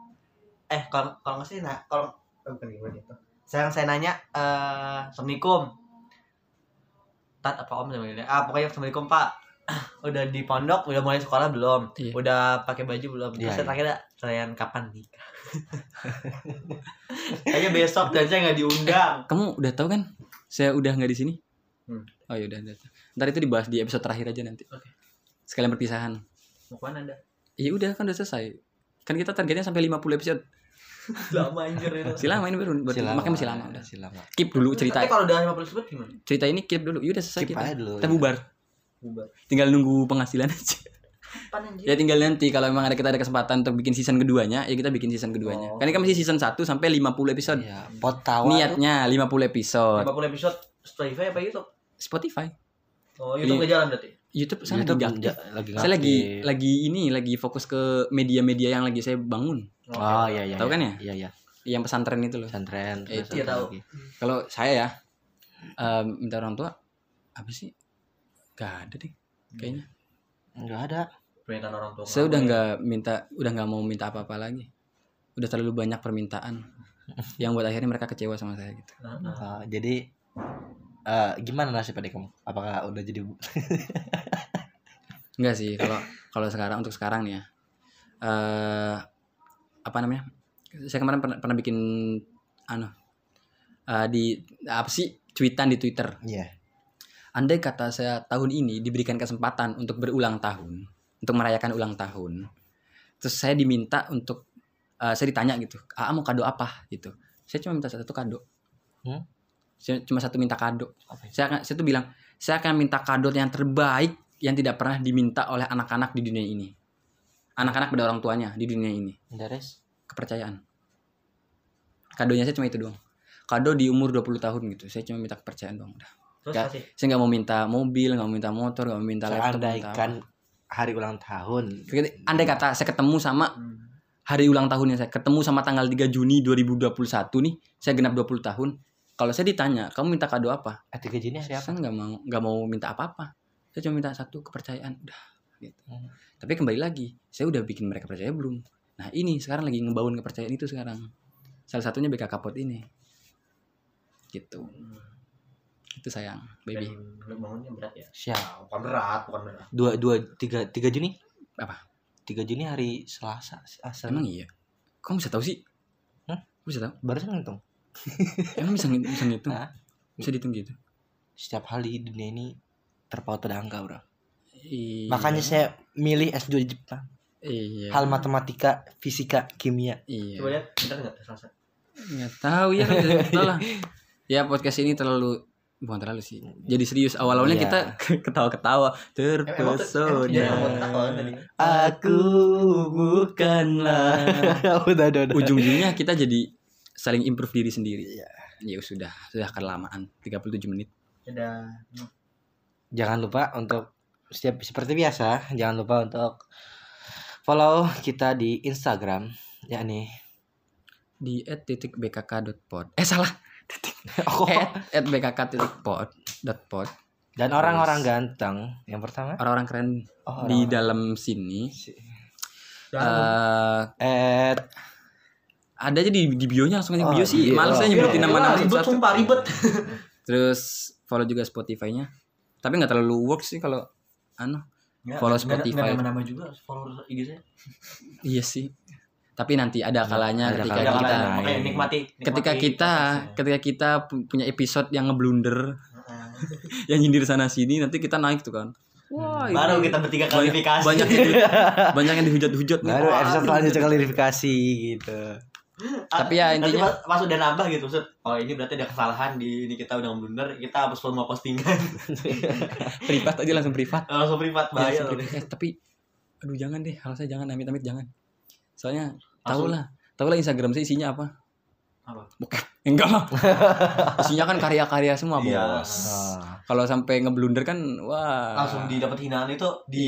eh 0.70 0.86
kalau 0.86 1.18
kalau 1.26 1.42
nggak 1.42 1.50
sih 1.50 1.58
nah 1.58 1.82
kalau 1.90 2.14
oh, 2.46 2.50
bukan 2.54 2.70
gimana 2.70 2.94
itu 2.94 3.14
saya 3.42 3.66
saya 3.74 3.90
nanya 3.90 4.14
eh 4.30 5.10
assalamualaikum. 5.10 5.74
Tat 7.40 7.56
apa 7.58 7.72
om 7.72 7.90
namanya 7.90 8.22
ah 8.28 8.46
pokoknya 8.46 8.70
assalamualaikum 8.70 9.10
pak 9.10 9.28
udah 10.02 10.24
di 10.28 10.42
pondok 10.42 10.88
udah 10.90 10.98
mulai 10.98 11.22
sekolah 11.22 11.52
belum 11.54 11.94
Iya. 11.94 12.12
udah 12.12 12.40
pakai 12.66 12.82
baju 12.82 13.06
belum 13.06 13.30
Iya, 13.38 13.40
terus 13.46 13.54
iya. 13.54 13.62
terakhir 13.62 13.86
kalian 14.18 14.48
kapan 14.54 14.82
nikah 14.90 15.26
kayaknya 17.46 17.70
besok 17.70 18.10
dan 18.10 18.24
saya 18.26 18.38
nggak 18.48 18.56
diundang 18.58 19.14
Kamu 19.26 19.58
udah 19.58 19.72
tahu 19.74 19.88
kan? 19.90 20.02
Saya 20.50 20.74
udah 20.74 20.92
nggak 20.94 21.10
di 21.10 21.16
sini. 21.16 21.32
Hmm. 21.86 22.02
Oh 22.26 22.34
ya 22.34 22.46
udah, 22.46 22.58
udah. 22.58 22.74
Ntar 23.14 23.26
itu 23.30 23.38
dibahas 23.42 23.66
di 23.66 23.78
episode 23.78 24.02
terakhir 24.02 24.30
aja 24.30 24.42
nanti. 24.42 24.62
Oke. 24.66 24.86
Sekalian 25.42 25.70
perpisahan. 25.70 26.12
Mau 26.70 26.78
ke 26.78 26.82
mana 26.82 27.02
anda? 27.02 27.14
Iya 27.54 27.70
udah 27.74 27.94
kan 27.94 28.06
udah 28.06 28.14
selesai. 28.14 28.54
Kan 29.02 29.18
kita 29.18 29.34
targetnya 29.34 29.66
sampai 29.66 29.86
50 29.86 30.18
episode. 30.18 30.40
Lama 31.34 31.66
anjir 31.66 31.90
itu. 31.90 32.14
Masih 32.14 32.30
lama 32.30 32.44
ini 32.46 32.56
baru. 32.58 32.72
lama. 32.78 33.14
makanya 33.18 33.34
masih 33.34 33.48
lama 33.50 33.64
udah. 33.66 33.82
Masih 33.82 33.98
lama. 33.98 34.20
Keep 34.38 34.48
dulu 34.54 34.70
cerita. 34.78 34.98
Tapi 35.02 35.10
kalau 35.10 35.24
udah 35.26 35.36
50 35.50 35.70
sebut 35.70 35.84
gimana? 35.90 36.10
Cerita 36.22 36.44
ini 36.46 36.60
keep 36.66 36.82
dulu. 36.86 36.98
Iya 37.02 37.10
udah 37.18 37.24
selesai 37.26 37.44
kita. 37.46 37.58
aja 37.58 37.74
dulu. 37.74 37.94
Kita 37.98 38.08
bubar. 38.10 38.34
Bubar. 39.00 39.26
Tinggal 39.48 39.72
nunggu 39.72 40.04
penghasilan 40.04 40.48
aja. 40.52 40.78
Ya 41.86 41.94
tinggal 41.94 42.18
nanti 42.18 42.50
kalau 42.50 42.68
memang 42.74 42.90
ada 42.90 42.98
kita 42.98 43.14
ada 43.14 43.20
kesempatan 43.20 43.62
untuk 43.62 43.78
bikin 43.78 43.94
season 43.94 44.18
keduanya, 44.18 44.66
ya 44.66 44.74
kita 44.74 44.90
bikin 44.90 45.14
season 45.14 45.30
keduanya. 45.30 45.70
Oh. 45.72 45.78
Kan 45.78 45.86
ini 45.86 45.94
kan 45.94 46.02
masih 46.02 46.18
season 46.18 46.42
1 46.42 46.58
sampai 46.66 46.90
50 46.90 47.34
episode. 47.34 47.62
Iya, 47.62 47.86
pot 48.02 48.26
tawa 48.26 48.50
tuh 48.50 48.58
Niatnya 48.58 49.06
50 49.06 49.46
episode. 49.46 50.02
50 50.04 50.30
episode 50.30 50.56
Spotify 50.82 51.30
apa 51.30 51.38
YouTube? 51.38 51.66
Spotify, 52.00 52.46
Oh, 53.20 53.36
YouTube 53.36 53.60
Iya. 53.60 53.60
nggak 53.60 53.70
jalan 53.70 53.86
berarti. 53.92 54.10
YouTube 54.30 54.60
saya 54.64 54.76
YouTube 54.80 55.00
lagi 55.02 55.10
aktif. 55.12 55.32
lagi 55.52 55.70
Saya 55.76 55.90
lagi 55.92 56.16
lagi 56.40 56.72
ini 56.88 57.02
lagi 57.12 57.34
fokus 57.36 57.68
ke 57.68 58.08
media-media 58.14 58.78
yang 58.78 58.84
lagi 58.86 59.04
saya 59.04 59.20
bangun. 59.20 59.66
Oh 59.92 60.26
iya 60.30 60.46
iya. 60.48 60.56
Tahu 60.56 60.70
iya. 60.70 60.74
kan 60.74 60.80
ya? 60.80 60.92
Iya 60.98 61.12
iya. 61.14 61.28
Yang 61.68 61.82
pesantren 61.90 62.20
itu 62.24 62.36
loh. 62.40 62.48
Pesantren. 62.48 63.04
Eh, 63.10 63.20
iya, 63.20 63.44
apa 63.44 63.44
tahu. 63.44 63.64
Kalau 64.22 64.36
saya 64.48 64.72
ya 64.72 64.88
em, 65.76 66.16
minta 66.16 66.40
orang 66.40 66.56
tua 66.56 66.70
apa 67.36 67.50
sih? 67.52 67.68
Gak 68.60 68.74
ada 68.84 68.94
deh 69.00 69.12
kayaknya. 69.56 69.84
Enggak 70.52 70.80
ada. 70.90 71.00
Permintaan 71.48 71.74
orang 71.74 71.92
tua. 71.96 72.04
Saya 72.04 72.28
udah 72.28 72.40
nggak 72.44 72.68
minta 72.84 73.26
udah 73.32 73.50
nggak 73.56 73.68
mau 73.68 73.80
minta 73.80 74.12
apa-apa 74.12 74.36
lagi. 74.36 74.68
Udah 75.34 75.48
terlalu 75.48 75.72
banyak 75.86 75.98
permintaan 76.04 76.60
yang 77.42 77.56
buat 77.56 77.64
akhirnya 77.64 77.88
mereka 77.88 78.06
kecewa 78.06 78.36
sama 78.36 78.54
saya 78.60 78.76
gitu. 78.76 78.92
Heeh. 79.00 79.34
Oh, 79.40 79.62
jadi 79.64 79.94
eh, 81.08 81.32
gimana 81.40 81.72
nasib 81.72 81.96
adik 81.96 82.12
kamu? 82.12 82.28
Apakah 82.44 82.84
udah 82.92 83.02
jadi 83.02 83.24
Enggak 85.40 85.54
sih 85.60 85.80
kalau 85.80 85.98
kalau 86.30 86.46
sekarang 86.52 86.84
untuk 86.84 86.92
sekarang 86.92 87.24
nih 87.24 87.40
ya. 87.40 87.42
Eh 88.20 88.96
apa 89.80 89.98
namanya? 90.04 90.28
Saya 90.86 91.02
kemarin 91.02 91.18
pernah, 91.18 91.36
pernah 91.40 91.56
bikin 91.56 91.76
anu 92.70 92.86
eh, 93.88 94.06
di 94.12 94.38
apa 94.68 94.92
sih 94.92 95.18
cuitan 95.34 95.72
di 95.72 95.80
Twitter. 95.80 96.20
Iya. 96.22 96.59
Andai 97.30 97.62
kata 97.62 97.94
saya 97.94 98.22
tahun 98.26 98.50
ini 98.50 98.82
diberikan 98.82 99.14
kesempatan 99.14 99.78
untuk 99.78 100.02
berulang 100.02 100.42
tahun, 100.42 100.86
untuk 101.22 101.34
merayakan 101.38 101.70
ulang 101.78 101.94
tahun, 101.94 102.50
terus 103.22 103.34
saya 103.38 103.54
diminta 103.54 104.10
untuk 104.10 104.50
eh, 104.98 105.14
saya 105.14 105.26
ditanya 105.30 105.54
gitu, 105.62 105.78
"Aa 105.94 106.10
mau 106.10 106.26
kado 106.26 106.42
apa?" 106.42 106.86
gitu. 106.90 107.14
Saya 107.46 107.62
cuma 107.62 107.78
minta 107.78 107.90
satu 107.90 108.10
kado. 108.10 108.42
Hmm? 109.06 109.22
Saya 109.80 110.02
cuma 110.04 110.18
satu 110.20 110.36
minta 110.36 110.54
kado. 110.58 110.94
Itu? 110.98 111.34
Saya 111.34 111.44
akan 111.50 111.58
saya 111.62 111.74
tuh 111.78 111.86
bilang, 111.86 112.04
saya 112.36 112.58
akan 112.58 112.78
minta 112.78 113.00
kado 113.02 113.30
yang 113.32 113.50
terbaik 113.50 114.14
yang 114.42 114.54
tidak 114.54 114.78
pernah 114.80 114.98
diminta 114.98 115.48
oleh 115.50 115.66
anak-anak 115.66 116.14
di 116.14 116.22
dunia 116.22 116.44
ini. 116.44 116.68
Anak-anak 117.58 117.92
pada 117.92 118.02
orang 118.08 118.18
tuanya 118.24 118.48
di 118.56 118.64
dunia 118.64 118.88
ini, 118.88 119.12
Dares? 119.28 119.82
kepercayaan. 120.10 120.58
Kadonya 122.18 122.42
saya 122.42 122.56
cuma 122.58 122.66
itu 122.66 122.76
doang. 122.76 122.98
Kado 123.46 123.74
di 123.74 123.86
umur 123.86 124.10
20 124.10 124.42
tahun 124.42 124.62
gitu. 124.74 124.84
Saya 124.90 125.06
cuma 125.06 125.22
minta 125.22 125.38
kepercayaan 125.38 125.78
doang 125.78 125.94
udah. 125.94 126.19
Terus 126.40 126.54
Ya. 126.56 126.64
kasih. 126.66 126.82
Saya 126.96 127.06
nggak 127.12 127.20
mau 127.20 127.30
minta 127.30 127.58
mobil, 127.68 128.08
nggak 128.16 128.26
mau 128.26 128.34
minta 128.34 128.50
motor, 128.50 128.84
nggak 128.88 129.00
mau 129.00 129.08
minta 129.08 129.26
laptop. 129.28 129.40
minta 129.40 129.48
apa. 129.50 129.60
Seandaikan 129.60 130.10
hari 130.70 130.92
ulang 130.96 131.16
tahun. 131.20 131.64
Andai 132.24 132.46
kata 132.48 132.72
saya 132.72 132.86
ketemu 132.88 133.16
sama 133.20 133.46
Hmm. 133.52 133.76
hari 134.24 134.46
ulang 134.48 134.70
tahunnya 134.70 134.96
saya, 134.96 135.10
ketemu 135.10 135.40
sama 135.42 135.60
tanggal 135.60 135.84
3 135.90 136.06
Juni 136.08 136.40
2021 136.40 137.42
nih, 137.44 137.54
saya 137.76 137.92
genap 137.98 138.14
20 138.14 138.40
tahun. 138.40 138.78
Kalau 139.18 139.32
saya 139.36 139.44
ditanya, 139.52 139.92
kamu 139.92 140.16
minta 140.16 140.24
kado 140.30 140.48
apa? 140.48 140.80
Eh, 140.88 140.96
tiga 140.96 141.20
Juni 141.20 141.36
hari 141.42 141.52
apa? 141.52 141.60
Saya 141.66 141.76
nggak 141.76 141.92
mau 141.92 142.16
nggak 142.24 142.42
mau 142.42 142.56
minta 142.64 142.94
apa-apa. 142.94 143.36
Saya 143.68 143.84
cuma 143.84 144.00
minta 144.00 144.14
satu 144.16 144.40
kepercayaan, 144.40 144.96
udah. 144.96 145.20
Gitu. 145.60 145.76
Hmm. 145.84 146.08
Tapi 146.40 146.56
kembali 146.56 146.80
lagi, 146.80 147.12
saya 147.28 147.52
udah 147.52 147.60
bikin 147.68 147.84
mereka 147.84 148.08
percaya 148.08 148.32
belum? 148.32 148.64
Nah 148.96 149.12
ini 149.12 149.36
sekarang 149.36 149.68
lagi 149.68 149.84
ngebangun 149.84 150.16
kepercayaan 150.24 150.56
itu 150.56 150.64
sekarang. 150.64 151.04
Salah 151.68 151.84
satunya 151.84 152.08
BK 152.08 152.24
Kapot 152.32 152.56
ini. 152.56 152.80
Gitu. 154.32 154.60
Itu 156.00 156.08
sayang, 156.08 156.40
baby. 156.64 156.88
Dan 156.88 157.20
lu 157.28 157.34
bangunnya 157.36 157.70
berat 157.76 157.92
ya? 157.92 158.08
Siap. 158.08 158.40
Nah, 158.40 158.64
bukan 158.64 158.78
berat, 158.88 159.20
bukan 159.28 159.40
berat. 159.52 159.68
Dua 159.68 159.90
dua 160.00 160.14
tiga 160.40 160.64
tiga 160.66 160.88
Juni? 160.88 161.12
Apa? 161.60 161.76
Tiga 162.24 162.40
Juni 162.42 162.64
hari 162.64 163.04
Selasa. 163.04 163.60
Ah, 163.84 163.92
Senin. 163.92 164.16
Emang 164.16 164.26
iya? 164.26 164.46
Kamu 165.04 165.20
bisa 165.20 165.28
tahu 165.28 165.44
sih? 165.44 165.60
Hah? 166.24 166.40
Kamu 166.40 166.66
bisa 166.66 166.80
tahu? 166.80 166.92
Barusan 167.04 167.36
ngitung. 167.36 167.60
Emang 168.60 168.74
bisa 168.74 168.88
ngi- 168.88 169.04
bisa 169.04 169.24
ngitung? 169.28 169.52
Hah? 169.52 169.68
Bisa 170.16 170.32
dihitung 170.32 170.56
gitu? 170.56 170.72
Setiap 171.36 171.68
hal 171.68 171.84
di 171.84 172.00
dunia 172.00 172.32
ini 172.32 172.46
terpaut 173.12 173.40
pada 173.40 173.60
angka, 173.60 173.84
bro. 173.84 174.00
Iya. 174.56 175.08
Makanya 175.12 175.42
saya 175.44 175.64
milih 175.96 176.32
S2 176.32 176.64
Jepang. 176.64 177.04
Iya. 177.40 177.92
Hal 177.92 178.04
matematika, 178.08 178.84
fisika, 179.00 179.48
kimia. 179.56 180.00
Iya. 180.04 180.40
Coba 180.40 180.48
lihat, 180.52 180.64
bener 180.76 180.96
nggak 181.04 181.14
Selasa? 181.24 181.48
Nggak 182.00 182.32
tahu 182.40 182.68
ya, 182.76 182.84
betul 182.88 183.44
lah. 183.44 183.60
Ya 184.30 184.46
podcast 184.46 184.78
ini 184.78 184.94
terlalu 184.94 185.42
bukan 185.80 185.96
terlalu 185.96 186.20
sih. 186.20 186.44
Jadi 186.68 186.84
serius 186.84 187.16
awal-awalnya 187.16 187.56
Iya. 187.56 187.64
kita 187.64 187.78
ketawa-ketawa 188.28 188.92
terpesona. 189.16 190.46
Aku 191.56 192.20
bukanlah. 192.92 194.20
udah, 194.90 195.06
udah, 195.08 195.22
udah. 195.32 195.34
Ujung-ujungnya 195.34 195.96
kita 195.96 196.12
jadi 196.12 196.52
saling 196.92 197.24
improve 197.24 197.52
diri 197.56 197.72
sendiri. 197.72 198.04
Iya. 198.04 198.28
Ya 198.60 198.76
sudah, 198.84 199.08
sudah 199.32 199.48
kelamaan 199.56 200.12
37 200.20 200.68
menit. 200.68 200.92
Udah. 201.24 201.64
Jangan 202.92 203.18
lupa 203.24 203.48
untuk 203.56 203.96
setiap 204.28 204.60
seperti 204.60 204.92
biasa, 204.92 205.56
jangan 205.56 205.80
lupa 205.80 205.96
untuk 206.04 206.44
follow 207.42 207.88
kita 208.04 208.36
di 208.36 208.60
Instagram 208.62 209.32
yakni 209.66 210.12
Di 211.20 211.44
@bkk.pod. 211.44 212.96
Eh 212.96 213.04
salah. 213.04 213.28
Oh, 214.26 214.46
At 214.90 215.04
@bkk.pod. 215.04 216.08
dot 216.40 216.60
pod. 216.66 216.88
dan 217.30 217.50
orang-orang 217.50 218.00
ganteng 218.02 218.56
yang 218.84 219.00
pertama 219.00 219.36
Orang-orang 219.36 219.66
keren 219.66 219.88
oh, 220.24 220.44
di 220.44 220.64
orang- 220.64 220.68
dalam 220.68 221.00
sini 221.14 221.70
eh 222.90 223.80
at 224.00 224.58
ada 225.80 225.96
aja 225.96 226.10
di, 226.10 226.28
di 226.28 226.44
bio-nya 226.44 226.76
langsung 226.76 226.98
aja 226.98 227.08
Oh, 227.08 227.14
bio 227.14 227.24
sih. 227.24 227.48
iya. 227.48 227.56
Males 227.56 227.80
saya 227.80 227.88
nyebutin 227.88 228.20
Iya, 228.20 228.28
nama-nama 228.28 228.52
ribet 228.54 228.84
sumpah 228.84 229.16
ribet. 229.16 229.40
Terus 230.28 230.60
follow 231.08 231.24
juga 231.24 231.40
Spotify-nya. 231.40 232.04
Tapi 232.60 232.76
nggak 232.76 232.92
terlalu 232.92 233.16
work 233.24 233.40
sih 233.40 233.56
kalau 233.56 233.88
anu. 234.36 234.60
Follow 235.16 235.40
Spotify. 235.40 235.96
Nggak 235.96 236.04
nama 236.04 236.20
juga 236.20 236.52
follower 236.68 237.08
IG 237.08 237.32
saya. 237.32 237.40
Iya 238.20 238.42
sih. 238.44 238.68
Tapi 239.40 239.52
nanti 239.54 239.80
ada 239.80 240.04
kalanya 240.04 240.52
Ada 240.52 240.56
ketika 240.60 240.76
kalanya 240.76 240.92
kita 240.92 241.16
Makanya 241.32 241.60
nikmati. 241.62 241.64
nikmati 241.64 241.98
ketika 242.20 242.52
kita 242.54 242.90
prosesnya. 242.92 243.32
ketika 243.32 243.58
kita 243.58 243.90
pu- 244.04 244.24
punya 244.26 244.44
episode 244.44 244.88
yang 244.90 245.04
ngeblunder, 245.06 245.80
yang 246.90 246.98
nyindir 246.98 247.24
sana 247.24 247.46
sini, 247.46 247.78
nanti 247.78 247.96
kita 247.96 248.16
naik 248.16 248.40
tuh 248.40 248.52
kan. 248.52 248.68
Wah, 249.08 249.48
ini 249.48 249.56
Baru 249.56 249.80
kita 249.80 249.96
bertiga 249.98 250.24
banyak, 250.24 250.34
klarifikasi. 250.52 250.84
banyak 250.84 251.06
yang 251.08 251.22
di- 251.24 251.40
banyak 251.98 252.14
yang 252.14 252.26
dihujat-hujat 252.28 252.80
nih. 252.80 252.92
baru 252.92 253.08
episode 253.10 253.42
selanjutnya 253.44 253.82
klarifikasi 253.82 254.54
gitu 254.92 255.20
Tapi 256.06 256.34
ya 256.36 256.52
Nanti 256.52 256.76
intinya 256.76 256.84
pas, 256.84 256.94
pas 257.08 257.20
udah 257.20 257.38
nambah 257.40 257.66
gitu, 257.70 257.88
maksud, 257.88 258.04
oh 258.20 258.36
ini 258.36 258.52
berarti 258.52 258.76
ada 258.76 258.84
kesalahan 258.84 259.34
di 259.34 259.64
ini 259.64 259.74
kita 259.74 259.96
udah 259.96 260.12
blunder, 260.12 260.48
kita 260.54 260.76
hapus 260.84 261.00
semua 261.00 261.24
postingan. 261.24 261.78
privat 263.08 263.34
aja 263.36 263.52
langsung 263.52 263.72
privat. 263.72 264.04
Langsung 264.06 264.36
privat 264.36 264.66
Ya, 264.66 264.74
bahaya 264.74 264.88
langsung 264.92 265.08
loh. 265.08 265.16
privat. 265.16 265.34
Eh, 265.34 265.44
tapi 265.48 265.68
aduh 266.38 266.54
jangan 266.54 266.78
deh, 266.80 266.94
harusnya 266.94 267.26
jangan 267.26 267.46
amit-amit 267.48 267.80
jangan. 267.80 268.04
Soalnya 268.72 269.16
Langsung- 269.52 269.72
lah, 269.72 269.84
tau 270.14 270.26
lah 270.26 270.36
Instagram 270.36 270.70
saya 270.70 270.84
isinya 270.84 271.06
apa? 271.10 271.24
Apa? 272.02 272.22
Bukan, 272.36 272.62
enggak 272.90 273.08
lah. 273.08 273.22
isinya 274.18 274.44
kan 274.44 274.56
karya-karya 274.58 275.14
semua, 275.14 275.38
Iya. 275.40 275.78
Bos. 275.78 275.92
Ah. 276.08 276.58
Kalau 276.64 276.86
sampai 276.86 277.18
ngeblunder 277.18 277.62
kan 277.62 277.78
wah. 278.00 278.54
Langsung 278.56 278.86
didapat 278.86 279.18
hinaan 279.20 279.50
itu 279.50 279.66
di 279.86 280.06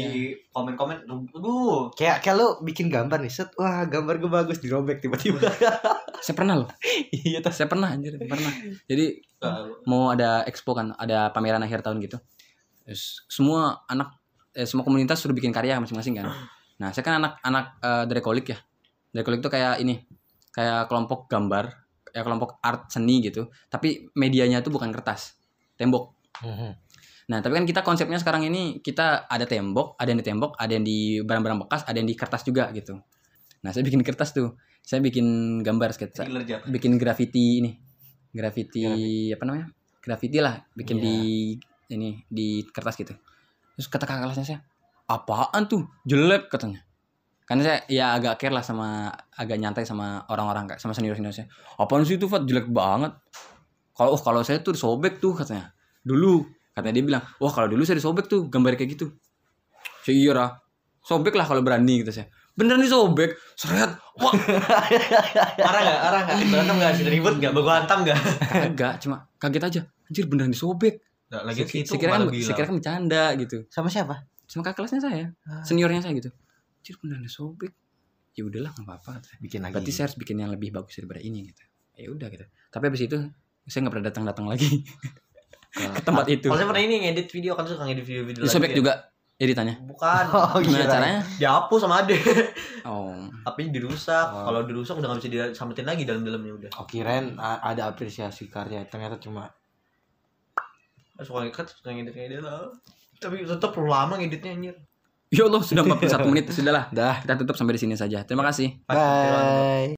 komen-komen, 0.48 1.06
aduh. 1.06 1.90
kayak 1.92 2.22
kayak 2.22 2.38
lu 2.38 2.62
bikin 2.62 2.86
gambar 2.86 3.18
nih 3.18 3.32
set 3.32 3.50
wah 3.54 3.82
gambar 3.82 4.18
gue 4.18 4.30
bagus 4.30 4.58
dirobek 4.58 5.02
tiba-tiba 5.02 5.42
Saya 6.24 6.38
pernah 6.38 6.54
loh. 6.54 6.70
iya 7.10 7.42
tas 7.42 7.58
Saya 7.58 7.66
pernah 7.66 7.90
anjir, 7.90 8.14
pernah. 8.16 8.50
Jadi 8.86 9.18
mau 9.84 10.14
ada 10.14 10.46
expo 10.46 10.70
kan, 10.70 10.94
ada 10.94 11.30
pameran 11.30 11.58
akhir 11.60 11.82
tahun 11.82 11.98
gitu. 11.98 12.22
Terus 12.82 13.26
semua 13.26 13.82
anak 13.86 14.22
eh, 14.52 14.62
semua 14.62 14.86
komunitas 14.86 15.18
suruh 15.18 15.34
bikin 15.34 15.50
karya 15.50 15.78
masing-masing 15.78 16.14
kan. 16.14 16.30
Nah, 16.78 16.90
saya 16.90 17.02
kan 17.02 17.18
anak-anak 17.18 17.66
eh, 17.78 18.04
dari 18.06 18.20
kolik 18.20 18.46
ya. 18.50 18.58
Dari 19.12 19.22
kolik 19.22 19.44
itu 19.44 19.50
kayak 19.52 19.78
ini, 19.84 20.00
kayak 20.50 20.88
kelompok 20.88 21.28
gambar, 21.28 21.64
kayak 22.08 22.24
kelompok 22.24 22.58
art 22.64 22.88
seni 22.88 23.20
gitu. 23.20 23.52
Tapi 23.68 24.08
medianya 24.16 24.64
itu 24.64 24.72
bukan 24.72 24.88
kertas, 24.90 25.36
tembok. 25.76 26.16
Nah, 27.28 27.38
tapi 27.38 27.54
kan 27.54 27.64
kita 27.68 27.84
konsepnya 27.86 28.18
sekarang 28.18 28.48
ini 28.48 28.82
kita 28.82 29.28
ada 29.30 29.46
tembok, 29.46 29.94
ada 30.00 30.08
yang 30.10 30.18
di 30.18 30.26
tembok, 30.26 30.56
ada 30.58 30.72
yang 30.74 30.84
di 30.84 31.20
barang-barang 31.22 31.68
bekas, 31.68 31.84
ada 31.86 31.96
yang 32.00 32.08
di 32.08 32.16
kertas 32.16 32.42
juga 32.42 32.72
gitu. 32.72 32.98
Nah, 33.62 33.70
saya 33.70 33.84
bikin 33.86 34.02
kertas 34.02 34.34
tuh. 34.34 34.56
Saya 34.82 34.98
bikin 34.98 35.62
gambar 35.62 35.94
sketsa 35.94 36.26
bikin 36.66 36.98
graffiti 36.98 37.62
ini 37.62 37.70
graffiti 38.34 39.30
apa 39.30 39.46
namanya 39.46 39.70
graffiti 40.02 40.42
lah 40.42 40.58
bikin 40.74 40.98
Iya. 40.98 41.04
di 41.06 41.16
ini 41.94 42.10
di 42.26 42.66
kertas 42.66 42.98
gitu 42.98 43.14
terus 43.78 43.86
kata 43.86 44.10
kakak 44.10 44.26
kelasnya 44.26 44.42
saya 44.42 44.60
apaan 45.06 45.70
tuh 45.70 45.86
jelek 46.02 46.50
katanya 46.50 46.82
karena 47.42 47.62
saya 47.62 47.78
ya 47.86 48.06
agak 48.14 48.38
care 48.38 48.54
lah 48.54 48.62
sama 48.62 49.10
agak 49.34 49.58
nyantai 49.58 49.82
sama 49.82 50.22
orang-orang 50.26 50.70
kayak 50.70 50.80
sama 50.80 50.92
senior 50.92 51.12
senior 51.12 51.34
saya 51.34 51.46
apaan 51.76 52.02
sih 52.02 52.16
itu 52.16 52.26
Fat 52.26 52.46
jelek 52.46 52.70
banget 52.70 53.12
kalau 53.92 54.14
oh 54.14 54.20
kalau 54.20 54.40
saya 54.40 54.62
tuh 54.62 54.72
disobek 54.72 55.18
tuh 55.18 55.34
katanya 55.34 55.74
dulu 56.00 56.46
katanya 56.72 56.94
dia 56.96 57.04
bilang 57.04 57.22
wah 57.36 57.52
kalau 57.52 57.68
dulu 57.68 57.82
saya 57.82 57.98
disobek 57.98 58.26
tuh 58.26 58.46
gambar 58.46 58.74
kayak 58.74 58.94
gitu 58.94 59.12
saya 60.02 60.14
iya 60.14 60.32
Ra. 60.32 60.46
sobek 61.02 61.34
lah 61.34 61.44
kalau 61.44 61.60
berani 61.60 62.00
gitu 62.00 62.14
saya 62.14 62.26
beneran 62.54 62.80
disobek 62.80 63.34
seret 63.56 63.90
wah 64.16 64.32
Marah 65.66 65.80
nggak? 65.82 65.98
Marah 65.98 66.20
nggak? 66.26 66.36
Berantem 66.52 66.76
nggak? 66.78 66.90
Sih 66.94 67.04
ribut 67.08 67.34
nggak? 67.40 67.52
Bagus 67.56 67.72
hantam 67.72 67.98
nggak? 68.04 68.18
kagak 68.48 68.94
cuma 69.00 69.16
kaget 69.40 69.62
aja 69.62 69.80
anjir 70.08 70.24
beneran 70.28 70.52
disobek 70.52 71.00
Nah, 71.32 71.48
lagi 71.48 71.64
itu 71.64 71.88
saya 71.88 71.96
kira 71.96 72.12
kan 72.12 72.28
kira 72.28 72.66
kan 72.68 72.74
bercanda 72.76 73.24
gitu 73.40 73.64
Sama 73.72 73.88
siapa? 73.88 74.28
sama 74.44 74.60
kakak 74.68 74.84
kelasnya 74.84 75.00
saya 75.00 75.26
Ah. 75.48 75.64
seniornya 75.64 76.04
saya 76.04 76.12
gitu 76.12 76.28
anjir 76.82 76.98
beneran 76.98 77.22
disobek 77.22 77.70
ya 78.34 78.42
udahlah 78.42 78.74
nggak 78.74 78.82
apa-apa. 78.82 79.22
Bikin 79.38 79.62
lagi. 79.62 79.70
berarti 79.70 79.92
saya 79.94 80.10
harus 80.10 80.18
bikin 80.18 80.34
yang 80.36 80.50
lebih 80.50 80.74
bagus 80.74 80.98
daripada 80.98 81.22
ini 81.22 81.46
gitu 81.46 81.62
ya 81.92 82.08
udah 82.08 82.26
gitu 82.26 82.42
tapi 82.72 82.88
abis 82.88 83.04
itu 83.04 83.18
saya 83.62 83.86
nggak 83.86 83.92
pernah 83.92 84.06
datang 84.10 84.24
datang 84.26 84.46
lagi 84.48 84.80
ke 85.70 85.84
ke 85.94 86.00
tempat 86.02 86.26
itu 86.26 86.48
Kalau 86.48 86.58
saya 86.58 86.66
pernah 86.66 86.82
ini 86.82 87.06
ngedit 87.06 87.28
video 87.30 87.52
kan 87.54 87.62
suka 87.62 87.86
ngedit 87.86 88.02
video-video 88.02 88.42
disobek 88.42 88.66
lagi 88.66 88.74
ya. 88.74 88.78
juga 88.82 88.92
editannya 89.38 89.74
Bukan. 89.86 90.24
Oh, 90.34 90.58
gimana 90.58 90.82
iya. 90.82 90.90
caranya 90.90 91.20
Dihapus 91.38 91.78
sama 91.78 92.02
ade. 92.02 92.18
oh 92.82 93.14
HP-nya 93.42 93.70
dirusak. 93.74 94.26
Oh. 94.32 94.42
Kalau 94.48 94.60
dirusak 94.64 94.94
udah 94.96 95.08
nggak 95.08 95.20
bisa 95.20 95.30
diselamatin 95.30 95.86
lagi 95.86 96.02
dalam-dalamnya 96.02 96.52
udah. 96.56 96.70
Oh, 96.78 96.86
kirain 96.88 97.36
a- 97.36 97.60
ada 97.60 97.90
apresiasi 97.90 98.48
karya 98.48 98.82
ternyata 98.88 99.18
cuma 99.18 99.52
Suka 101.22 101.44
ngedit, 101.44 101.68
suka 101.70 101.90
ngedit 101.92 102.14
ngedit 102.16 102.40
lah. 102.42 102.66
Tapi 103.18 103.44
tetap 103.44 103.70
perlu 103.70 103.86
lama 103.86 104.16
ngeditnya 104.16 104.50
anjir. 104.56 104.76
Ya 105.32 105.48
Allah 105.48 105.62
sudah 105.64 105.82
41 105.82 106.28
menit. 106.30 106.44
Sudahlah 106.56 106.92
dah. 106.92 107.24
kita 107.24 107.34
tutup 107.40 107.56
sampai 107.56 107.74
di 107.74 107.80
sini 107.80 107.94
saja. 107.96 108.20
Terima 108.22 108.44
kasih. 108.44 108.76
Bye 108.84 108.96